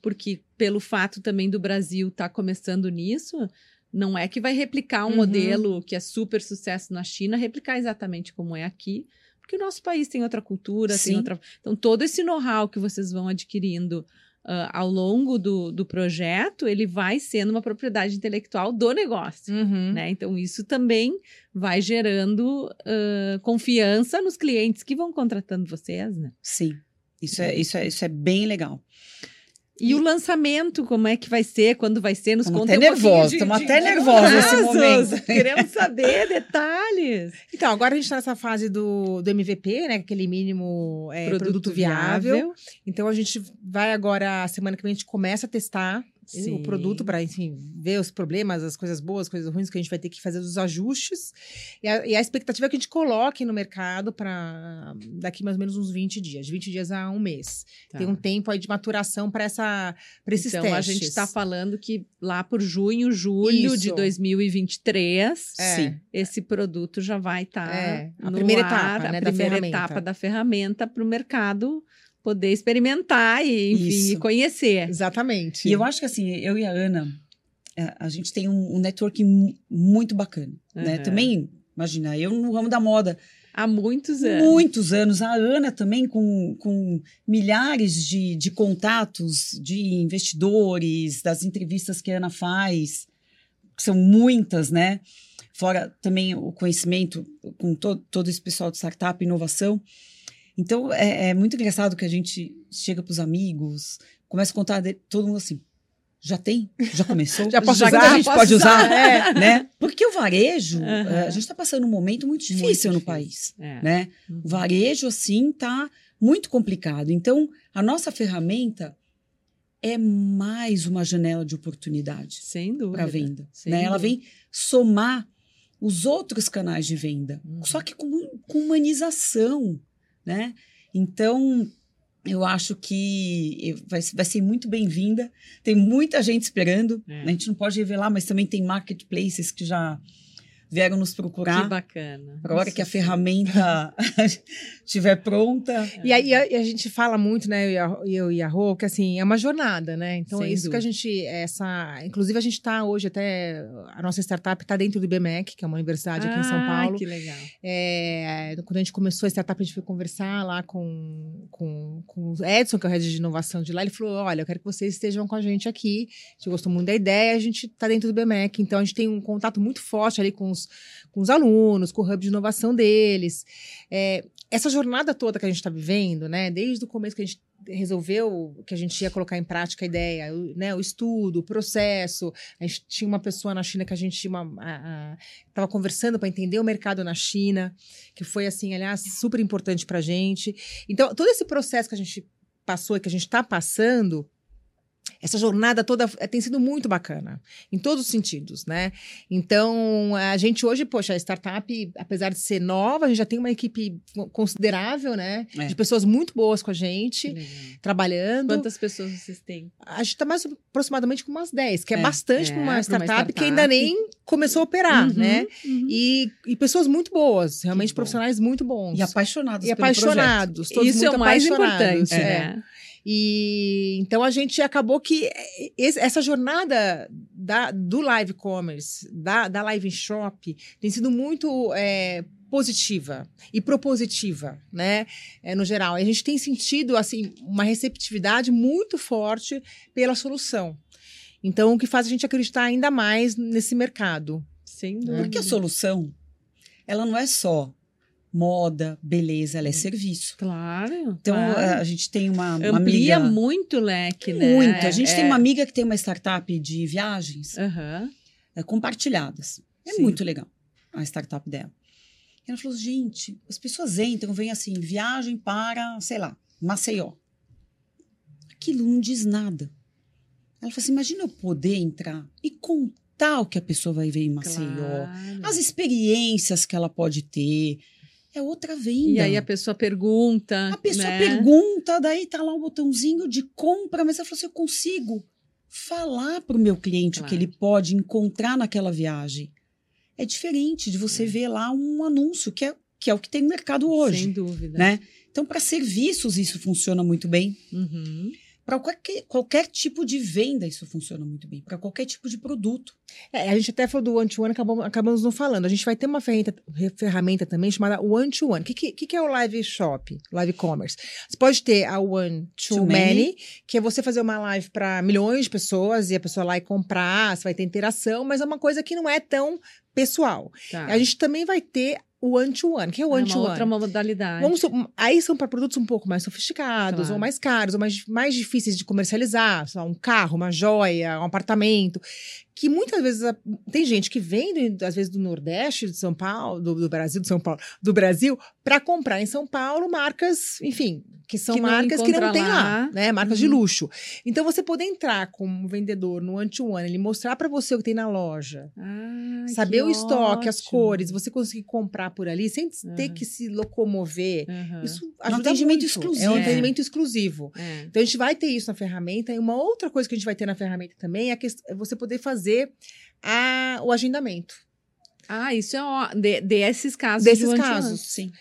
porque 0.02 0.42
pelo 0.56 0.80
fato 0.80 1.20
também 1.20 1.48
do 1.50 1.58
Brasil 1.60 2.08
estar 2.08 2.28
começando 2.28 2.88
nisso, 2.88 3.48
não 3.92 4.16
é 4.18 4.28
que 4.28 4.40
vai 4.40 4.52
replicar 4.52 5.06
um 5.06 5.10
Uhum. 5.10 5.16
modelo 5.16 5.82
que 5.82 5.96
é 5.96 6.00
super 6.00 6.42
sucesso 6.42 6.92
na 6.92 7.02
China, 7.04 7.36
replicar 7.36 7.78
exatamente 7.78 8.32
como 8.32 8.56
é 8.56 8.64
aqui, 8.64 9.06
porque 9.40 9.56
o 9.56 9.60
nosso 9.60 9.82
país 9.82 10.08
tem 10.08 10.22
outra 10.22 10.42
cultura, 10.42 10.92
tem 10.94 11.12
Sim. 11.12 11.16
outra. 11.16 11.40
Então, 11.60 11.76
todo 11.76 12.02
esse 12.02 12.22
know-how 12.24 12.68
que 12.68 12.78
vocês 12.80 13.12
vão 13.12 13.28
adquirindo 13.28 14.04
ah, 14.46 14.70
ao 14.72 14.88
longo 14.88 15.38
do, 15.38 15.72
do 15.72 15.84
projeto, 15.84 16.68
ele 16.68 16.86
vai 16.86 17.18
sendo 17.18 17.50
uma 17.50 17.60
propriedade 17.60 18.14
intelectual 18.14 18.72
do 18.72 18.92
negócio 18.92 19.52
Uhum. 19.52 19.92
né? 19.92 20.08
Então, 20.10 20.38
isso 20.38 20.64
também 20.64 21.18
vai 21.52 21.80
gerando 21.80 22.70
ãh, 22.86 23.38
confiança 23.40 24.20
nos 24.22 24.36
clientes 24.36 24.82
que 24.82 24.94
vão 24.94 25.12
contratando 25.12 25.66
vocês, 25.68 26.16
né? 26.16 26.32
Sim. 26.40 26.72
Isso 27.20 27.42
é, 27.42 27.54
isso 27.54 27.76
é, 27.76 27.86
isso 27.86 28.04
é 28.04 28.08
bem 28.08 28.46
legal. 28.46 28.80
E, 29.78 29.94
o 29.94 30.00
lançamento, 30.00 30.84
como 30.84 31.06
é 31.06 31.16
que 31.16 31.28
vai 31.28 31.44
ser? 31.44 31.76
Quando 31.76 32.00
vai 32.00 32.14
ser? 32.14 32.34
Nos 32.36 32.48
conta 32.48 32.74
até 32.74 32.90
um 32.90 32.94
de- 32.94 33.34
estamos 33.34 33.56
até 33.62 33.78
de 33.78 33.84
nervosos 33.84 34.32
nesse 34.32 34.56
momento. 34.62 35.22
Queremos 35.26 35.70
saber 35.70 36.28
detalhes. 36.28 37.34
Então, 37.52 37.70
agora 37.70 37.94
a 37.94 37.96
gente 37.96 38.04
está 38.04 38.16
nessa 38.16 38.34
fase 38.34 38.68
do, 38.68 39.20
do 39.20 39.30
MVP, 39.30 39.88
né? 39.88 39.94
Aquele 39.96 40.26
mínimo 40.26 41.10
é, 41.12 41.28
produto, 41.28 41.70
viável. 41.70 42.54
Então, 42.86 43.06
a 43.06 43.12
gente 43.12 43.42
vai 43.62 43.92
agora, 43.92 44.48
semana 44.48 44.76
que 44.76 44.82
vem, 44.82 44.92
a 44.92 44.94
gente 44.94 45.04
começa 45.04 45.46
a 45.46 45.48
testar 45.48 46.02
Sim. 46.26 46.54
o 46.54 46.62
produto 46.62 47.04
para, 47.04 47.22
enfim, 47.22 47.56
ver 47.76 48.00
os 48.00 48.10
problemas, 48.10 48.62
as 48.62 48.76
coisas 48.76 49.00
boas, 49.00 49.22
as 49.22 49.28
coisas 49.28 49.52
ruins, 49.52 49.70
que 49.70 49.78
a 49.78 49.80
gente 49.80 49.90
vai 49.90 49.98
ter 49.98 50.08
que 50.08 50.20
fazer 50.20 50.38
os 50.38 50.58
ajustes. 50.58 51.32
E 51.82 51.88
a, 51.88 52.06
e 52.06 52.16
a 52.16 52.20
expectativa 52.20 52.66
é 52.66 52.68
que 52.68 52.76
a 52.76 52.78
gente 52.78 52.88
coloque 52.88 53.44
no 53.44 53.52
mercado 53.52 54.12
para 54.12 54.94
daqui 55.20 55.42
mais 55.44 55.56
ou 55.56 55.60
menos 55.60 55.76
uns 55.76 55.90
20 55.90 56.20
dias, 56.20 56.46
de 56.46 56.52
20 56.52 56.70
dias 56.70 56.90
a 56.90 57.10
um 57.10 57.18
mês. 57.18 57.64
Tá. 57.90 57.98
Tem 57.98 58.06
um 58.06 58.14
tempo 58.16 58.50
aí 58.50 58.58
de 58.58 58.68
maturação 58.68 59.30
para 59.30 59.44
esses 59.46 60.52
então, 60.52 60.62
testes. 60.62 60.78
a 60.78 60.80
gente 60.92 61.04
está 61.04 61.26
falando 61.26 61.78
que 61.78 62.06
lá 62.20 62.42
por 62.42 62.60
junho, 62.60 63.12
julho 63.12 63.76
de 63.76 63.86
Isso. 63.88 63.94
2023, 63.94 65.52
É. 65.58 65.76
Sim. 65.76 66.00
esse 66.12 66.42
produto 66.42 67.00
já 67.00 67.18
vai 67.18 67.42
estar 67.44 67.68
É, 67.74 68.12
a 68.22 68.30
primeira 68.30 68.62
etapa, 68.62 69.08
né, 69.10 69.18
a 69.18 69.20
da 69.20 69.26
primeira 69.30 69.54
ferramenta. 69.56 69.76
etapa 69.76 70.00
da 70.00 70.14
ferramenta 70.14 70.86
para 70.86 71.02
o 71.02 71.06
mercado 71.06 71.82
poder 72.26 72.50
experimentar 72.50 73.46
e, 73.46 73.74
enfim, 73.74 73.86
Isso. 73.86 74.12
e 74.14 74.16
conhecer. 74.16 74.88
Exatamente. 74.88 75.68
E 75.68 75.70
eu 75.70 75.84
acho 75.84 76.00
que 76.00 76.06
assim, 76.06 76.28
eu 76.38 76.58
e 76.58 76.66
a 76.66 76.72
Ana, 76.72 77.06
é, 77.76 77.94
a 78.00 78.08
gente 78.08 78.32
tem 78.32 78.48
um, 78.48 78.74
um 78.74 78.80
networking 78.80 79.56
muito 79.70 80.12
bacana. 80.12 80.52
Né? 80.74 80.96
Uhum. 80.96 81.02
Também, 81.04 81.50
imagina, 81.76 82.18
eu 82.18 82.32
no 82.32 82.50
ramo 82.50 82.68
da 82.68 82.80
moda, 82.80 83.16
Há 83.54 83.64
muitos 83.68 84.24
anos. 84.24 84.44
muitos 84.44 84.92
anos. 84.92 85.22
A 85.22 85.34
Ana 85.34 85.70
também 85.70 86.08
com, 86.08 86.56
com 86.58 87.00
milhares 87.28 88.04
de, 88.04 88.34
de 88.34 88.50
contatos 88.50 89.56
de 89.62 89.78
investidores, 89.78 91.22
das 91.22 91.44
entrevistas 91.44 92.02
que 92.02 92.10
a 92.10 92.16
Ana 92.16 92.28
faz, 92.28 93.06
que 93.76 93.84
são 93.84 93.94
muitas, 93.94 94.68
né? 94.68 94.98
Fora 95.52 95.94
também 96.02 96.34
o 96.34 96.50
conhecimento 96.50 97.24
com 97.56 97.72
to, 97.72 97.96
todo 98.10 98.28
esse 98.28 98.40
pessoal 98.40 98.72
de 98.72 98.78
startup 98.78 99.22
e 99.22 99.24
inovação. 99.24 99.80
Então, 100.56 100.92
é, 100.92 101.30
é 101.30 101.34
muito 101.34 101.54
engraçado 101.54 101.96
que 101.96 102.04
a 102.04 102.08
gente 102.08 102.54
chega 102.70 103.02
para 103.02 103.10
os 103.12 103.18
amigos, 103.20 103.98
começa 104.28 104.52
a 104.52 104.54
contar 104.54 104.80
de, 104.80 104.94
todo 104.94 105.26
mundo 105.26 105.36
assim, 105.36 105.60
já 106.20 106.38
tem? 106.38 106.70
Já 106.94 107.04
começou? 107.04 107.48
Já 107.52 107.60
posso 107.62 107.78
já 107.78 107.86
usar? 107.88 108.00
a 108.12 108.16
gente 108.16 108.24
pode 108.24 108.54
usar? 108.54 108.84
usar? 108.86 108.92
É, 108.92 109.34
né? 109.34 109.70
Porque 109.78 110.04
o 110.06 110.12
varejo, 110.12 110.82
é, 110.82 111.26
a 111.26 111.30
gente 111.30 111.42
está 111.42 111.54
passando 111.54 111.86
um 111.86 111.90
momento 111.90 112.26
muito 112.26 112.40
difícil 112.46 112.90
no 112.92 112.98
difícil. 112.98 113.00
país, 113.00 113.54
É. 113.60 113.82
né? 113.82 114.08
Uhum. 114.28 114.40
O 114.44 114.48
varejo, 114.48 115.06
assim, 115.06 115.52
tá 115.52 115.88
muito 116.20 116.48
complicado. 116.50 117.10
Então, 117.10 117.48
a 117.72 117.82
nossa 117.82 118.10
ferramenta 118.10 118.96
é 119.82 119.96
mais 119.98 120.86
uma 120.86 121.04
janela 121.04 121.44
de 121.44 121.54
oportunidade 121.54 122.40
Sem 122.42 122.72
dúvida. 122.76 122.96
para 123.02 123.06
venda. 123.06 123.48
Sem 123.52 123.70
Né? 123.70 123.82
Ela 123.84 123.98
dúvida. 123.98 124.16
vem 124.20 124.28
somar 124.50 125.28
os 125.80 126.06
outros 126.06 126.48
canais 126.48 126.86
de 126.86 126.96
venda, 126.96 127.40
Uhum. 127.44 127.62
só 127.62 127.82
que 127.82 127.94
com, 127.94 128.38
com 128.48 128.58
humanização, 128.60 129.78
né? 130.26 130.52
Então, 130.92 131.66
eu 132.24 132.44
acho 132.44 132.74
que 132.74 133.76
vai, 133.88 134.00
vai 134.14 134.24
ser 134.24 134.42
muito 134.42 134.68
bem-vinda. 134.68 135.30
Tem 135.62 135.74
muita 135.74 136.22
gente 136.22 136.42
esperando. 136.42 137.02
É. 137.08 137.22
A 137.22 137.26
gente 137.28 137.46
não 137.46 137.54
pode 137.54 137.78
revelar, 137.78 138.10
mas 138.10 138.24
também 138.24 138.46
tem 138.46 138.62
marketplaces 138.64 139.52
que 139.52 139.64
já 139.64 139.98
vieram 140.70 140.96
nos 140.96 141.14
procurar. 141.14 141.62
Que 141.62 141.68
bacana. 141.68 142.38
Para 142.42 142.54
a 142.54 142.58
hora 142.58 142.70
que 142.70 142.82
a 142.82 142.86
ferramenta 142.86 143.94
estiver 144.84 145.16
pronta. 145.16 145.88
E 146.02 146.12
aí 146.12 146.34
a, 146.34 146.42
a, 146.42 146.62
gente 146.64 146.90
fala 146.90 147.16
muito, 147.16 147.48
né, 147.48 147.72
eu 148.04 148.30
e 148.32 148.42
a 148.42 148.48
Rô, 148.48 148.76
que 148.76 148.84
assim, 148.84 149.18
é 149.18 149.24
uma 149.24 149.38
jornada, 149.38 149.96
né? 149.96 150.16
Então 150.18 150.38
Sem 150.40 150.48
é 150.48 150.52
isso 150.52 150.64
dúvida. 150.64 150.70
que 150.70 150.76
a 150.76 150.92
gente, 150.92 151.26
essa, 151.26 152.04
inclusive 152.04 152.38
a 152.38 152.42
gente 152.42 152.54
está 152.54 152.84
hoje 152.84 153.06
até, 153.06 153.64
a 153.94 154.02
nossa 154.02 154.20
startup 154.20 154.62
está 154.62 154.76
dentro 154.76 154.98
do 154.98 155.04
IBMEC, 155.04 155.56
que 155.56 155.64
é 155.64 155.68
uma 155.68 155.76
universidade 155.76 156.26
aqui 156.26 156.36
ah, 156.36 156.40
em 156.40 156.44
São 156.44 156.58
ah, 156.58 156.66
Paulo. 156.66 156.98
que 156.98 157.06
legal. 157.06 157.36
É, 157.62 158.56
quando 158.64 158.76
a 158.76 158.80
gente 158.80 158.92
começou 158.92 159.26
a 159.26 159.30
startup, 159.30 159.60
a 159.60 159.64
gente 159.64 159.74
foi 159.74 159.82
conversar 159.82 160.44
lá 160.44 160.62
com, 160.62 161.46
com, 161.50 162.02
com 162.06 162.32
o 162.32 162.44
Edson, 162.44 162.78
que 162.78 162.86
é 162.86 162.88
o 162.88 162.92
head 162.92 163.08
de 163.08 163.16
inovação 163.16 163.62
de 163.62 163.72
lá, 163.72 163.82
ele 163.82 163.90
falou, 163.90 164.14
olha, 164.14 164.42
eu 164.42 164.46
quero 164.46 164.58
que 164.58 164.64
vocês 164.64 164.94
estejam 164.94 165.26
com 165.26 165.34
a 165.36 165.40
gente 165.40 165.68
aqui, 165.68 166.08
a 166.10 166.38
gente 166.38 166.50
gostou 166.50 166.72
muito 166.72 166.86
da 166.86 166.94
ideia, 166.94 167.36
a 167.36 167.40
gente 167.40 167.66
está 167.66 167.86
dentro 167.86 168.12
do 168.12 168.20
IBMEC, 168.20 168.62
então 168.62 168.78
a 168.78 168.84
gente 168.84 168.94
tem 168.94 169.08
um 169.08 169.20
contato 169.20 169.60
muito 169.60 169.80
forte 169.80 170.20
ali 170.20 170.32
com 170.32 170.50
os, 170.50 170.55
com 171.10 171.20
os 171.20 171.28
alunos, 171.28 171.92
com 171.92 172.02
o 172.02 172.04
hub 172.04 172.20
de 172.20 172.28
inovação 172.28 172.74
deles. 172.74 173.44
É, 173.90 174.24
essa 174.50 174.70
jornada 174.70 175.12
toda 175.12 175.38
que 175.38 175.44
a 175.44 175.48
gente 175.48 175.58
está 175.58 175.70
vivendo, 175.70 176.28
né, 176.28 176.50
desde 176.50 176.84
o 176.84 176.88
começo 176.88 177.16
que 177.16 177.22
a 177.22 177.26
gente 177.26 177.40
resolveu 177.66 178.62
que 178.66 178.74
a 178.74 178.76
gente 178.76 179.00
ia 179.02 179.10
colocar 179.10 179.36
em 179.36 179.42
prática 179.42 179.84
a 179.84 179.88
ideia, 179.88 180.32
né, 180.54 180.74
o 180.74 180.80
estudo, 180.80 181.40
o 181.40 181.42
processo. 181.42 182.32
A 182.60 182.66
gente 182.66 182.84
tinha 182.86 183.08
uma 183.08 183.18
pessoa 183.18 183.54
na 183.54 183.62
China 183.62 183.84
que 183.84 183.92
a 183.92 183.96
gente 183.96 184.16
estava 184.16 185.68
conversando 185.68 186.18
para 186.18 186.28
entender 186.28 186.60
o 186.60 186.64
mercado 186.64 187.02
na 187.02 187.14
China, 187.14 187.74
que 188.14 188.24
foi 188.24 188.46
assim, 188.46 188.74
aliás, 188.74 189.02
super 189.18 189.40
importante 189.40 189.84
para 189.84 189.98
a 189.98 190.02
gente. 190.02 190.54
Então, 190.88 191.14
todo 191.14 191.28
esse 191.28 191.44
processo 191.44 191.88
que 191.88 191.94
a 191.94 191.98
gente 191.98 192.26
passou 192.64 192.96
e 192.96 193.00
que 193.00 193.08
a 193.08 193.12
gente 193.12 193.22
está 193.22 193.42
passando 193.42 194.28
essa 195.20 195.38
jornada 195.38 195.82
toda 195.82 196.10
eh, 196.18 196.26
tem 196.26 196.40
sido 196.40 196.60
muito 196.60 196.88
bacana, 196.88 197.40
em 197.72 197.78
todos 197.78 198.04
os 198.04 198.10
sentidos, 198.10 198.66
né? 198.66 198.92
Então, 199.30 200.14
a 200.14 200.36
gente 200.36 200.64
hoje, 200.64 200.84
poxa, 200.84 201.14
a 201.14 201.16
startup, 201.16 201.92
apesar 201.96 202.30
de 202.30 202.38
ser 202.38 202.60
nova, 202.60 203.06
a 203.06 203.08
gente 203.08 203.18
já 203.18 203.24
tem 203.24 203.38
uma 203.38 203.50
equipe 203.50 204.00
considerável, 204.32 205.16
né? 205.16 205.46
É. 205.56 205.66
De 205.66 205.74
pessoas 205.74 206.04
muito 206.04 206.34
boas 206.34 206.62
com 206.62 206.70
a 206.70 206.74
gente, 206.74 207.34
trabalhando. 207.80 208.54
Quantas 208.54 208.76
pessoas 208.76 209.10
vocês 209.12 209.40
têm? 209.40 209.72
A 209.84 209.98
gente 209.98 210.14
está 210.14 210.24
mais 210.24 210.46
aproximadamente 210.46 211.24
com 211.24 211.30
umas 211.30 211.50
10, 211.50 211.84
que 211.84 211.94
é, 211.94 211.98
é 211.98 212.02
bastante 212.02 212.50
é, 212.50 212.54
para 212.54 212.62
uma, 212.62 212.80
startup, 212.80 213.02
uma 213.02 213.14
startup 213.14 213.32
que 213.32 213.44
ainda 213.44 213.66
nem 213.66 213.94
começou 214.24 214.60
a 214.60 214.64
operar, 214.64 215.08
uhum, 215.08 215.14
né? 215.14 215.46
Uhum. 215.64 215.86
E, 215.88 216.30
e 216.46 216.56
pessoas 216.56 216.86
muito 216.86 217.10
boas, 217.10 217.62
realmente 217.62 217.94
profissionais 217.94 218.38
muito 218.38 218.64
bons. 218.64 218.98
E 218.98 219.02
apaixonados 219.02 219.66
E 219.66 219.72
apaixonados, 219.72 220.68
todos 220.68 220.88
Isso 220.88 221.04
é 221.04 221.10
o 221.10 221.18
mais 221.18 221.44
importante, 221.44 222.14
é. 222.14 222.18
né? 222.18 222.62
E 223.08 223.98
então 224.00 224.24
a 224.24 224.32
gente 224.32 224.60
acabou 224.60 224.98
que 224.98 225.30
essa 225.78 226.20
jornada 226.20 227.08
da, 227.32 227.70
do 227.70 228.00
live 228.00 228.32
commerce, 228.32 229.08
da, 229.12 229.46
da 229.46 229.62
live 229.62 229.88
shop, 229.92 230.56
tem 230.80 230.90
sido 230.90 231.08
muito 231.08 231.72
é, 231.74 232.24
positiva 232.50 233.24
e 233.52 233.60
propositiva, 233.60 234.60
né? 234.72 235.06
É, 235.40 235.54
no 235.54 235.64
geral, 235.64 235.94
a 235.94 236.02
gente 236.02 236.24
tem 236.24 236.36
sentido 236.36 236.96
assim 236.96 237.32
uma 237.42 237.62
receptividade 237.62 238.50
muito 238.50 238.98
forte 238.98 239.62
pela 239.94 240.16
solução. 240.16 240.76
Então, 241.44 241.74
o 241.74 241.78
que 241.78 241.86
faz 241.86 242.08
a 242.08 242.10
gente 242.10 242.26
acreditar 242.26 242.64
ainda 242.64 242.90
mais 242.90 243.36
nesse 243.36 243.76
mercado. 243.76 244.44
Sim. 244.64 244.98
Porque 245.04 245.38
a 245.38 245.44
solução, 245.44 246.12
ela 246.88 247.06
não 247.06 247.16
é 247.16 247.24
só 247.24 247.72
moda, 248.36 248.98
beleza, 249.02 249.58
ela 249.58 249.68
é 249.68 249.72
serviço. 249.72 250.36
Claro. 250.36 250.94
Então 251.20 251.34
claro. 251.34 251.80
a 251.80 251.84
gente 251.84 252.10
tem 252.10 252.28
uma, 252.28 252.56
uma 252.56 252.78
Amplia 252.78 253.16
amiga, 253.16 253.30
muito 253.30 253.78
o 253.78 253.80
leque, 253.80 254.32
né? 254.32 254.54
Muito. 254.54 254.86
A 254.86 254.90
gente 254.90 255.10
é. 255.10 255.14
tem 255.14 255.24
uma 255.24 255.36
amiga 255.36 255.64
que 255.64 255.72
tem 255.72 255.84
uma 255.84 255.94
startup 255.94 256.58
de 256.58 256.86
viagens 256.86 257.56
uhum. 257.56 258.10
é, 258.54 258.62
compartilhadas. 258.62 259.60
É 259.86 259.92
Sim. 259.92 260.02
muito 260.02 260.22
legal 260.22 260.46
a 260.92 261.02
startup 261.02 261.48
dela. 261.48 261.72
E 262.46 262.50
ela 262.50 262.58
falou: 262.58 262.76
gente, 262.76 263.40
as 263.48 263.58
pessoas 263.58 263.98
entram, 263.98 264.32
vêm 264.32 264.50
assim, 264.50 264.74
viagem 264.74 265.36
para, 265.36 265.98
sei 266.00 266.18
lá, 266.18 266.36
Maceió. 266.60 267.12
Aquilo 268.50 268.84
não 268.84 269.00
diz 269.00 269.24
nada. 269.24 269.70
Ela 270.60 270.70
falou 270.70 270.82
assim: 270.82 270.92
imagina 270.92 271.22
eu 271.22 271.28
poder 271.28 271.76
entrar 271.76 272.26
e 272.42 272.50
contar 272.50 273.40
o 273.40 273.46
que 273.46 273.58
a 273.58 273.62
pessoa 273.62 273.94
vai 273.94 274.10
ver 274.10 274.24
em 274.24 274.30
Maceió, 274.30 274.66
claro. 274.66 275.40
as 275.46 275.56
experiências 275.56 276.66
que 276.66 276.76
ela 276.76 276.88
pode 276.88 277.22
ter 277.22 277.78
é 278.38 278.42
outra 278.42 278.76
venda. 278.76 279.10
E 279.10 279.20
aí 279.20 279.36
a 279.36 279.42
pessoa 279.42 279.74
pergunta. 279.74 280.70
A 280.72 280.76
pessoa 280.76 281.08
né? 281.08 281.18
pergunta, 281.18 282.00
daí 282.00 282.26
tá 282.26 282.42
lá 282.42 282.54
o 282.54 282.60
botãozinho 282.60 283.28
de 283.28 283.42
compra, 283.54 284.04
mas 284.04 284.18
ela 284.18 284.26
falou 284.26 284.36
assim: 284.36 284.46
eu 284.46 284.50
consigo 284.50 285.24
falar 285.68 286.40
para 286.40 286.56
o 286.56 286.60
meu 286.60 286.76
cliente 286.76 287.18
claro. 287.18 287.26
o 287.26 287.28
que 287.28 287.44
ele 287.44 287.52
pode 287.52 287.94
encontrar 287.94 288.56
naquela 288.56 288.92
viagem. 288.92 289.52
É 290.16 290.24
diferente 290.24 290.90
de 290.90 290.96
você 290.96 291.24
é. 291.24 291.26
ver 291.26 291.48
lá 291.48 291.70
um 291.70 292.02
anúncio, 292.04 292.50
que 292.50 292.64
é, 292.64 292.74
que 292.98 293.10
é 293.10 293.14
o 293.14 293.18
que 293.18 293.28
tem 293.28 293.42
no 293.42 293.48
mercado 293.48 293.90
hoje. 293.90 294.24
Sem 294.24 294.32
dúvida. 294.32 294.78
Né? 294.78 295.00
Então, 295.30 295.44
para 295.44 295.60
serviços, 295.60 296.38
isso 296.38 296.58
funciona 296.58 297.04
muito 297.04 297.28
bem. 297.28 297.56
Uhum. 297.70 298.32
Para 298.66 298.80
qualquer, 298.80 299.22
qualquer 299.28 299.66
tipo 299.68 300.04
de 300.04 300.18
venda, 300.18 300.66
isso 300.66 300.84
funciona 300.88 301.24
muito 301.24 301.46
bem. 301.46 301.62
Para 301.62 301.78
qualquer 301.78 302.04
tipo 302.04 302.28
de 302.28 302.36
produto. 302.36 302.92
É, 303.32 303.48
a 303.48 303.54
gente 303.56 303.70
até 303.70 303.86
falou 303.86 304.04
do 304.04 304.14
one-to-one, 304.16 304.50
acabamos, 304.50 304.84
acabamos 304.84 305.22
não 305.22 305.30
falando. 305.30 305.66
A 305.66 305.68
gente 305.68 305.84
vai 305.84 305.94
ter 305.94 306.06
uma 306.06 306.20
ferramenta, 306.20 306.52
ferramenta 306.96 307.46
também 307.46 307.70
chamada 307.70 308.02
one-to-one. 308.02 308.62
O 308.62 308.64
que, 308.64 308.74
que, 308.74 309.06
que, 309.06 309.14
é 309.14 309.22
o 309.22 309.28
live 309.28 309.62
shop, 309.62 310.18
live 310.32 310.52
commerce? 310.52 310.96
Você 311.28 311.36
pode 311.36 311.62
ter 311.62 311.84
a 311.84 312.00
one-to-many, 312.00 313.36
que 313.68 313.78
é 313.78 313.80
você 313.80 314.02
fazer 314.02 314.20
uma 314.20 314.38
live 314.38 314.68
para 314.70 315.00
milhões 315.00 315.44
de 315.44 315.50
pessoas 315.50 316.10
e 316.10 316.16
a 316.16 316.20
pessoa 316.20 316.42
lá 316.42 316.56
e 316.56 316.60
comprar, 316.60 317.36
você 317.36 317.44
vai 317.44 317.54
ter 317.54 317.62
interação, 317.62 318.24
mas 318.24 318.40
é 318.40 318.44
uma 318.44 318.58
coisa 318.58 318.82
que 318.82 318.96
não 318.96 319.08
é 319.08 319.20
tão 319.20 319.60
pessoal. 319.94 320.50
Tá. 320.72 320.86
A 320.86 320.98
gente 320.98 321.16
também 321.16 321.44
vai 321.44 321.60
ter 321.60 321.98
o 322.20 322.36
one-to-one. 322.36 322.90
que 322.90 323.02
é 323.02 323.06
o 323.06 323.10
one-to-one? 323.10 323.46
É 323.46 323.50
outra 323.50 323.66
modalidade. 323.66 324.42
Vamos, 324.42 324.60
aí 324.96 325.20
são 325.20 325.36
para 325.36 325.48
produtos 325.48 325.76
um 325.76 325.84
pouco 325.84 326.08
mais 326.08 326.22
sofisticados, 326.22 327.00
claro. 327.00 327.14
ou 327.14 327.18
mais 327.18 327.38
caros, 327.38 327.74
ou 327.74 327.80
mais, 327.80 328.04
mais 328.06 328.34
difíceis 328.34 328.76
de 328.76 328.84
comercializar. 328.84 329.66
Lá, 329.74 329.84
um 329.84 329.94
carro, 329.94 330.36
uma 330.36 330.50
joia, 330.50 331.20
um 331.20 331.24
apartamento. 331.24 332.00
Que 332.58 332.70
muitas 332.70 333.02
vezes 333.02 333.22
tem 333.70 333.84
gente 333.84 334.08
que 334.08 334.18
vem, 334.18 334.76
às 334.82 334.94
vezes, 334.94 335.10
do 335.10 335.18
Nordeste 335.18 335.90
de 335.90 335.96
São 335.96 336.14
Paulo, 336.14 336.58
do, 336.58 336.74
do 336.74 336.88
Brasil, 336.88 337.20
de 337.20 337.28
São 337.28 337.38
Paulo, 337.38 337.60
do 337.82 337.92
Brasil, 337.92 338.38
para 338.64 338.80
comprar 338.80 339.20
em 339.20 339.26
São 339.26 339.46
Paulo 339.46 339.90
marcas, 339.90 340.58
enfim, 340.62 341.04
que 341.28 341.36
são 341.36 341.56
que 341.56 341.60
marcas 341.60 342.00
que 342.00 342.12
não 342.12 342.32
tem 342.32 342.42
lá, 342.42 342.48
lá 342.48 342.90
né? 342.92 343.12
Marcas 343.12 343.38
uhum. 343.38 343.46
de 343.46 343.48
luxo. 343.48 343.90
Então, 344.24 344.44
você 344.44 344.62
poder 344.62 344.84
entrar 344.84 345.30
como 345.30 345.68
vendedor 345.68 346.22
no 346.22 346.34
one-to-one, 346.34 346.88
ele 346.88 346.98
mostrar 346.98 347.36
para 347.36 347.48
você 347.48 347.74
o 347.74 347.78
que 347.78 347.84
tem 347.84 347.94
na 347.94 348.08
loja, 348.08 348.70
ah, 348.78 349.46
saber 349.48 349.82
o 349.82 349.90
estoque, 349.90 350.48
as 350.48 350.60
cores, 350.60 351.10
você 351.10 351.30
conseguir 351.30 351.64
comprar 351.64 352.10
por 352.10 352.28
ali 352.28 352.48
sem 352.48 352.70
uhum. 352.84 352.94
ter 352.94 353.10
que 353.10 353.24
se 353.24 353.48
locomover. 353.48 354.46
Uhum. 354.48 354.84
Isso 354.84 355.00
ajuda 355.20 355.36
um 355.36 355.40
atendimento 355.40 355.80
muito. 355.80 355.86
exclusivo. 355.86 356.24
É 356.24 356.30
um 356.30 356.40
atendimento 356.40 356.80
exclusivo. 356.80 357.52
É. 357.56 357.82
Então, 357.82 358.00
a 358.00 358.04
gente 358.04 358.16
vai 358.16 358.34
ter 358.34 358.46
isso 358.46 358.68
na 358.68 358.74
ferramenta. 358.74 359.32
E 359.32 359.38
uma 359.38 359.56
outra 359.56 359.90
coisa 359.90 360.08
que 360.08 360.14
a 360.14 360.18
gente 360.18 360.24
vai 360.24 360.34
ter 360.34 360.46
na 360.46 360.54
ferramenta 360.54 360.94
também 360.98 361.32
é, 361.32 361.38
é 361.68 361.74
você 361.74 361.96
poder 361.96 362.18
fazer 362.18 362.45
a, 363.22 363.80
o 363.82 363.92
agendamento. 363.92 364.54
Ah, 365.28 365.52
isso 365.54 365.76
é 365.76 365.82
ó, 365.82 366.08
de, 366.14 366.40
desses 366.40 366.94
casos. 366.94 367.24
Desses 367.24 367.52
casos, 367.54 368.00
sim. 368.00 368.32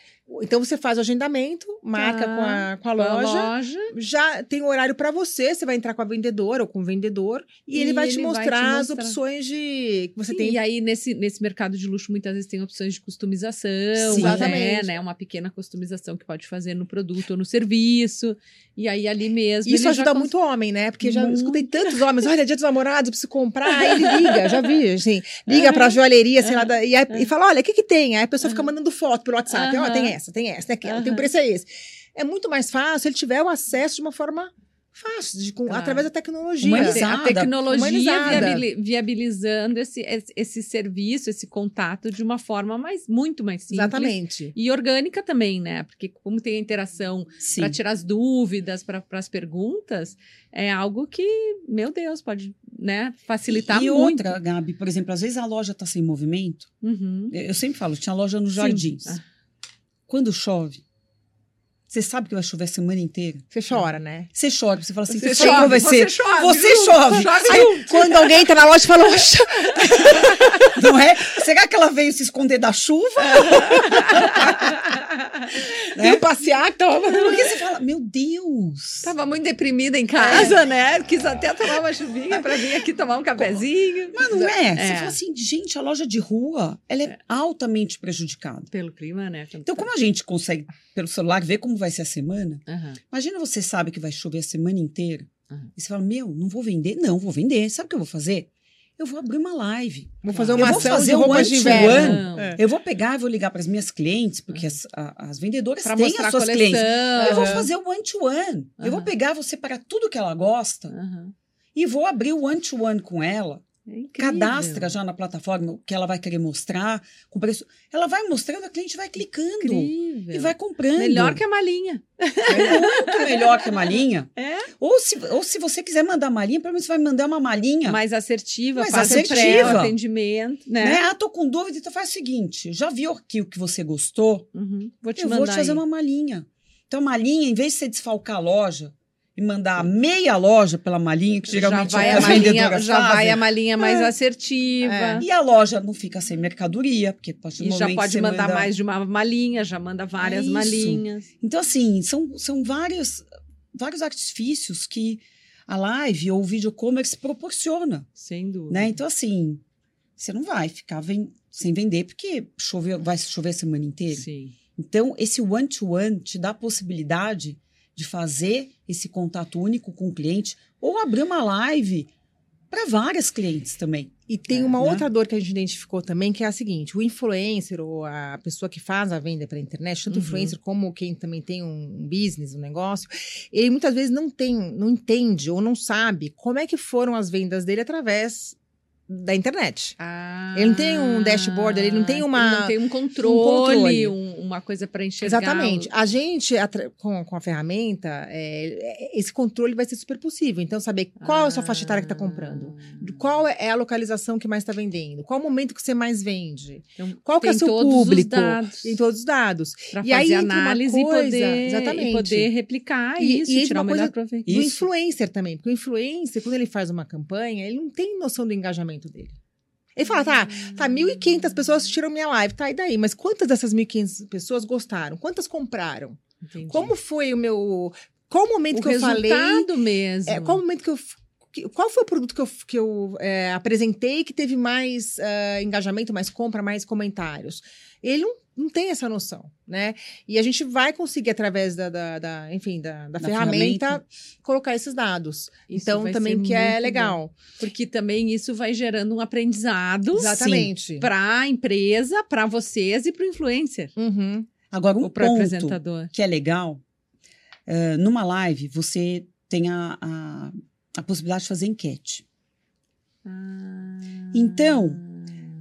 Então 0.42 0.60
você 0.60 0.76
faz 0.76 0.98
o 0.98 1.02
agendamento, 1.02 1.68
marca 1.84 2.26
com, 2.26 2.42
a, 2.42 2.78
com, 2.82 2.90
a, 2.90 2.94
loja, 2.94 3.40
a 3.40 3.56
loja, 3.58 3.80
já 3.96 4.44
tem 4.44 4.62
o 4.62 4.66
horário 4.66 4.96
para 4.96 5.12
você, 5.12 5.54
você 5.54 5.66
vai 5.68 5.76
entrar 5.76 5.94
com 5.94 6.02
a 6.02 6.06
vendedora 6.06 6.64
ou 6.64 6.68
com 6.68 6.80
o 6.80 6.84
vendedor 6.84 7.46
e, 7.68 7.78
e 7.78 7.82
ele, 7.82 7.94
vai, 7.94 8.06
ele 8.06 8.14
te 8.14 8.22
vai, 8.22 8.34
te 8.34 8.40
mostrar 8.40 8.80
as 8.80 8.90
opções 8.90 9.46
de 9.46 10.10
que 10.12 10.14
você 10.16 10.32
Sim, 10.32 10.38
tem. 10.38 10.52
E 10.54 10.58
aí 10.58 10.82
nesse, 10.82 11.14
nesse 11.14 11.42
mercado 11.44 11.78
de 11.78 11.88
luxo 11.88 12.12
muitas 12.12 12.34
vezes 12.34 12.50
tem 12.50 12.62
opções 12.62 12.96
de 12.96 13.02
customização, 13.02 13.70
Sim, 14.16 14.24
né, 14.24 14.82
né, 14.84 15.00
uma 15.00 15.14
pequena 15.14 15.52
customização 15.52 16.18
que 16.18 16.26
pode 16.26 16.48
fazer 16.48 16.74
no 16.74 16.88
produto 16.88 17.32
ou 17.32 17.38
no 17.38 17.46
serviço. 17.46 18.36
E 18.78 18.88
aí 18.88 19.08
ali 19.08 19.30
mesmo. 19.30 19.74
Isso 19.74 19.88
ajuda 19.88 20.12
cons... 20.12 20.20
muito 20.20 20.38
homem, 20.38 20.72
né? 20.72 20.92
Porque 20.92 21.12
já 21.12 21.22
muito. 21.22 21.38
escutei 21.38 21.64
tantos 21.64 22.02
homens, 22.02 22.26
olha, 22.26 22.46
dia 22.46 22.56
dos 22.56 22.64
namorados, 22.64 23.10
preciso 23.10 23.30
comprar, 23.30 23.74
aí 23.74 23.92
ele 23.92 24.18
liga, 24.18 24.50
já 24.50 24.60
vi, 24.60 24.92
assim, 24.92 25.22
liga 25.48 25.68
uhum. 25.68 25.74
pra 25.74 25.90
joalheria, 25.90 26.44
sei 26.44 26.56
lá, 26.56 26.66
e, 26.84 26.96
aí, 26.96 27.06
e 27.20 27.26
fala, 27.26 27.48
olha, 27.48 27.62
o 27.62 27.64
que 27.64 27.74
que 27.74 27.84
tem? 27.84 28.18
Aí 28.18 28.24
a 28.24 28.28
pessoa 28.28 28.50
fica 28.50 28.62
mandando 28.62 28.92
foto 28.92 29.24
pelo 29.24 29.38
WhatsApp, 29.38 29.76
ó, 29.78 29.86
oh, 29.86 29.92
tem 29.92 30.15
essa, 30.16 30.32
tem 30.32 30.50
essa, 30.50 30.68
tem 30.68 30.74
aquela, 30.76 31.02
tem 31.02 31.14
o 31.14 31.16
preço 31.16 31.38
é 31.38 31.48
esse. 31.48 31.66
É 32.16 32.24
muito 32.24 32.50
mais 32.50 32.72
fácil 32.72 33.10
ele 33.10 33.16
tiver 33.16 33.42
o 33.42 33.50
acesso 33.50 33.96
de 33.96 34.02
uma 34.02 34.12
forma 34.12 34.52
fácil, 34.96 35.42
de, 35.42 35.52
com, 35.52 35.66
claro. 35.66 35.82
através 35.82 36.06
da 36.06 36.10
tecnologia. 36.10 36.68
Humanizada. 36.70 37.24
A 37.24 37.24
tecnologia 37.24 38.14
viabilizando 38.80 39.78
esse, 39.78 40.06
esse 40.36 40.64
serviço, 40.64 41.30
esse 41.30 41.48
contato 41.48 42.10
de 42.10 42.24
uma 42.24 42.40
forma 42.40 42.78
mais, 42.78 43.06
muito 43.08 43.44
mais 43.44 43.64
simples. 43.64 43.80
Exatamente. 43.80 44.54
E 44.56 44.72
orgânica 44.72 45.22
também, 45.22 45.60
né? 45.60 45.84
Porque 45.84 46.08
como 46.08 46.40
tem 46.40 46.56
a 46.56 46.60
interação 46.60 47.28
para 47.58 47.70
tirar 47.70 47.92
as 47.92 48.06
dúvidas, 48.06 48.84
para 48.84 49.04
as 49.12 49.28
perguntas, 49.28 50.16
é 50.50 50.72
algo 50.72 51.06
que, 51.06 51.28
meu 51.68 51.92
Deus, 51.92 52.22
pode 52.22 52.56
né, 52.80 53.14
facilitar 53.28 53.84
e, 53.84 53.88
e 53.88 53.92
muito. 53.92 54.24
E 54.24 54.28
outra, 54.28 54.40
Gabi, 54.40 54.74
por 54.74 54.88
exemplo, 54.88 55.12
às 55.12 55.20
vezes 55.20 55.36
a 55.36 55.46
loja 55.46 55.74
está 55.74 55.86
sem 55.86 56.02
movimento. 56.02 56.68
Uhum. 56.82 57.30
Eu 57.34 57.54
sempre 57.54 57.78
falo, 57.78 57.98
tinha 57.98 58.14
loja 58.14 58.40
nos 58.40 58.54
jardins. 58.54 59.08
Ah. 59.08 59.35
Quando 60.08 60.32
chove, 60.32 60.84
você 61.88 62.02
sabe 62.02 62.28
que 62.28 62.34
vai 62.36 62.44
chover 62.44 62.66
a 62.66 62.68
semana 62.68 63.00
inteira. 63.00 63.38
Você 63.50 63.62
chora, 63.62 64.00
né? 64.00 64.28
Você 64.34 64.50
chora, 64.52 64.82
você 64.82 64.94
fala 64.94 65.04
assim, 65.06 65.20
Você 65.20 65.34
"Sei 65.36 65.46
como 65.48 65.58
chove, 65.60 65.70
vai 65.70 65.80
você 65.80 65.90
ser. 65.98 66.10
chove, 66.10 66.42
Você 66.42 66.76
chove. 66.86 67.24
chove 67.24 67.52
Aí, 67.52 67.86
Quando 67.90 68.14
alguém 68.16 68.42
entra 68.42 68.56
na 68.56 68.66
loja 68.66 68.84
e 68.84 68.88
fala, 68.88 69.06
"Oxa, 69.08 69.38
não 70.86 71.00
é? 71.00 71.16
Será 71.16 71.68
que 71.68 71.76
ela 71.76 71.90
veio 71.90 72.14
se 72.14 72.24
esconder 72.24 72.58
da 72.58 72.72
chuva? 72.72 73.06
né? 75.96 76.16
passear, 76.18 76.70
então. 76.70 77.02
Porque 77.02 77.44
você 77.44 77.58
fala, 77.58 77.80
meu 77.80 78.00
Deus. 78.00 79.02
Tava 79.04 79.26
muito 79.26 79.44
deprimida 79.44 79.98
em 79.98 80.06
casa, 80.06 80.66
né? 80.66 81.02
Quis 81.04 81.26
até 81.26 81.54
tomar 81.54 81.80
uma 81.80 81.94
chuvinha 81.94 82.42
para 82.42 82.56
vir 82.56 82.76
aqui 82.76 82.94
tomar 82.94 83.18
um 83.18 83.24
cafezinho. 83.24 84.12
Mas 84.16 84.32
não 84.32 84.48
é? 84.48 84.68
É. 84.68 84.76
Você 84.76 84.96
fala 84.96 85.08
assim, 85.08 85.36
gente, 85.36 85.78
a 85.78 85.82
loja 85.82 86.08
de 86.08 86.20
rua, 86.20 86.80
ela 86.88 87.04
é, 87.04 87.18
altamente 87.28 88.00
prejudicada. 88.00 88.64
Pelo 88.72 88.92
clima, 88.92 89.30
né? 89.30 89.48
Então, 89.54 89.76
como 89.76 89.94
a 89.94 89.98
gente 89.98 90.24
consegue, 90.24 90.66
pelo 90.94 91.08
celular, 91.08 91.44
ver 91.44 91.58
como 91.58 91.78
vai 91.78 91.92
ser 91.92 92.04
a 92.04 92.06
semana, 92.06 92.60
Aham. 92.68 92.94
imagina 93.12 93.40
você 93.40 93.62
sabe 93.62 93.92
que 93.92 94.00
vai 94.00 94.12
chover 94.12 94.40
a 94.40 94.44
semana 94.44 94.80
inteira. 94.80 95.26
Uhum. 95.50 95.70
E 95.78 95.82
você 95.82 95.88
fala, 95.88 96.02
meu, 96.02 96.34
não 96.34 96.50
vou 96.50 96.64
vender? 96.64 96.96
Não, 96.96 97.20
vou 97.20 97.32
vender. 97.32 97.70
Sabe 97.70 97.86
o 97.86 97.90
que 97.90 97.96
eu 97.96 98.00
vou 98.00 98.08
fazer? 98.08 98.50
Eu 98.98 99.06
vou 99.06 99.20
abrir 99.20 99.38
uma 99.38 99.54
live. 99.54 100.10
Vou 100.24 100.34
fazer 100.34 100.54
Eu 100.54 100.56
uma 100.58 100.68
vou 100.68 100.78
ação 100.78 100.92
fazer 100.92 101.12
de 101.12 101.16
um 101.16 101.20
roupas 101.20 101.48
de. 101.50 101.64
Não. 101.64 102.40
É. 102.40 102.56
Eu 102.58 102.70
vou 102.70 102.80
pegar 102.80 103.16
e 103.16 103.18
vou 103.18 103.28
ligar 103.30 103.52
para 103.52 103.60
as 103.60 103.68
minhas 103.68 103.92
clientes, 103.92 104.40
porque 104.40 104.66
as, 104.66 104.88
a- 104.96 105.30
as 105.30 105.38
vendedoras 105.40 105.84
Pra 105.84 105.96
têm 105.96 106.06
as 106.26 106.32
suas 106.32 106.44
clientes. 106.46 106.80
Eu 107.30 107.36
vou 107.36 107.46
fazer 107.46 107.76
o 107.76 107.88
one-to-one. 107.90 108.68
Eu 108.80 108.92
vou 108.92 109.02
pegar, 109.02 109.34
vou 109.34 109.44
separar 109.44 109.80
tudo 109.88 110.10
que 110.10 110.18
ela 110.18 110.34
gosta 110.34 110.88
Aham. 110.88 111.30
e 111.76 111.86
vou 111.86 112.06
abrir 112.06 112.32
o 112.34 112.44
one-to-one 112.44 113.02
com 113.02 113.22
ela. 113.22 113.62
É. 113.88 114.08
Cadastra 114.14 114.90
já 114.90 115.04
na 115.04 115.14
plataforma 115.14 115.74
o 115.74 115.78
que 115.78 115.94
ela 115.94 116.08
vai 116.08 116.18
querer 116.18 116.40
mostrar, 116.40 117.04
com 117.30 117.40
preço. 117.40 117.66
Ela 117.94 118.08
vai 118.08 118.24
mostrando, 118.24 118.64
a 118.66 118.70
cliente 118.70 118.98
vai 118.98 119.08
clicando 119.10 119.74
Incrível. 119.74 120.36
e 120.36 120.40
vai 120.40 120.56
comprando. 120.56 120.98
Melhor 120.98 121.36
que 121.36 121.44
a 121.44 121.48
malinha. 121.48 122.02
É 122.18 122.80
muito 122.80 123.20
melhor 123.20 123.62
que 123.62 123.70
a 123.70 123.72
malinha. 123.72 124.30
É? 124.36 124.58
Ou 124.80 125.00
se, 125.00 125.18
ou 125.28 125.44
se 125.44 125.60
você 125.60 125.84
quiser 125.84 126.04
mandar 126.04 126.30
malinha, 126.30 126.60
pelo 126.60 126.74
menos 126.74 126.86
você 126.86 126.94
vai 126.94 126.98
mandar 126.98 127.26
uma 127.28 127.40
malinha. 127.40 127.92
Mais 127.92 128.12
assertiva, 128.12 128.82
Mais 128.82 128.94
assertiva. 128.94 129.80
atendimento, 129.82 130.70
né? 130.70 130.86
né? 130.86 131.02
Ah, 131.04 131.16
tô 131.16 131.30
com 131.30 131.48
dúvida, 131.48 131.78
então 131.78 131.92
faz 131.92 132.10
o 132.10 132.14
seguinte: 132.14 132.74
já 132.74 132.90
viu 132.90 133.12
aqui 133.12 133.42
o 133.42 133.46
que 133.46 133.60
você 133.60 133.84
gostou? 133.84 134.50
Uhum. 134.54 134.92
Vou 135.02 135.14
te 135.14 135.24
eu 135.24 135.30
mandar 135.30 135.38
vou 135.38 135.48
te 135.48 135.56
fazer 135.56 135.72
aí. 135.72 135.78
uma 135.78 135.86
malinha. 135.86 136.46
Então, 136.88 137.00
a 137.00 137.04
malinha, 137.04 137.50
em 137.50 137.54
vez 137.54 137.74
de 137.74 137.80
você 137.80 137.88
desfalcar 137.88 138.38
a 138.38 138.40
loja 138.40 138.94
e 139.38 139.42
mandar 139.42 139.84
meia 139.84 140.38
loja 140.38 140.78
pela 140.78 140.98
malinha, 140.98 141.42
que 141.42 141.52
geralmente 141.52 141.92
já 141.92 141.98
vai 141.98 142.08
é 142.08 142.14
a 142.14 142.22
malinha, 142.22 142.80
já 142.80 142.96
fazem, 142.96 143.16
vai 143.16 143.30
a 143.30 143.36
malinha 143.36 143.76
mais 143.78 144.00
É. 144.00 144.06
assertiva. 144.08 144.94
É. 144.94 145.20
E 145.22 145.30
a 145.30 145.42
loja 145.42 145.82
não 145.82 145.94
fica 145.94 146.22
sem 146.22 146.38
mercadoria, 146.38 147.12
porque 147.12 147.34
do 147.34 147.50
E 147.64 147.72
já 147.72 147.94
pode 147.94 148.22
mandar 148.22 148.44
manda- 148.44 148.54
mais 148.54 148.76
de 148.78 148.82
uma 148.84 149.04
malinha, 149.06 149.64
já 149.64 149.78
manda 149.78 150.06
várias 150.06 150.46
isso. 150.46 150.54
malinhas. 150.54 151.26
Então, 151.44 151.60
assim, 151.60 152.02
são, 152.02 152.38
são 152.38 152.64
vários, 152.64 153.26
vários 153.74 154.02
artifícios 154.02 154.88
que 154.88 155.20
a 155.68 155.76
live 155.76 156.32
ou 156.32 156.40
o 156.40 156.44
video 156.44 156.72
commerce 156.72 157.18
proporciona, 157.18 158.08
Sem 158.14 158.50
dúvida. 158.52 158.74
né? 158.80 158.88
Então, 158.88 159.06
assim, 159.06 159.60
você 160.16 160.32
não 160.32 160.44
vai 160.44 160.70
ficar 160.70 161.02
ven- 161.02 161.30
sem 161.52 161.74
vender 161.74 162.06
porque 162.06 162.48
chover, 162.58 162.98
vai 163.00 163.18
chover 163.18 163.50
a 163.50 163.54
semana 163.54 163.84
inteira. 163.84 164.16
Sim. 164.22 164.54
Então, 164.80 165.14
esse 165.18 165.42
one-to-one 165.42 166.20
te 166.20 166.38
dá 166.38 166.52
a 166.52 166.54
possibilidade 166.54 167.58
de 167.96 168.04
fazer 168.06 168.72
esse 168.88 169.08
contato 169.10 169.60
único 169.60 169.92
com 169.94 170.10
o 170.10 170.14
cliente 170.14 170.58
ou 170.82 171.00
abrir 171.00 171.24
uma 171.24 171.44
live 171.44 172.08
para 172.70 172.88
várias 172.88 173.32
clientes 173.32 173.76
também. 173.78 174.12
E 174.28 174.38
tem 174.38 174.62
É, 174.62 174.66
uma 174.66 174.82
né? 174.82 174.90
outra 174.90 175.10
dor 175.10 175.28
que 175.28 175.36
a 175.36 175.40
gente 175.40 175.52
identificou 175.52 176.02
também, 176.02 176.34
que 176.34 176.44
é 176.44 176.48
a 176.48 176.52
seguinte: 176.52 176.98
o 176.98 177.02
influencer 177.02 177.80
ou 177.80 178.04
a 178.06 178.40
pessoa 178.44 178.68
que 178.68 178.80
faz 178.80 179.12
a 179.12 179.20
venda 179.20 179.48
pela 179.48 179.62
internet, 179.62 180.04
tanto 180.04 180.16
o 180.16 180.20
Uhum. 180.20 180.26
influencer 180.26 180.60
como 180.60 180.92
quem 180.92 181.14
também 181.16 181.42
tem 181.42 181.64
um 181.64 181.86
um 182.02 182.08
business, 182.08 182.54
um 182.56 182.60
negócio, 182.60 183.08
ele 183.52 183.70
muitas 183.70 183.94
vezes 183.94 184.10
não 184.10 184.30
tem, 184.30 184.56
não 184.74 184.90
entende 184.90 185.50
ou 185.50 185.62
não 185.62 185.76
sabe 185.76 186.32
como 186.36 186.60
é 186.60 186.68
que 186.68 186.76
foram 186.76 187.16
as 187.16 187.30
vendas 187.30 187.64
dele 187.66 187.82
através 187.82 188.56
da 189.08 189.36
internet. 189.36 189.96
Ah, 190.00 190.56
Ele 190.58 190.66
não 190.68 190.74
tem 190.76 190.98
um 191.00 191.22
dashboard, 191.22 191.80
ele 191.80 191.92
não 191.92 192.04
tem 192.04 192.24
uma- 192.24 192.48
Ele 192.48 192.56
não 192.62 192.68
tem 192.68 192.78
um 192.80 192.90
controle, 192.90 193.76
controle. 193.76 194.08
um- 194.08 194.36
uma 194.42 194.62
coisa 194.62 194.88
para 194.88 195.06
enxergar. 195.06 195.38
Exatamente. 195.38 195.88
o- 195.88 195.92
A 195.94 196.06
gente, 196.06 196.56
com, 196.98 197.24
com 197.26 197.36
a 197.36 197.42
ferramenta, 197.42 198.10
é, 198.30 199.12
é, 199.14 199.20
esse 199.20 199.32
controle 199.32 199.76
vai 199.76 199.86
ser 199.86 199.96
super 199.96 200.18
possível. 200.18 200.62
Então, 200.64 200.80
saber 200.80 201.12
qual 201.24 201.46
é 201.46 201.48
a 201.48 201.52
sua 201.52 201.62
faixa 201.64 201.84
etária 201.84 202.02
que 202.02 202.06
está 202.12 202.16
comprando. 202.16 202.76
Ah. 202.78 203.14
Qual 203.18 203.48
é 203.48 203.70
a 203.70 203.76
localização 203.76 204.40
que 204.40 204.48
mais 204.48 204.64
está 204.64 204.74
vendendo? 204.74 205.24
Qual 205.24 205.40
o 205.40 205.44
momento 205.44 205.74
que 205.76 205.82
você 205.82 205.94
mais 205.94 206.24
vende? 206.24 206.82
Então, 206.94 207.14
Qual 207.24 207.40
que 207.40 207.48
é 207.48 207.52
o 207.52 207.54
seu 207.54 207.68
todos 207.68 207.94
público? 207.94 208.22
Os 208.22 208.26
dados 208.42 208.82
Tem 208.82 208.96
todos 208.96 209.20
os 209.20 209.26
dados. 209.26 209.74
para 209.92 210.02
E 210.02 210.10
fazer 210.10 210.14
aí 210.14 210.34
análise 210.34 211.02
coisa- 211.02 211.28
e, 211.28 211.42
poder, 211.42 211.68
exatamente. 211.68 212.10
e 212.10 212.12
poder 212.12 212.50
replicar 212.50 213.22
E- 213.22 213.42
isso 213.42 213.52
e 213.52 213.64
e, 213.64 213.68
tirar 213.68 213.82
o 213.82 213.84
melhor 213.84 214.10
proveito. 214.10 214.46
Do 214.46 214.52
Isso. 214.52 214.68
influencer 214.86 215.30
também. 215.30 215.58
Porque 215.58 215.70
o 215.70 215.74
influencer, 215.74 216.42
quando 216.42 216.56
ele 216.56 216.66
faz 216.66 216.90
uma 216.90 217.06
campanha, 217.06 217.66
ele 217.68 217.76
não 217.78 217.90
tem 217.90 218.18
noção 218.20 218.46
do 218.48 218.54
engajamento 218.54 218.95
dele. 219.00 219.32
Ele 219.96 220.06
fala, 220.06 220.26
tá, 220.26 220.46
tá, 220.76 220.90
1.500 220.90 221.54
pessoas 221.54 221.78
assistiram 221.78 222.10
minha 222.10 222.28
live, 222.28 222.54
tá, 222.54 222.70
e 222.70 222.74
daí? 222.74 222.98
Mas 222.98 223.14
quantas 223.14 223.48
dessas 223.48 223.74
1.500 223.74 224.28
pessoas 224.28 224.66
gostaram? 224.66 225.16
Quantas 225.16 225.48
compraram? 225.48 226.18
Entendi. 226.44 226.68
Como 226.68 226.96
foi 226.96 227.34
o 227.34 227.38
meu... 227.38 227.94
Qual 228.28 228.46
o 228.46 228.50
momento 228.50 228.80
o 228.80 228.82
que 228.82 228.90
eu 228.90 229.00
falei... 229.00 229.32
resultado 229.32 229.78
mesmo. 229.78 230.32
É, 230.32 230.42
qual 230.42 230.58
o 230.58 230.62
momento 230.62 230.84
que 230.84 230.90
eu. 230.90 231.00
Qual 231.70 231.90
foi 231.90 232.04
o 232.04 232.06
produto 232.06 232.36
que 232.36 232.42
eu, 232.42 232.50
que 232.68 232.78
eu 232.78 233.16
é, 233.22 233.54
apresentei 233.54 234.26
que 234.26 234.34
teve 234.34 234.58
mais 234.58 235.18
é, 235.20 235.64
engajamento, 235.64 236.12
mais 236.12 236.30
compra, 236.30 236.62
mais 236.62 236.84
comentários? 236.84 237.62
Ele 238.04 238.24
não, 238.24 238.36
não 238.58 238.70
tem 238.70 238.90
essa 238.90 239.10
noção, 239.10 239.52
né? 239.68 239.94
E 240.28 240.40
a 240.40 240.42
gente 240.42 240.64
vai 240.64 240.94
conseguir, 240.94 241.32
através 241.32 241.76
da, 241.76 241.90
da- 241.90 242.20
da, 242.20 242.54
enfim, 242.54 242.80
da, 242.80 243.04
da 243.10 243.20
Da 243.20 243.20
ferramenta, 243.20 243.86
ferramenta. 243.88 244.06
colocar 244.42 244.74
esses 244.74 244.94
dados. 244.94 245.50
Isso 245.70 245.84
então, 245.90 246.10
também 246.12 246.42
que 246.42 246.54
é 246.54 246.80
legal. 246.80 247.34
Porque 247.60 247.86
também 247.86 248.34
isso 248.34 248.56
vai 248.56 248.74
gerando 248.74 249.14
um 249.16 249.20
aprendizado 249.20 250.18
Exatamente. 250.18 251.00
para 251.00 251.40
a 251.42 251.48
empresa, 251.48 252.24
para 252.24 252.46
vocês 252.46 253.06
e 253.06 253.12
para 253.12 253.26
o 253.26 253.30
influencer. 253.30 253.92
Uhum. 253.98 254.46
Agora, 254.72 254.98
um 254.98 255.04
ou 255.04 255.10
para 255.10 255.26
o 255.26 255.28
ponto 255.28 255.36
apresentador. 255.36 256.08
que 256.12 256.22
é 256.22 256.28
legal, 256.28 256.80
eh, 257.68 257.98
numa 257.98 258.24
live 258.24 258.68
você 258.70 259.26
tem 259.50 259.70
a, 259.70 259.98
a, 260.02 260.52
a 260.98 261.04
possibilidade 261.04 261.44
de 261.44 261.48
fazer 261.50 261.66
enquete. 261.68 262.26
Ah. 263.26 264.00
Então, 264.34 264.96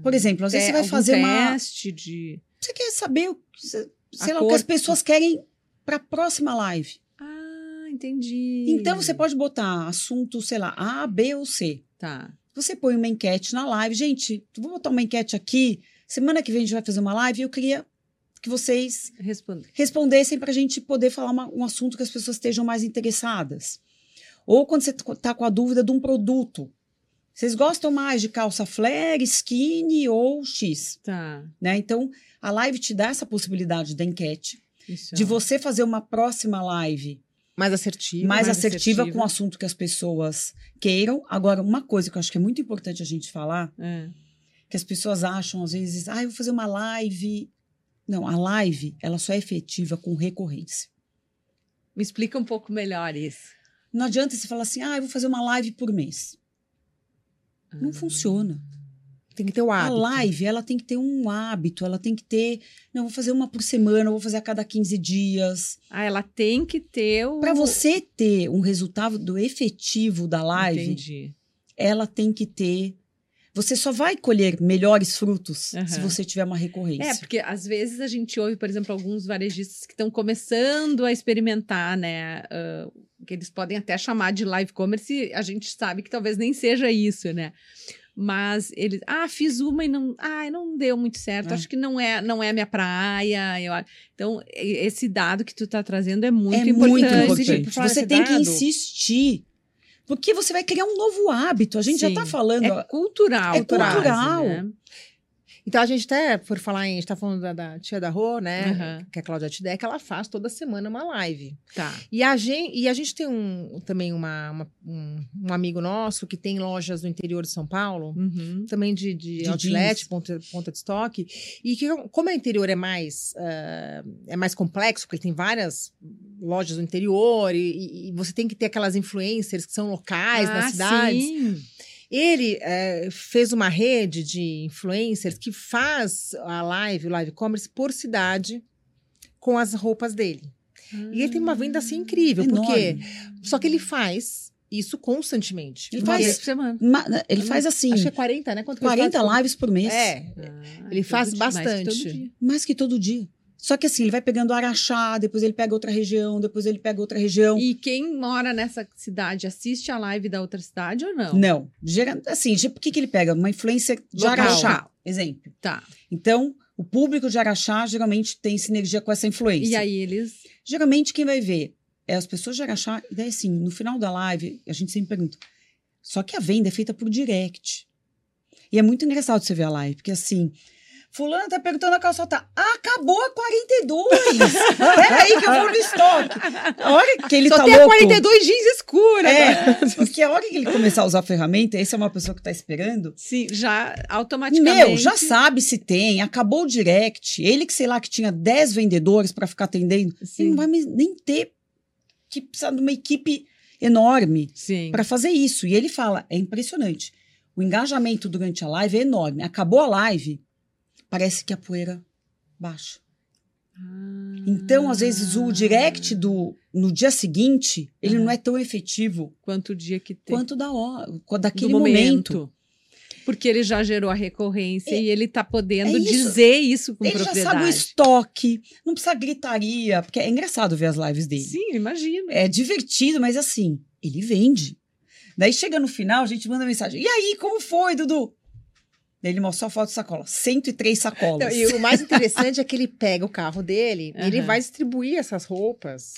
Por 0.03 0.13
exemplo, 0.15 0.45
às 0.45 0.53
vezes 0.53 0.67
Te- 0.67 0.73
você 0.73 0.79
vai 0.81 0.89
fazer 0.89 1.17
uma. 1.17 1.53
teste 1.53 1.91
de. 1.93 2.41
Você 2.65 2.73
quer 2.73 2.91
saber 2.93 3.29
o 3.29 3.35
que, 3.53 3.67
sei 3.69 3.83
A 4.21 4.35
lá, 4.35 4.43
o 4.43 4.49
que 4.49 4.55
as 4.55 4.63
cor. 4.63 4.67
pessoas 4.69 5.03
querem 5.03 5.45
para 5.85 5.97
a 5.97 6.01
próxima 6.01 6.55
live. 6.55 6.97
Ah, 7.21 7.87
entendi. 7.91 8.65
Então 8.69 8.97
você 8.97 9.13
pode 9.13 9.35
botar 9.37 9.87
assunto, 9.87 10.41
sei 10.41 10.59
lá, 10.59 10.75
A, 10.77 11.07
B 11.07 11.35
ou 11.35 11.45
C. 11.45 11.83
Tá. 11.99 12.33
Você 12.55 12.75
põe 12.75 12.97
uma 12.97 13.07
enquete 13.09 13.53
na 13.53 13.67
live. 13.67 13.95
Gente, 13.95 14.43
vou 14.57 14.71
botar 14.73 14.91
uma 14.91 15.03
enquete 15.03 15.37
aqui. 15.37 15.81
Semana 16.07 16.43
que 16.43 16.51
vem 16.53 16.61
a 16.63 16.65
gente 16.65 16.73
vai 16.73 16.83
fazer 16.85 17.01
uma 17.01 17.13
live 17.13 17.41
e 17.41 17.43
eu 17.43 17.51
queria 17.51 17.85
que 18.41 18.49
vocês 18.49 19.13
Responder. 19.19 19.69
respondessem 19.73 20.39
para 20.39 20.51
a 20.51 20.55
gente 20.55 20.81
poder 20.81 21.11
falar 21.11 21.31
uma- 21.33 21.49
um 21.53 21.65
assunto 21.65 21.97
que 21.97 22.03
as 22.03 22.11
pessoas 22.11 22.37
estejam 22.37 22.65
mais 22.65 22.83
interessadas. 22.83 23.81
Ou 24.47 24.65
quando 24.67 24.83
você 24.83 24.91
está 24.91 25.35
com 25.35 25.45
a 25.45 25.51
dúvida 25.51 25.83
de 25.83 25.91
um 25.91 25.99
produto. 26.01 26.71
Vocês 27.35 27.55
gostam 27.57 27.91
mais 27.91 28.21
de 28.23 28.29
calça 28.29 28.65
flare, 28.65 29.25
skinny 29.25 30.09
ou 30.09 30.45
X? 30.45 31.01
Tá. 31.03 31.45
Né? 31.61 31.77
Então, 31.77 32.09
a 32.41 32.51
live 32.53 32.79
te 32.79 32.95
dá 32.95 33.09
essa 33.09 33.27
possibilidade 33.27 33.97
da 33.97 34.05
enquete, 34.05 34.63
Isso. 34.89 35.15
de 35.15 35.25
você 35.25 35.59
fazer 35.59 35.83
uma 35.83 36.01
próxima 36.01 36.63
live 36.63 37.21
Mais 37.57 37.73
assertivo. 37.73 38.29
mais, 38.29 38.47
mais 38.47 38.57
assertiva, 38.57 39.03
assertiva. 39.03 39.13
com 39.13 39.19
o 39.23 39.25
assunto 39.27 39.59
que 39.59 39.65
as 39.65 39.75
pessoas 39.75 40.55
queiram. 40.81 41.25
Agora, 41.29 41.61
uma 41.61 41.83
coisa 41.83 42.09
que 42.09 42.17
eu 42.17 42.21
acho 42.21 42.31
que 42.31 42.39
é 42.39 42.41
muito 42.41 42.61
importante 42.63 43.03
a 43.03 43.07
gente 43.07 43.33
falar, 43.33 43.73
É. 43.81 44.09
que 44.71 44.77
as 44.77 44.85
pessoas 44.85 45.25
acham 45.25 45.63
às 45.65 45.73
vezes, 45.73 46.09
ah, 46.09 46.23
eu 46.23 46.29
vou 46.29 46.37
fazer 46.37 46.53
uma 46.53 46.67
live. 46.67 47.51
Não, 48.07 48.29
a 48.29 48.37
live, 48.37 48.95
ela 49.03 49.19
só 49.19 49.33
é 49.33 49.39
efetiva 49.39 49.97
com 49.97 50.15
recorrência. 50.15 50.89
Me 51.97 52.03
explica 52.03 52.39
um 52.39 52.45
pouco 52.45 52.73
melhor 52.73 53.17
isso. 53.17 53.49
Não 53.93 54.07
adianta 54.07 54.37
você 54.37 54.47
falar 54.47 54.63
assim, 54.63 54.83
ah, 54.83 54.97
eu 54.97 55.03
vou 55.03 55.11
fazer 55.11 55.27
uma 55.27 55.43
live 55.43 55.73
por 55.73 55.93
mês. 55.93 56.37
Não 57.81 57.93
funciona. 57.93 58.61
Tem 59.35 59.45
que 59.45 59.53
ter 59.53 59.63
o 59.63 59.71
A 59.73 59.81
hábito. 59.87 59.97
live, 59.97 60.45
ela 60.45 60.63
tem 60.63 60.77
que 60.77 60.85
ter 60.85 60.97
um 60.97 61.29
hábito, 61.29 61.85
ela 61.85 61.99
tem 61.99 62.15
que 62.15 62.23
ter, 62.23 62.61
não, 62.95 63.03
vou 63.03 63.11
fazer 63.11 63.33
uma 63.33 63.49
por 63.49 63.63
semana, 63.63 64.09
vou 64.11 64.21
fazer 64.21 64.37
a 64.37 64.41
cada 64.41 64.65
15 64.65 64.97
dias. 64.97 65.77
Ah, 65.91 66.05
ela 66.05 66.23
tem 66.23 66.65
que 66.65 66.79
ter 66.79 67.27
o. 67.27 67.41
Para 67.41 67.53
você 67.53 68.01
ter 68.01 68.49
um 68.49 68.61
resultado 68.61 69.37
efetivo 69.37 70.29
da 70.29 70.41
live, 70.43 70.85
Entendi. 70.85 71.35
ela 71.77 72.07
tem 72.07 72.33
que 72.33 72.47
ter. 72.47 72.97
Você 73.55 73.77
só 73.77 73.93
vai 73.93 74.17
colher 74.17 74.61
melhores 74.61 75.17
frutos 75.17 75.75
Aham. 75.75 75.87
se 75.87 76.01
você 76.01 76.25
tiver 76.25 76.45
uma 76.45 76.57
recorrência. 76.57 77.05
É, 77.05 77.15
porque 77.15 77.39
às 77.39 77.65
vezes 77.65 78.01
a 78.01 78.09
gente 78.09 78.39
ouve, 78.41 78.57
por 78.57 78.69
exemplo, 78.69 78.93
alguns 78.93 79.25
varejistas 79.27 79.87
que 79.87 79.93
estão 79.93 80.11
começando 80.11 81.05
a 81.05 81.13
experimentar, 81.13 81.97
né? 81.97 82.43
ah, 82.51 82.89
que 83.27 83.33
eles 83.35 83.49
podem 83.51 83.77
até 83.79 83.97
chamar 83.97 84.33
de 84.33 84.45
live 84.45 84.73
commerce, 84.73 85.13
e 85.15 85.33
a 85.33 85.41
gente 85.41 85.71
sabe 85.71 86.03
que 86.03 86.11
talvez 86.11 86.37
nem 86.37 86.53
seja 86.53 86.91
isso, 86.91 87.33
né? 87.33 87.53
mas 88.17 88.71
eles, 88.77 89.01
ah, 89.09 89.27
fiz 89.29 89.59
uma 89.61 89.85
e 89.85 89.89
não, 89.89 90.15
ah, 90.19 90.49
não 90.51 90.77
deu 90.77 90.97
muito 90.97 91.19
certo. 91.19 91.51
É. 91.51 91.55
Acho 91.55 91.69
que 91.69 91.75
não 91.77 91.99
é, 91.99 92.23
não 92.23 92.41
é 92.43 92.51
a 92.51 92.53
minha 92.53 92.67
praia. 92.67 93.61
Eu, 93.61 93.73
então, 94.15 94.41
esse 94.55 95.09
dado 95.09 95.45
que 95.45 95.53
tu 95.55 95.67
tá 95.67 95.83
trazendo 95.83 96.25
é 96.25 96.31
muito 96.31 96.55
é 96.55 96.69
importante. 96.71 96.89
muito 96.91 97.07
importante. 97.43 97.65
por 97.65 97.73
falar 97.73 97.89
Você 97.89 98.07
tem 98.07 98.23
que 98.23 98.31
dado- 98.31 98.41
insistir. 98.43 99.45
Porque 100.07 100.35
você 100.35 100.53
vai 100.53 100.63
criar 100.63 100.85
um 100.85 100.97
novo 100.97 101.31
hábito. 101.31 101.79
A 101.79 101.83
gente 101.83 102.01
já 102.01 102.09
Sim. 102.09 102.15
está 102.15 102.27
falando. 102.27 102.65
É 102.65 102.85
cultural. 102.85 103.55
É 103.55 103.65
quase, 103.65 103.95
cultural. 103.95 104.45
né? 104.45 104.67
Então 105.67 105.81
a 105.81 105.87
gente 105.87 106.05
até, 106.05 106.37
por 106.37 106.59
falar 106.59 106.87
em, 106.87 106.93
a 106.93 106.95
gente 106.97 107.07
tá 107.07 107.17
falando 107.17 107.41
da, 107.41 107.53
da 107.55 107.79
tia 107.79 107.99
da 107.99 108.11
Rô, 108.11 108.39
né? 108.39 108.71
Aham. 108.71 109.07
Que 109.11 109.19
é 109.19 109.21
a 109.21 109.25
Cláudia 109.25 109.49
Tidec, 109.49 109.83
ela 109.83 109.99
faz 109.99 110.29
toda 110.29 110.51
semana 110.51 110.91
uma 110.91 111.03
live. 111.05 111.57
Tá. 111.75 111.99
E 112.13 112.23
a 112.23 112.37
gente, 112.37 112.77
e 112.79 112.87
a 112.87 112.93
gente 112.93 113.15
tem 113.15 113.27
um, 113.27 113.81
também 113.85 114.13
uma, 114.13 114.51
uma- 114.51 114.71
um, 114.87 115.25
um 115.49 115.53
amigo 115.55 115.81
nosso 115.81 116.27
que 116.27 116.37
tem 116.37 116.59
lojas 116.59 117.03
no 117.03 117.09
interior 117.09 117.43
de 117.43 117.49
São 117.49 117.67
Paulo, 117.67 118.13
Uhum. 118.15 118.67
também 118.69 118.95
de, 118.95 119.15
de, 119.15 119.39
De 119.39 119.49
outlet, 119.49 119.97
jeans. 119.97 120.05
ponta, 120.09 120.39
ponta 120.53 120.71
de 120.71 120.77
estoque. 120.77 121.27
E 121.65 121.75
que, 121.77 121.89
como 122.11 122.29
o 122.29 122.33
interior 122.33 122.69
é 122.69 122.75
mais, 122.77 123.33
ah, 123.39 124.05
é 124.29 124.37
mais 124.37 124.55
complexo, 124.55 125.07
porque 125.07 125.23
tem 125.23 125.33
várias 125.33 125.93
lojas 126.41 126.77
no 126.77 126.83
interior, 126.83 127.55
e, 127.55 128.09
e- 128.11 128.13
você 128.13 128.35
tem 128.35 128.47
que 128.47 128.55
ter 128.55 128.67
aquelas 128.67 128.95
influencers 128.95 129.65
que 129.65 129.73
são 129.73 129.89
locais 129.91 130.49
Ah, 130.51 130.55
nas 130.55 130.73
cidades. 130.73 131.25
sim. 131.25 131.63
Ele 132.17 132.59
eh, 132.61 133.09
fez 133.11 133.53
uma 133.53 133.69
rede 133.69 134.23
de 134.23 134.65
influencers 134.67 135.37
que 135.39 135.51
faz 135.51 136.35
a 136.45 136.63
live, 136.63 137.07
o 137.07 137.11
live 137.11 137.33
commerce, 137.33 137.69
por 137.69 137.93
cidade, 137.93 138.63
com 139.41 139.59
as 139.59 139.75
roupas 139.75 140.15
dele. 140.15 140.43
E 140.93 141.23
ele 141.23 141.29
tem 141.31 141.41
uma 141.41 141.55
venda 141.55 141.79
assim 141.79 141.97
incrível, 141.97 142.47
porque 142.47 142.73
enorme. 142.91 143.05
só 143.43 143.59
que 143.59 143.67
ele 143.67 143.79
faz 143.79 144.53
isso 144.71 144.97
constantemente. 144.99 145.89
Ele 145.93 146.05
faz- 146.05 146.37
por 146.39 146.45
semana. 146.45 146.79
Ma- 146.81 147.05
Ele 147.29 147.43
faz 147.43 147.65
assim, 147.67 147.93
Acho 147.93 148.03
que 148.03 148.09
é 148.09 148.13
40, 148.13 148.55
né? 148.55 148.63
Quanto 148.63 148.79
que 148.79 148.85
ele 148.85 148.91
40 148.97 149.19
faz? 149.21 149.37
lives 149.37 149.55
por 149.57 149.71
mês. 149.71 149.93
É. 149.93 150.27
Ah, 150.37 150.89
Ele 150.91 151.03
faz 151.03 151.29
todo 151.31 151.37
dia, 151.39 151.45
mais 151.51 151.57
que 151.57 151.63
todo 151.63 151.85
bastante. 151.85 152.13
dia. 152.13 152.31
Mais 152.41 152.65
que 152.65 152.75
todo 152.75 152.99
dia. 152.99 153.29
Só 153.65 153.79
que 153.79 153.87
assim, 153.87 154.03
ele 154.03 154.11
vai 154.11 154.21
pegando 154.21 154.53
Araxá, 154.53 155.17
depois 155.17 155.43
ele 155.43 155.55
pega 155.55 155.73
outra 155.73 155.91
região, 155.91 156.39
depois 156.39 156.67
ele 156.67 156.79
pega 156.79 157.01
outra 157.01 157.19
região. 157.19 157.59
E 157.59 157.75
quem 157.75 158.15
mora 158.15 158.53
nessa 158.53 158.87
cidade 158.95 159.47
assiste 159.47 159.91
a 159.91 159.97
live 159.97 160.29
da 160.29 160.43
outra 160.43 160.61
cidade 160.61 161.03
ou 161.03 161.15
não? 161.15 161.33
Não. 161.33 161.71
Assim, 162.27 162.55
por 162.69 162.79
que, 162.79 162.91
que 162.91 163.01
ele 163.01 163.07
pega? 163.07 163.33
Uma 163.33 163.49
influência 163.49 163.97
de 163.97 164.23
Local. 164.23 164.33
Araxá, 164.33 164.91
exemplo. 165.03 165.51
Tá. 165.63 165.83
Então, 166.13 166.55
o 166.77 166.85
público 166.85 167.31
de 167.31 167.39
Araxá 167.39 167.87
geralmente 167.87 168.37
tem 168.37 168.59
sinergia 168.59 169.01
com 169.01 169.11
essa 169.11 169.27
influência. 169.27 169.71
E 169.71 169.77
aí 169.77 169.95
eles. 169.95 170.43
Geralmente, 170.63 171.15
quem 171.15 171.25
vai 171.25 171.41
ver 171.41 171.75
é 172.07 172.17
as 172.17 172.27
pessoas 172.27 172.57
de 172.57 172.63
Araxá. 172.63 173.03
E 173.11 173.15
daí, 173.15 173.29
assim, 173.29 173.49
no 173.49 173.71
final 173.71 173.99
da 173.99 174.11
live, 174.11 174.61
a 174.69 174.75
gente 174.75 174.93
sempre 174.93 175.09
pergunta. 175.09 175.39
Só 176.03 176.23
que 176.23 176.37
a 176.37 176.41
venda 176.41 176.69
é 176.69 176.71
feita 176.71 176.93
por 176.93 177.09
direct. 177.09 177.89
E 178.71 178.79
é 178.79 178.83
muito 178.83 179.07
engraçado 179.07 179.43
você 179.43 179.55
ver 179.55 179.63
a 179.63 179.71
live, 179.71 179.97
porque 179.97 180.11
assim. 180.11 180.53
Fulano 181.15 181.49
tá 181.49 181.61
perguntando 181.61 181.95
a 181.95 182.01
calça 182.01 182.27
tá. 182.27 182.45
Acabou 182.57 183.17
a 183.23 183.31
42! 183.31 184.53
Peraí 184.77 185.41
que 185.41 185.47
eu 185.47 185.55
vou 185.55 185.71
no 185.71 185.77
estoque. 185.77 186.83
A 186.83 186.93
hora 186.93 187.29
que 187.29 187.37
ele 187.37 187.49
Só 187.49 187.57
tá 187.59 187.65
tem 187.65 187.75
a 187.75 187.77
louco. 187.77 187.95
42 187.95 188.45
jeans 188.45 188.67
escura. 188.75 189.31
É, 189.31 189.75
porque 189.95 190.23
a 190.23 190.31
hora 190.33 190.43
que 190.49 190.57
ele 190.57 190.73
começar 190.73 191.03
a 191.03 191.05
usar 191.05 191.21
a 191.21 191.23
ferramenta, 191.23 191.79
essa 191.79 191.95
é 191.95 191.99
uma 191.99 192.11
pessoa 192.11 192.35
que 192.35 192.43
tá 192.43 192.51
esperando. 192.51 193.15
Sim, 193.17 193.47
já 193.53 193.95
automaticamente. 194.09 194.89
Meu, 194.89 194.97
já 194.97 195.17
sabe 195.17 195.63
se 195.63 195.79
tem, 195.79 196.21
acabou 196.21 196.65
o 196.65 196.67
direct. 196.67 197.41
Ele 197.41 197.65
que, 197.65 197.73
sei 197.73 197.87
lá, 197.87 198.01
que 198.01 198.11
tinha 198.11 198.33
10 198.33 198.75
vendedores 198.75 199.31
para 199.31 199.47
ficar 199.47 199.67
atendendo, 199.67 200.17
ele 200.21 200.27
Sim. 200.27 200.49
não 200.49 200.57
vai 200.57 200.67
nem 200.67 201.15
ter 201.15 201.53
que 202.29 202.41
precisar 202.41 202.73
de 202.73 202.81
uma 202.81 202.91
equipe 202.91 203.47
enorme 203.81 204.51
para 204.91 205.05
fazer 205.05 205.31
isso. 205.31 205.65
E 205.65 205.75
ele 205.75 205.89
fala, 205.89 206.27
é 206.29 206.37
impressionante. 206.37 207.13
O 207.57 207.63
engajamento 207.63 208.29
durante 208.29 208.65
a 208.65 208.69
live 208.69 208.99
é 208.99 209.03
enorme. 209.03 209.45
Acabou 209.45 209.79
a 209.79 209.87
live, 209.87 210.41
parece 211.15 211.45
que 211.45 211.53
a 211.53 211.57
poeira 211.57 212.05
baixa. 212.59 212.99
Ah. 213.77 214.35
Então, 214.49 214.91
às 214.91 214.99
vezes, 214.99 215.37
o 215.37 215.53
direct 215.53 216.13
do 216.13 216.57
no 216.73 216.91
dia 216.91 217.13
seguinte, 217.13 217.89
ele 218.03 218.17
Aham. 218.17 218.25
não 218.25 218.31
é 218.33 218.37
tão 218.37 218.59
efetivo 218.59 219.33
Quanto 219.41 219.71
o 219.71 219.77
dia 219.77 220.01
que 220.01 220.13
tem. 220.13 220.35
quanto 220.35 220.57
da 220.57 220.73
hora, 220.73 221.07
do 221.07 221.39
daquele 221.39 221.73
momento. 221.73 222.53
Porque 223.25 223.47
ele 223.49 223.63
já 223.63 223.81
gerou 223.85 224.11
a 224.11 224.15
recorrência 224.15 224.91
É- 224.91 225.01
e 225.03 225.09
ele 225.09 225.29
tá 225.29 225.45
podendo 225.45 225.97
é 225.97 226.01
isso. 226.01 226.11
dizer 226.13 226.57
isso 226.59 226.97
com 226.97 227.05
Ele 227.05 227.17
já 227.17 227.25
propriedade. 227.27 227.57
sabe 227.59 227.65
o 227.65 227.69
estoque, 227.71 228.61
não 228.85 228.93
precisa 228.93 229.15
gritaria, 229.15 230.03
porque 230.03 230.19
é 230.19 230.29
engraçado 230.29 230.77
ver 230.77 230.87
as 230.87 230.97
lives 230.97 231.29
dele. 231.29 231.43
Sim, 231.45 231.75
imagino. 231.75 232.27
É 232.29 232.49
divertido, 232.49 233.21
mas 233.21 233.37
assim, 233.37 233.81
ele 234.03 234.21
vende. 234.21 234.77
Daí 235.39 235.53
chega 235.53 235.79
no 235.79 235.87
final, 235.89 236.25
a 236.25 236.27
gente 236.27 236.49
manda 236.49 236.67
mensagem. 236.67 237.01
E 237.01 237.07
aí, 237.07 237.37
como 237.41 237.61
foi, 237.61 237.95
Dudu? 237.95 238.35
Ele 239.25 239.41
mostra 239.41 239.61
só 239.61 239.67
a 239.67 239.71
foto 239.71 239.89
de 239.89 239.95
sacola. 239.95 240.25
103 240.27 240.99
sacolas. 240.99 241.55
Então, 241.55 241.57
e 241.57 241.67
o 241.75 241.81
mais 241.81 242.01
interessante 242.01 242.61
é 242.61 242.65
que 242.65 242.77
ele 242.77 242.87
pega 242.87 243.25
o 243.25 243.29
carro 243.29 243.63
dele 243.63 244.13
e 244.17 244.21
ele 244.27 244.43
vai 244.43 244.59
distribuir 244.59 245.19
essas 245.19 245.45
roupas. 245.45 246.13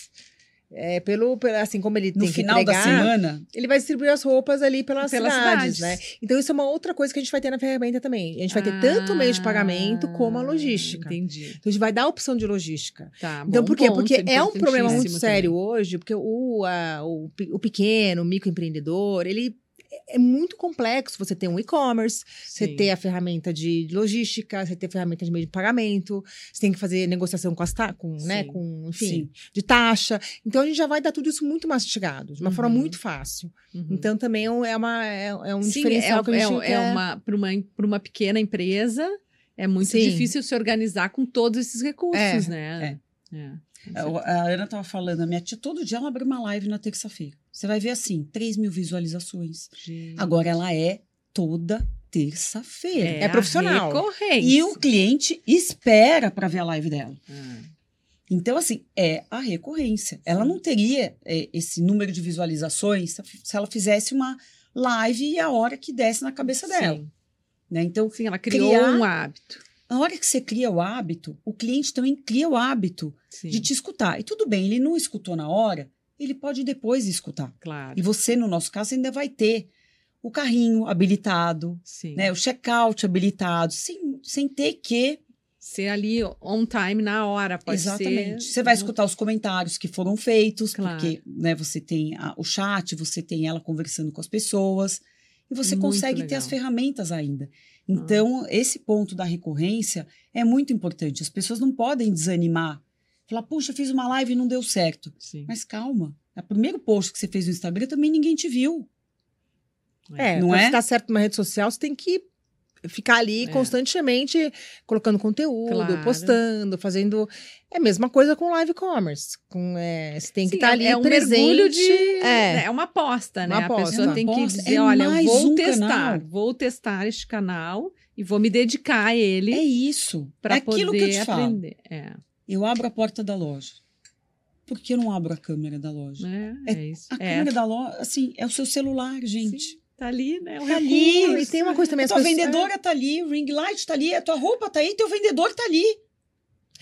É, 0.72 0.98
pelo, 0.98 1.36
pelo- 1.38 1.56
assim 1.58 1.80
como 1.80 1.96
ele 1.96 2.10
no 2.16 2.24
tem 2.24 2.32
final 2.32 2.58
que 2.58 2.64
da 2.64 2.72
entregar, 2.72 2.98
semana, 2.98 3.42
ele 3.54 3.68
vai 3.68 3.78
distribuir 3.78 4.10
as 4.10 4.24
roupas 4.24 4.62
ali 4.62 4.82
pelas, 4.82 5.12
Pelas 5.12 5.32
cidades, 5.32 5.76
cidades. 5.76 6.00
né? 6.00 6.16
Então 6.20 6.36
isso 6.40 6.50
é 6.50 6.54
uma 6.54 6.68
outra 6.68 6.92
coisa 6.92 7.14
que 7.14 7.20
a 7.20 7.22
gente 7.22 7.30
vai 7.30 7.40
ter 7.40 7.52
na 7.52 7.58
ferramenta 7.58 8.00
também. 8.00 8.36
A 8.36 8.42
gente 8.42 8.52
vai 8.52 8.64
ter 8.64 8.80
tanto 8.80 9.12
o 9.12 9.16
meio 9.16 9.32
de 9.32 9.40
pagamento 9.40 10.08
como 10.08 10.38
a 10.38 10.40
Ah, 10.40 10.44
logística. 10.44 11.06
Entendi. 11.06 11.50
Então 11.50 11.60
a 11.66 11.70
gente 11.70 11.78
vai 11.78 11.92
dar 11.92 12.02
a 12.02 12.08
opção 12.08 12.36
de 12.36 12.44
logística. 12.48 13.12
Tá, 13.20 13.44
Então, 13.48 13.62
bom 13.62 13.66
por 13.68 13.76
quê? 13.76 13.86
ponto, 13.86 13.98
Porque 13.98 14.24
é 14.26 14.42
um 14.42 14.50
problema 14.50 14.90
muito 14.90 15.08
sério 15.20 15.52
também. 15.52 15.64
hoje, 15.66 15.98
porque 15.98 16.14
o, 16.16 16.64
a- 16.64 17.00
o, 17.04 17.30
o 17.52 17.58
pequeno, 17.60 18.22
o 18.22 18.24
microempreendedor, 18.24 19.24
ele 19.24 19.54
é 20.08 20.18
muito 20.18 20.56
complexo. 20.56 21.16
Você 21.18 21.34
tem 21.34 21.48
um 21.48 21.58
e-commerce, 21.58 22.24
você 22.44 22.68
ter 22.68 22.90
a 22.90 22.96
ferramenta 22.96 23.52
de 23.52 23.88
logística, 23.92 24.64
você 24.64 24.74
ter 24.76 24.86
a 24.86 24.90
ferramenta 24.90 25.24
de 25.24 25.30
meio 25.30 25.46
de 25.46 25.50
pagamento, 25.52 26.22
você 26.52 26.60
tem 26.60 26.72
que 26.72 26.78
fazer 26.78 27.06
negociação 27.06 27.54
com 27.54 27.62
as 27.62 27.72
ta 27.72 27.92
com, 27.92 28.16
né, 28.24 28.44
com, 28.44 28.86
enfim, 28.88 29.06
sim. 29.06 29.30
de 29.52 29.62
taxa. 29.62 30.20
Então 30.44 30.62
a 30.62 30.66
gente 30.66 30.76
já 30.76 30.86
vai 30.86 31.00
dar 31.00 31.12
tudo 31.12 31.28
isso 31.28 31.44
muito 31.44 31.66
mastigado, 31.68 32.34
de 32.34 32.40
uma 32.42 32.50
forma 32.50 32.70
Uhum. 32.74 32.80
muito 32.80 32.98
fácil. 32.98 33.52
Uhum. 33.74 33.86
Então 33.90 34.16
também 34.16 34.46
é 34.46 34.50
um- 34.50 34.64
é, 34.64 34.76
uma, 34.76 35.04
é, 35.06 35.26
é 35.28 35.54
um 35.54 35.62
Sim, 35.62 35.70
diferencial 35.70 36.20
é, 36.20 36.24
que 36.24 36.30
a 36.30 36.38
gente 36.38 36.62
é, 36.62 36.66
quer. 36.66 36.72
é 36.72 36.90
uma 36.92 37.16
para 37.24 37.36
uma 37.36 37.48
para 37.76 37.86
uma 37.86 38.00
pequena 38.00 38.38
empresa 38.40 39.06
é 39.56 39.66
muito 39.66 39.88
Sim. 39.90 40.00
difícil 40.10 40.42
se 40.42 40.54
organizar 40.54 41.08
com 41.10 41.24
todos 41.24 41.58
esses 41.66 41.80
recursos, 41.82 42.20
É, 42.20 42.48
né? 42.50 43.00
É. 43.32 43.52
A 43.94 44.02
a 44.02 44.48
Ana 44.52 44.66
tava 44.66 44.84
falando, 44.84 45.20
a 45.20 45.26
minha 45.26 45.40
tia, 45.40 45.56
todo 45.56 45.84
dia 45.84 45.98
ela 45.98 46.08
abre 46.08 46.24
uma 46.24 46.40
live 46.42 46.68
na 46.68 46.78
terça-feira. 46.78 47.36
Você 47.56 47.66
vai 47.66 47.80
ver 47.80 47.88
assim, 47.88 48.22
3 48.32 48.58
mil 48.58 48.70
visualizações. 48.70 49.70
Gente. 49.82 50.14
Agora 50.18 50.46
ela 50.50 50.74
é 50.74 51.00
toda 51.32 51.88
terça-feira. 52.10 53.08
é 53.24 53.28
profissional. 53.28 53.84
a 53.90 53.94
recorrência. 53.94 54.40
E 54.58 54.62
o 54.62 54.74
cliente 54.74 55.42
espera 55.46 56.30
para 56.30 56.48
ver 56.48 56.58
a 56.58 56.64
live 56.64 56.90
dela. 56.90 57.16
Ah, 57.30 57.58
Então, 58.30 58.56
assim, 58.58 58.84
é 58.94 59.24
a 59.30 59.38
recorrência. 59.40 60.20
Ela 60.24 60.44
não 60.44 60.58
teria 60.58 61.16
é, 61.24 61.48
esse 61.52 61.80
número 61.80 62.12
de 62.12 62.20
visualizações 62.20 63.12
se- 63.14 63.56
ela 63.56 63.66
fizesse 63.66 64.12
uma 64.14 64.36
live 64.74 65.38
a 65.38 65.48
hora 65.50 65.76
que 65.78 65.92
desce 65.94 66.22
na 66.22 66.32
cabeça 66.32 66.68
dela. 66.68 66.98
sim. 66.98 67.10
Né? 67.70 67.82
Então, 67.84 68.08
Sim, 68.10 68.26
ela 68.26 68.38
criou 68.38 68.68
Criar- 68.68 68.90
um 68.98 69.02
hábito. 69.02 69.58
a 69.88 69.98
hora 69.98 70.16
que 70.18 70.26
você 70.26 70.40
cria 70.40 70.70
o 70.70 70.80
hábito, 70.80 71.36
o 71.44 71.52
cliente 71.54 71.92
também 71.94 72.14
cria 72.14 72.48
o 72.48 72.54
hábito 72.56 73.14
Sim, 73.30 73.48
de 73.48 73.60
te 73.60 73.72
escutar. 73.72 74.20
E 74.20 74.22
tudo 74.22 74.46
bem, 74.46 74.66
ele 74.66 74.78
não 74.78 74.96
escutou 74.96 75.34
na 75.34 75.48
hora, 75.48 75.90
ele 76.18 76.34
pode 76.34 76.64
depois 76.64 77.06
escutar. 77.06 77.52
claro. 77.60 77.98
E 77.98 78.02
você, 78.02 78.34
no 78.36 78.48
nosso 78.48 78.70
caso, 78.72 78.94
ainda 78.94 79.10
vai 79.10 79.28
ter 79.28 79.68
o 80.22 80.30
carrinho 80.30 80.86
habilitado, 80.86 81.78
Sim. 81.84 82.14
né? 82.16 82.32
o 82.32 82.34
checkout 82.34 83.04
habilitado, 83.06 83.72
sem, 83.72 84.18
sem 84.22 84.48
ter 84.48 84.74
que 84.74 85.20
Ser 85.58 85.88
ali 85.88 86.22
on 86.40 86.64
time 86.64 87.02
na 87.02 87.26
hora, 87.26 87.58
pode 87.58 87.80
Exatamente. 87.80 88.44
ser. 88.44 88.52
Você 88.52 88.62
vai 88.62 88.72
escutar 88.72 89.04
os 89.04 89.16
comentários 89.16 89.76
que 89.76 89.88
foram 89.88 90.16
feitos, 90.16 90.72
Claro. 90.72 90.96
porque 91.00 91.20
né, 91.26 91.56
você 91.56 91.80
tem 91.80 92.14
a- 92.18 92.32
o 92.36 92.44
chat, 92.44 92.94
você 92.94 93.20
tem 93.20 93.48
ela 93.48 93.58
conversando 93.60 94.12
com 94.12 94.20
as 94.20 94.28
pessoas, 94.28 95.00
e 95.50 95.54
você 95.56 95.74
Muito 95.74 95.82
consegue 95.92 96.18
ter 96.20 96.22
legal. 96.26 96.38
as 96.38 96.46
ferramentas 96.46 97.10
ainda. 97.10 97.50
Então, 97.88 98.46
esse 98.48 98.78
ponto 98.78 99.16
da 99.16 99.24
recorrência 99.24 100.06
é 100.32 100.44
muito 100.44 100.72
importante. 100.72 101.22
As 101.24 101.28
pessoas 101.28 101.58
não 101.58 101.72
podem 101.72 102.12
desanimar. 102.12 102.80
Falar, 103.28 103.42
puxa, 103.42 103.72
fiz 103.72 103.90
uma 103.90 104.06
live 104.08 104.32
e 104.32 104.36
não 104.36 104.46
deu 104.46 104.62
certo. 104.62 105.12
Sim. 105.18 105.44
Mas 105.48 105.64
calma. 105.64 106.14
O 106.36 106.42
primeiro 106.42 106.78
post 106.78 107.12
que 107.12 107.18
você 107.18 107.26
fez 107.26 107.46
no 107.46 107.52
Instagram 107.52 107.86
também 107.86 108.10
ninguém 108.10 108.34
te 108.34 108.48
viu. 108.48 108.88
É, 110.16 110.38
Não 110.40 110.48
pra 110.50 110.60
é? 110.62 110.66
ficar 110.66 110.82
certo 110.82 111.08
numa 111.08 111.18
rede 111.20 111.34
social, 111.34 111.68
você 111.70 111.78
tem 111.80 111.94
que 111.94 112.22
ficar 112.88 113.16
ali 113.16 113.44
É. 113.44 113.46
constantemente 113.48 114.52
colocando 114.86 115.18
conteúdo, 115.18 115.72
Claro. 115.72 116.04
postando, 116.04 116.78
fazendo. 116.78 117.28
É 117.72 117.78
a 117.78 117.80
mesma 117.80 118.08
coisa 118.08 118.36
com 118.36 118.50
live 118.50 118.72
commerce. 118.74 119.36
Com, 119.48 119.76
é, 119.76 120.16
você 120.20 120.32
tem 120.32 120.48
que 120.48 120.54
estar 120.54 120.68
é- 120.68 120.72
ali 120.72 120.86
é 120.86 120.96
um 120.96 121.02
presente. 121.02 121.40
mergulho 121.40 121.68
de 121.68 121.90
É. 122.22 122.64
é 122.66 122.70
uma 122.70 122.84
aposta, 122.84 123.46
né? 123.48 123.56
Uma 123.56 123.62
A 123.62 123.66
aposta. 123.66 123.86
pessoa 123.90 124.06
Uma 124.06 124.14
tem 124.14 124.26
que 124.26 124.32
aposta. 124.32 124.58
dizer, 124.62 124.74
É 124.76 124.80
olha, 124.80 125.02
eu 125.04 125.24
vou 125.24 125.46
um 125.50 125.54
testar, 125.56 125.88
canal. 125.88 126.20
vou 126.20 126.54
testar 126.54 127.06
este 127.08 127.26
canal 127.26 127.92
e 128.16 128.22
vou 128.22 128.38
me 128.38 128.48
dedicar 128.48 129.06
a 129.06 129.16
ele 129.16 129.52
É 129.52 129.62
isso. 129.64 130.30
É 130.38 130.40
para 130.42 130.54
aquilo 130.56 130.92
poder 130.92 130.98
que 130.98 131.16
eu 131.16 131.20
te 131.20 131.24
falo. 131.26 131.42
aprender. 131.42 131.76
É, 131.90 132.12
Eu 132.48 132.64
abro 132.64 132.86
a 132.86 132.90
porta 132.90 133.22
da 133.24 133.34
loja. 133.34 133.72
Por 134.66 134.78
que 134.80 134.94
eu 134.94 134.98
não 134.98 135.12
abro 135.12 135.32
a 135.32 135.36
câmera 135.36 135.78
da 135.78 135.90
loja? 135.90 136.26
né? 136.26 136.56
É- 136.66 136.72
É, 136.72 136.86
isso. 136.86 137.06
A 137.10 137.14
É. 137.16 137.38
câmera 137.38 137.52
da 137.52 137.64
loja, 137.64 137.96
assim, 137.98 138.32
é 138.36 138.44
o 138.46 138.50
seu 138.50 138.66
celular, 138.66 139.20
gente. 139.24 139.60
Sim. 139.60 139.78
Tá 139.96 140.08
ali, 140.08 140.38
né? 140.40 140.60
O 140.60 140.66
Tá 140.66 140.76
ali. 140.76 141.20
recurso. 141.22 141.38
E 141.42 141.46
tem 141.46 141.62
uma 141.62 141.74
coisa 141.74 141.88
também, 141.90 142.04
A 142.04 142.08
tua 142.08 142.16
pessoas- 142.18 142.36
vendedora 142.36 142.78
tá 142.78 142.90
ali, 142.90 143.22
o 143.22 143.30
ring 143.30 143.50
light 143.50 143.86
tá 143.86 143.94
ali, 143.94 144.14
a 144.14 144.20
tua 144.20 144.34
roupa 144.36 144.68
tá 144.68 144.80
aí, 144.80 144.94
teu 144.94 145.08
vendedor 145.08 145.54
tá 145.54 145.62
ali. 145.64 145.84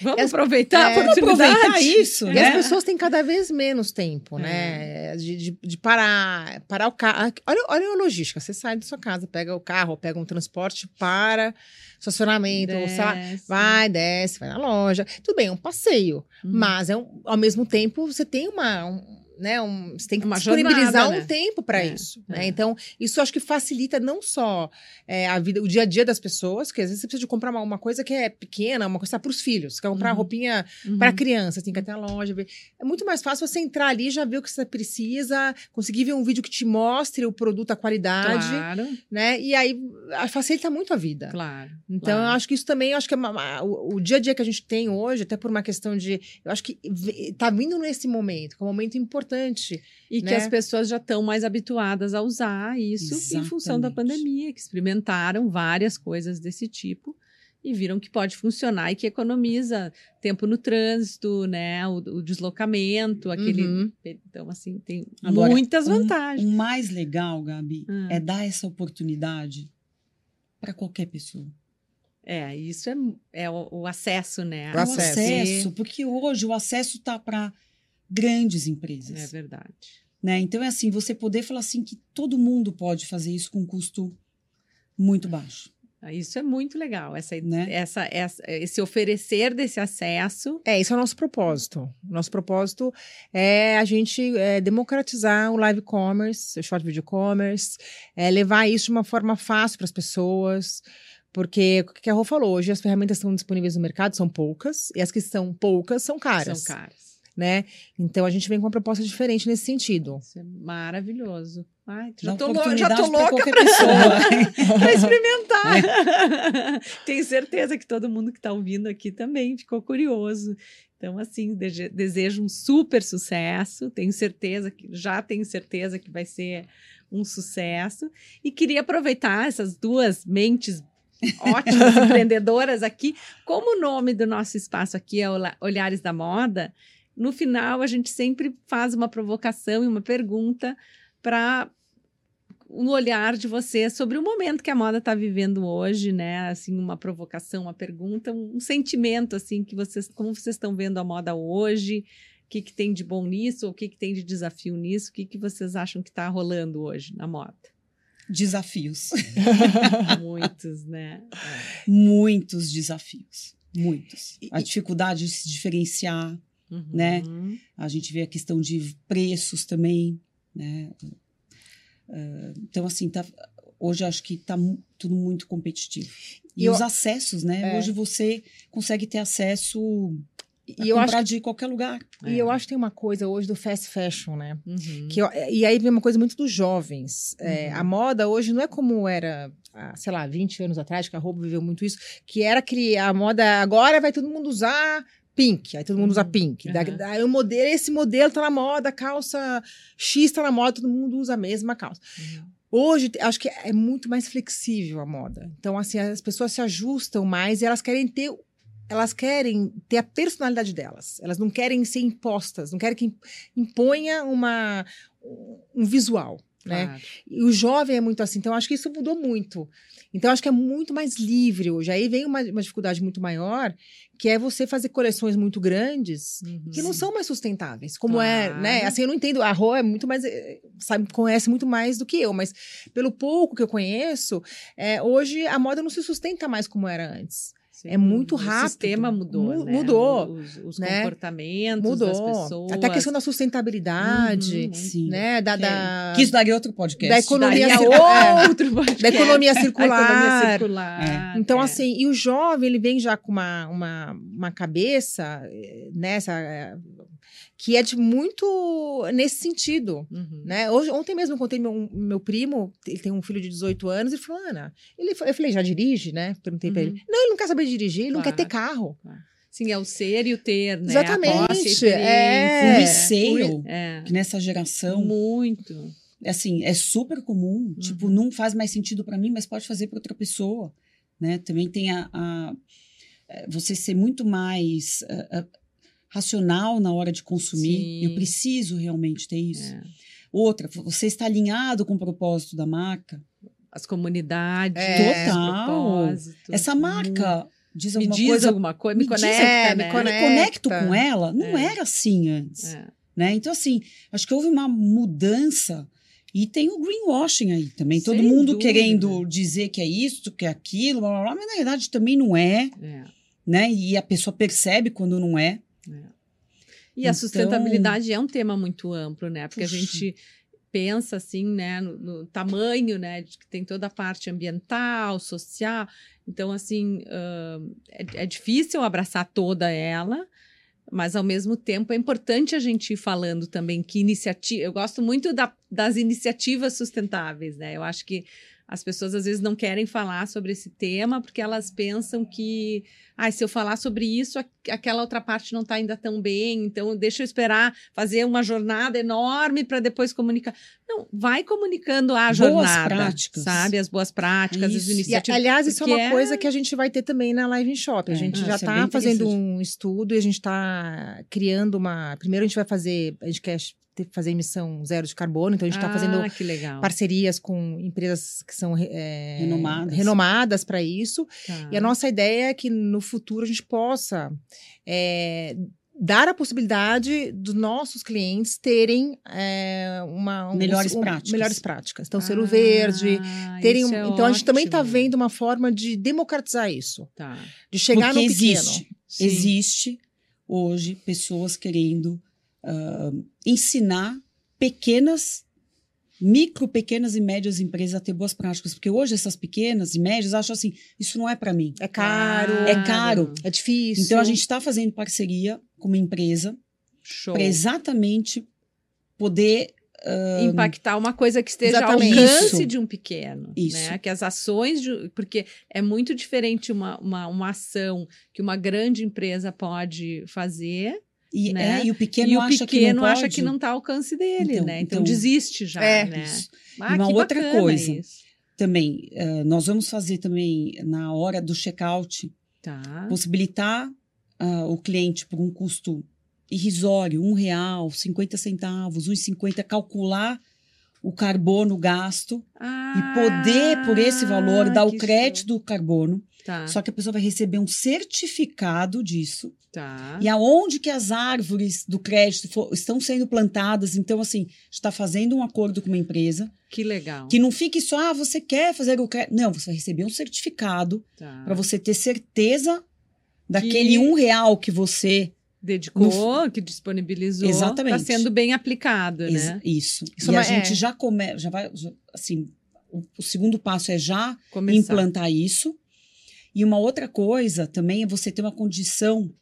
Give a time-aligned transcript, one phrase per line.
[0.02, 1.52] Vamos As- aproveitar é, oportunidade.
[1.52, 2.48] aproveitar isso, E né?
[2.48, 5.16] as pessoas têm cada vez menos tempo, né?
[5.16, 7.32] De, de, de parar, parar o carro.
[7.46, 8.40] Olha, olha a logística.
[8.40, 11.54] Você sai da sua casa, pega o carro, pega um transporte para
[11.98, 13.42] estacionamento, Desce.
[13.46, 15.06] vai, desce, vai na loja.
[15.22, 16.24] Tudo bem, é um passeio.
[16.44, 16.50] Uhum.
[16.52, 18.84] Mas é um- ao mesmo tempo você tem uma.
[18.86, 21.24] um- né, um, você tem que Uma disponibilizar jornada, um né?
[21.26, 22.22] tempo para É, isso.
[22.28, 22.32] é.
[22.32, 22.46] né?
[22.46, 24.70] Então, isso acho que facilita não só
[25.06, 27.26] é, a vida, o dia a dia das pessoas, que às vezes você precisa de
[27.26, 29.74] comprar uma, uma coisa que é pequena, uma coisa para os filhos.
[29.76, 30.16] Você quer comprar Uhum.
[30.18, 30.98] roupinha Uhum.
[30.98, 32.46] para criança, tem que ir até a loja ver.
[32.80, 36.12] É muito mais fácil você entrar ali, já ver o que você precisa, conseguir ver
[36.14, 39.40] um vídeo que te mostre o produto, a qualidade, Claro, né?
[39.40, 39.78] E aí
[40.12, 41.28] a- facilita muito a vida.
[41.30, 41.70] claro.
[41.88, 42.22] Então, claro.
[42.22, 44.34] eu acho que isso também, acho que é uma- uma- o, o dia a dia
[44.34, 46.20] que a gente tem hoje, até por uma questão de.
[46.44, 46.78] Eu acho que
[47.36, 49.23] tá vindo nesse momento, que é um momento importante.
[50.10, 50.36] E que né?
[50.36, 54.16] as pessoas já estão mais habituadas a usar isso em função da Exatamente.
[54.16, 57.16] pandemia, que experimentaram várias coisas desse tipo
[57.62, 61.86] e viram que pode funcionar e que economiza tempo no trânsito, né?
[61.88, 63.66] O, o deslocamento, aquele.
[63.66, 63.92] Uhum.
[64.04, 66.46] Então, assim, tem Agora, muitas um- vantagens.
[66.46, 68.08] O mais legal, Gabi, Ah.
[68.10, 69.70] é dar essa oportunidade
[70.60, 71.46] para qualquer pessoa.
[72.26, 72.94] É, isso é,
[73.32, 74.72] é o, o acesso, né?
[74.72, 75.20] O O acesso.
[75.20, 77.52] acesso, porque hoje o acesso tá para
[78.14, 79.18] grandes empresas.
[79.18, 79.74] É verdade.
[80.22, 80.38] né?
[80.40, 83.66] Então é assim, você poder falar assim que todo mundo pode fazer isso com um
[83.66, 84.16] custo
[84.96, 85.74] muito baixo.
[86.06, 87.66] Ah, Isso é muito legal, essa, Né?
[87.70, 90.60] essa, essa, esse oferecer desse acesso.
[90.62, 91.88] É, esse é o nosso propósito.
[92.04, 92.92] Nosso propósito
[93.32, 97.78] é a gente é, democratizar o live commerce, o short video commerce,
[98.14, 100.82] é, levar isso de uma forma fácil para as pessoas.
[101.32, 104.28] Porque o que a Rô falou, hoje as ferramentas que estão disponíveis no mercado são
[104.28, 106.60] poucas, e as que são poucas são caras.
[106.60, 107.13] São caras.
[107.36, 107.64] Né?
[107.98, 110.18] Então a gente vem com uma proposta diferente nesse sentido.
[110.20, 111.66] Isso é maravilhoso.
[111.86, 115.82] Ai, já tô, já tô louca pra experimentar.
[117.04, 120.56] Tenho certeza que todo mundo que está ouvindo aqui também ficou curioso.
[120.96, 121.54] Então, assim,
[121.92, 123.90] desejo um super sucesso.
[123.90, 126.66] Tenho certeza que já tenho certeza que vai ser
[127.12, 128.10] um sucesso.
[128.42, 130.82] E queria aproveitar essas duas mentes
[131.40, 133.14] ótimas empreendedoras aqui.
[133.44, 135.28] Como o nome do nosso espaço aqui é
[135.60, 136.72] Olhares da Moda,
[137.16, 140.76] no final a gente sempre faz uma provocação e uma pergunta
[141.22, 141.70] para
[142.68, 146.48] um olhar de você sobre o momento que a moda está vivendo hoje, né?
[146.48, 151.04] Assim, uma provocação, uma pergunta, um sentimento assim que vocês, como vocês estão vendo a
[151.04, 152.04] moda hoje?
[152.44, 153.68] O que, que tem de bom nisso?
[153.68, 155.10] O que, que tem de desafio nisso?
[155.10, 157.54] O que, que vocês acham que está rolando hoje na moda?
[158.28, 159.10] Desafios.
[160.20, 161.22] Muitos, né?
[161.86, 163.54] Muitos desafios.
[163.76, 164.38] Muitos.
[164.50, 166.38] A dificuldade de se diferenciar.
[166.70, 166.84] Uhum.
[166.92, 167.22] Né?
[167.76, 170.20] A gente vê a questão de preços também,
[170.54, 170.90] né?
[172.08, 173.24] Ah, então, assim, tá,
[173.78, 174.56] hoje acho que está
[174.98, 176.10] tudo muito competitivo.
[176.56, 177.74] E E eu- os acessos, né?
[177.74, 177.78] É.
[177.78, 180.14] Hoje você consegue ter acesso
[180.78, 182.00] a E eu, comprar acho, de qualquer lugar.
[182.26, 184.58] e eu acho que tem uma coisa hoje do fast fashion, né?
[184.66, 185.08] Uhum.
[185.10, 187.34] Que e aí vem uma coisa muito dos jovens.
[187.38, 187.76] É, Uhum.
[187.80, 189.52] a moda hoje não é como era,
[189.96, 193.12] sei lá, 20 anos atrás, que a roupa viveu muito isso, que era que a
[193.12, 195.04] moda agora vai todo mundo usar
[195.34, 196.30] pink, aí todo mundo usa Uhum.
[196.30, 196.72] pink.
[196.72, 196.82] Da-
[197.18, 197.24] Uhum.
[197.24, 199.62] O modelo, esse modelo tá na moda, a calça
[199.96, 202.00] X tá na moda, todo mundo usa a mesma calça.
[202.18, 202.44] Uhum.
[202.70, 205.50] Hoje, acho que é muito mais flexível a moda.
[205.58, 208.30] Então, assim, as pessoas se ajustam mais e elas querem ter.
[208.88, 211.18] Elas querem ter a personalidade delas.
[211.22, 213.16] Elas não querem ser impostas, não querem que im-
[213.56, 214.84] imponha uma,
[215.74, 216.86] um visual, né?
[216.86, 217.02] Claro.
[217.28, 218.38] E o jovem é muito assim.
[218.38, 219.68] Então, acho que isso mudou muito.
[220.12, 221.90] Então, acho que é muito mais livre hoje.
[221.90, 223.74] Aí vem uma, uma dificuldade muito maior,
[224.18, 226.70] que é você fazer coleções muito grandes Uhum.
[226.72, 228.62] que não são mais sustentáveis, como é, Claro.
[228.62, 228.84] né?
[228.84, 232.06] Assim, eu não entendo, a Rô é muito mais, eh, sabe, conhece muito mais do
[232.06, 232.52] que eu, mas
[232.94, 234.40] pelo pouco que eu conheço,
[234.76, 237.52] é, hoje a moda não se sustenta mais como era antes.
[237.84, 238.68] Sim, é muito O rápido.
[238.68, 239.72] sistema mudou, Mu- né?
[239.72, 240.98] mudou, Os, os né?
[241.02, 242.42] comportamentos das Mudou.
[242.42, 242.72] pessoas.
[242.72, 245.08] Até a questão da sustentabilidade, Uhum, Sim.
[245.10, 245.42] né?
[245.42, 247.08] Da, Que- da, Que isso daria outro podcast.
[247.12, 248.48] da economia Daria circular.
[248.48, 249.02] outro podcast.
[249.02, 250.02] da economia circular.
[250.02, 251.38] economia circular.
[251.38, 251.64] Então, é.
[251.64, 256.32] assim, e o jovem, ele vem já com uma, uma, uma cabeça eh, nessa.
[257.54, 258.44] Eh, que é de muito
[259.14, 260.06] nesse sentido.
[260.10, 260.42] Uhum.
[260.44, 260.70] Né?
[260.70, 264.12] Hoje, ontem mesmo eu contei meu, meu primo, ele tem um filho de 18 anos,
[264.12, 266.34] e falou, Ana, ele, eu falei, já dirige, né?
[266.42, 266.88] Perguntei pra Uhum.
[266.88, 267.02] ele.
[267.08, 268.68] Não, ele não quer saber dirigir, ele não quer ter Claro.
[268.68, 268.98] carro.
[269.50, 270.90] Sim, é o ser e o ter, né?
[270.90, 273.14] Exatamente, A posse, a O experiência,
[273.66, 273.98] é.
[273.98, 274.02] É.
[274.04, 275.92] que nessa geração, Muito.
[276.24, 277.68] é assim, é super comum.
[277.68, 277.74] Uhum.
[277.78, 280.74] Tipo, não faz mais sentido para mim, mas pode fazer para outra pessoa.
[281.20, 281.38] Né?
[281.38, 282.52] Também tem a, a-
[283.28, 285.46] é, você ser muito mais ah, ah,
[286.14, 287.76] racional na hora de consumir.
[287.76, 288.04] Sim.
[288.04, 289.74] Eu preciso realmente ter isso.
[289.74, 289.82] É.
[290.32, 293.20] Outra, você está alinhado com o propósito da marca?
[293.70, 295.26] As comunidades, É.
[295.26, 296.14] Total.
[296.50, 298.48] Essa marca diz me alguma diz coisa.
[298.48, 299.90] alguma coisa, me, me diz- conecta, é, me né?
[299.90, 301.32] Conecto com ela.
[301.32, 301.64] Não É.
[301.72, 302.72] era assim antes.
[302.74, 302.86] É.
[303.16, 303.34] Né?
[303.34, 303.80] Então, assim,
[304.12, 305.88] acho que houve uma mudança.
[306.32, 308.00] E tem o greenwashing aí também.
[308.00, 308.72] Todo Sem mundo dúvida.
[308.72, 312.16] querendo dizer que é isso, que é aquilo, blá, blá, blá, mas na verdade também
[312.16, 313.04] não é, É.
[313.46, 313.70] né?
[313.70, 315.60] E a pessoa percebe quando não é.
[316.96, 319.48] E a Então- sustentabilidade é um tema muito amplo, né?
[319.48, 319.76] Porque Puxa.
[319.76, 320.16] a gente
[320.70, 325.86] pensa assim, né, no, no tamanho, né, de que tem toda a parte ambiental, social.
[326.26, 330.26] Então, assim, ãh, é, é difícil abraçar toda ela,
[330.90, 334.64] mas ao mesmo tempo é importante a gente ir falando também que iniciativa.
[334.64, 337.76] Eu gosto muito da- das iniciativas sustentáveis, né?
[337.76, 338.24] Eu acho que
[338.66, 342.82] as pessoas às vezes não querem falar sobre esse tema porque elas pensam que,
[343.16, 346.64] ah, se eu falar sobre isso, aqu- aquela outra parte não está ainda tão bem,
[346.64, 350.54] então deixa eu esperar fazer uma jornada enorme para depois comunicar.
[350.88, 353.42] Não, vai comunicando a Boas jornada, práticas.
[353.42, 353.76] sabe?
[353.78, 354.90] As boas práticas, as Isso.
[354.90, 355.36] E, iniciativas.
[355.38, 358.10] aliás, isso é uma coisa que a gente vai ter também na Live in Shop.
[358.10, 360.34] A É, gente ah, já isso é está bem fazendo um estudo e a gente
[360.34, 362.16] está criando uma.
[362.18, 363.14] Primeiro, a gente vai fazer.
[363.20, 363.58] A gente quer
[364.10, 368.54] fazer emissão zero de carbono, então a gente está ah, fazendo parcerias com empresas que
[368.54, 369.96] são é, Renomadas.
[369.96, 371.26] renomadas para isso.
[371.46, 371.68] Tá.
[371.70, 374.32] E a nossa ideia é que no futuro a gente possa
[374.86, 375.56] é,
[375.98, 381.30] dar a possibilidade dos nossos clientes terem é, uma um- Melhores um- práticas.
[381.30, 382.08] melhores práticas.
[382.08, 383.20] Então, selo Ah, verde.
[383.62, 384.92] Terem, um- é então a gente também está ótimo.
[384.92, 387.38] vendo uma forma de democratizar isso, Tá.
[387.72, 388.52] de chegar Porque no pequeno.
[388.58, 388.88] existe.
[389.06, 389.24] Sim.
[389.24, 389.98] Existe
[390.48, 392.20] hoje pessoas querendo
[392.64, 393.12] ah,
[393.46, 394.16] ensinar
[394.58, 395.44] pequenas,
[396.20, 398.72] micro, pequenas e médias empresas a ter boas práticas.
[398.74, 401.74] Porque hoje essas pequenas e médias acham assim, isso não é para mim.
[401.80, 403.34] É caro, É caro.
[403.42, 404.04] é difícil.
[404.04, 406.56] Então a gente está fazendo parceria com uma empresa
[407.26, 408.48] para exatamente
[409.18, 412.66] poder ah, impactar uma coisa que esteja ao alcance Isso.
[412.66, 413.76] de um pequeno, Isso.
[413.76, 413.98] né?
[413.98, 419.04] Que as ações de, porque é muito diferente uma, uma, uma ação que uma grande
[419.04, 421.00] empresa pode fazer
[421.34, 421.80] e, né?
[421.80, 423.74] é, e o pequeno e o acha pequeno que não acha que não está ao
[423.74, 424.80] alcance dele, Então, né?
[424.80, 426.24] Então, então- desiste já, É, né?
[426.80, 427.92] Ah, Uma outra coisa.
[427.92, 428.22] isso.
[428.56, 432.32] Também, ah, nós vamos fazer também na hora do check-out
[432.62, 433.06] Tá.
[433.08, 433.90] possibilitar
[434.38, 436.04] ah, o cliente por um custo
[436.50, 440.38] irrisório, um real, 50 centavos, 1,50, calcular
[441.02, 446.22] o carbono gasto Ah, e poder, por esse valor, dar o crédito do carbono.
[446.44, 449.52] Tá, Só que a pessoa vai receber um certificado disso.
[449.72, 450.18] tá.
[450.22, 453.96] E aonde que as árvores do crédito for- estão sendo plantadas.
[453.96, 457.26] Então, assim, está fazendo um acordo com uma empresa Que legal.
[457.28, 459.34] que não fique só, ah, você quer fazer o crédito.
[459.34, 461.42] Não, você vai receber um certificado Tá.
[461.44, 462.84] para você ter certeza
[463.50, 467.48] daquele Que- um real que você Dedicou, que disponibilizou.
[467.48, 467.96] Exatamente.
[468.02, 469.60] Está sendo bem aplicado, né?
[469.64, 470.04] Isso.
[470.16, 470.74] Isso e é a uma- gente é.
[470.74, 472.48] já começa, já vai, já- assim,
[472.92, 474.78] o, o segundo passo é já Começar.
[474.78, 475.74] implantar isso.
[476.54, 479.32] E uma outra coisa também é você ter uma condição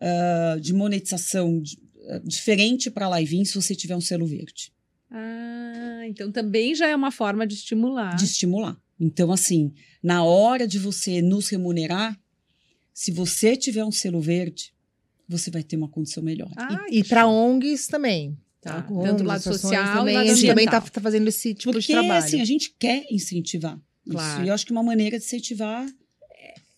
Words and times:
ah, 0.00 0.56
de 0.60 0.72
monetização 0.72 1.60
di- 1.60 1.78
ah, 2.08 2.20
diferente 2.24 2.90
para 2.90 3.06
a 3.06 3.08
Live 3.10 3.44
se 3.46 3.54
você 3.54 3.74
tiver 3.74 3.96
um 3.96 4.00
selo 4.00 4.26
verde, 4.26 4.72
Ah, 5.10 6.02
então 6.06 6.30
também 6.32 6.74
já 6.74 6.86
é 6.88 6.94
uma 6.96 7.10
forma 7.10 7.46
de 7.46 7.54
estimular. 7.54 8.16
de 8.16 8.24
estimular. 8.24 8.76
Então, 8.98 9.32
assim, 9.32 9.72
na 10.02 10.22
hora 10.24 10.66
de 10.68 10.78
você 10.78 11.20
nos 11.22 11.48
remunerar, 11.48 12.18
se 12.92 13.10
você 13.10 13.56
tiver 13.56 13.84
um 13.84 13.90
selo 13.92 14.20
verde, 14.20 14.72
você 15.28 15.50
vai 15.50 15.62
ter 15.62 15.76
uma 15.76 15.88
condição 15.88 16.22
melhor. 16.22 16.50
Ah, 16.56 16.86
E, 16.90 17.02
para 17.04 17.26
ONGs 17.26 17.86
também. 17.86 18.36
Tá. 18.60 18.86
ONGs, 18.90 19.02
Tanto 19.10 19.22
o 19.22 19.26
lado 19.26 19.42
social 19.42 19.98
também, 19.98 20.14
e 20.14 20.16
lado 20.18 20.30
a 20.30 20.34
gente 20.34 20.46
também 20.46 20.64
está 20.66 20.78
ambiental. 20.78 21.02
fazendo 21.02 21.28
esse 21.28 21.54
tipo 21.54 21.72
de 21.72 21.78
Porque, 21.78 21.92
trabalho. 21.92 22.24
assim, 22.24 22.40
a 22.40 22.44
gente 22.44 22.74
quer 22.78 23.06
incentivar 23.10 23.78
Claro. 24.10 24.32
isso. 24.40 24.44
E 24.44 24.48
eu 24.48 24.54
acho 24.54 24.66
que 24.66 24.72
uma 24.72 24.82
maneira 24.82 25.18
de 25.18 25.24
incentivar 25.24 25.86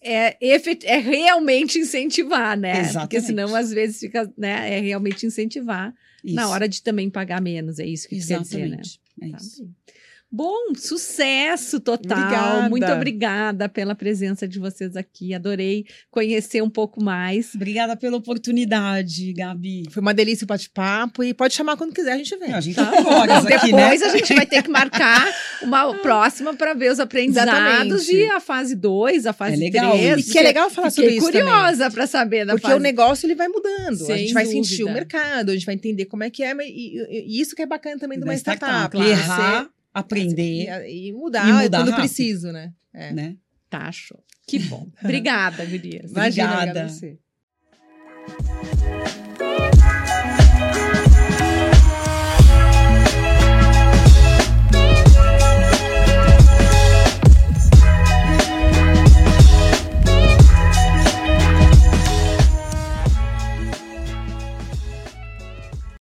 é, 0.02 0.36
é 0.84 0.96
realmente 0.98 1.78
incentivar, 1.78 2.56
né? 2.58 2.74
Porque 2.74 2.88
Exatamente. 3.16 3.26
senão, 3.26 3.54
às 3.54 3.70
vezes, 3.70 4.00
fica, 4.00 4.32
né? 4.36 4.78
É 4.78 4.80
realmente 4.80 5.24
incentivar 5.26 5.94
isso. 6.24 6.34
na 6.34 6.48
hora 6.48 6.68
de 6.68 6.82
também 6.82 7.08
pagar 7.08 7.40
menos. 7.40 7.78
É 7.78 7.86
isso 7.86 8.08
que 8.08 8.18
tu 8.18 8.26
quer 8.26 8.40
dizer, 8.40 8.68
né? 8.68 8.78
Exatamente. 8.80 9.00
É 9.20 9.28
Tá 9.30 9.36
isso. 9.36 9.62
bem. 9.64 9.74
Bom, 10.34 10.74
sucesso 10.74 11.78
total. 11.78 12.18
Obrigada. 12.18 12.68
Muito 12.70 12.90
obrigada 12.90 13.68
pela 13.68 13.94
presença 13.94 14.48
de 14.48 14.58
vocês 14.58 14.96
aqui. 14.96 15.34
Adorei 15.34 15.84
conhecer 16.10 16.62
um 16.62 16.70
pouco 16.70 17.04
mais. 17.04 17.54
Obrigada 17.54 17.94
pela 17.96 18.16
oportunidade, 18.16 19.30
Gabi. 19.34 19.82
Foi 19.90 20.00
uma 20.00 20.14
delícia 20.14 20.44
o 20.44 20.48
bate-papo 20.48 21.22
e 21.22 21.34
pode 21.34 21.52
chamar 21.52 21.76
quando 21.76 21.92
quiser, 21.92 22.12
a 22.12 22.16
gente 22.16 22.34
vem. 22.38 22.52
A 22.54 22.60
gente 22.62 22.76
Tá 22.76 22.86
tá 22.90 23.08
horas 23.10 23.44
aqui, 23.46 23.72
né? 23.72 23.82
Depois 23.90 24.02
a 24.02 24.08
gente 24.16 24.34
vai 24.34 24.46
ter 24.46 24.62
que 24.62 24.70
marcar 24.70 25.26
uma 25.60 25.92
próxima 26.00 26.54
para 26.54 26.72
ver 26.72 26.90
os 26.92 26.98
aprendizados 26.98 27.52
Exatamente. 27.52 28.14
e 28.16 28.30
a 28.30 28.40
fase 28.40 28.74
2, 28.74 29.26
a 29.26 29.32
fase 29.34 29.54
É 29.54 29.56
legal 29.58 29.92
3. 29.92 30.18
isso. 30.18 30.30
E 30.30 30.32
que 30.32 30.38
é 30.38 30.42
legal 30.42 30.70
falar 30.70 30.90
sobre 30.90 31.10
isso 31.10 31.26
curiosa 31.26 31.90
para 31.90 32.06
saber 32.06 32.46
da 32.46 32.54
Porque 32.54 32.68
fase 32.68 32.78
o 32.78 32.82
negócio 32.82 33.26
ele 33.26 33.34
vai 33.34 33.48
mudando. 33.48 34.02
a 34.02 34.06
Sem 34.06 34.18
gente 34.18 34.32
vai 34.32 34.46
sentir 34.46 34.78
dúvida. 34.78 34.90
o 34.90 34.94
mercado, 34.94 35.50
a 35.50 35.52
gente 35.52 35.66
vai 35.66 35.74
entender 35.74 36.06
como 36.06 36.22
é 36.24 36.30
que 36.30 36.42
é. 36.42 36.54
E, 36.54 36.96
e- 36.96 37.36
e 37.36 37.40
isso 37.42 37.54
que 37.54 37.60
é 37.60 37.66
bacana 37.66 37.98
também 37.98 38.18
de 38.18 38.24
uma 38.24 38.34
startup. 38.34 38.96
Né? 38.98 39.10
errar, 39.10 39.64
Você- 39.64 39.68
aprender, 39.94 40.86
E, 40.88 41.08
e 41.08 41.12
mudar, 41.12 41.48
E 41.48 41.52
mudar 41.52 41.78
quando 41.78 41.90
rápido. 41.90 41.94
preciso, 42.06 42.52
né? 42.52 42.72
É. 42.92 43.12
né? 43.12 43.36
Tá, 43.70 43.90
show. 43.92 44.22
Que 44.46 44.58
bom. 44.58 44.88
Obrigada, 45.02 45.64
Gurias. 45.64 46.10
Imagina, 46.12 46.54
Obrigada. 46.54 46.80
obrigada 46.80 46.84
a 46.84 46.88
você. 46.88 47.18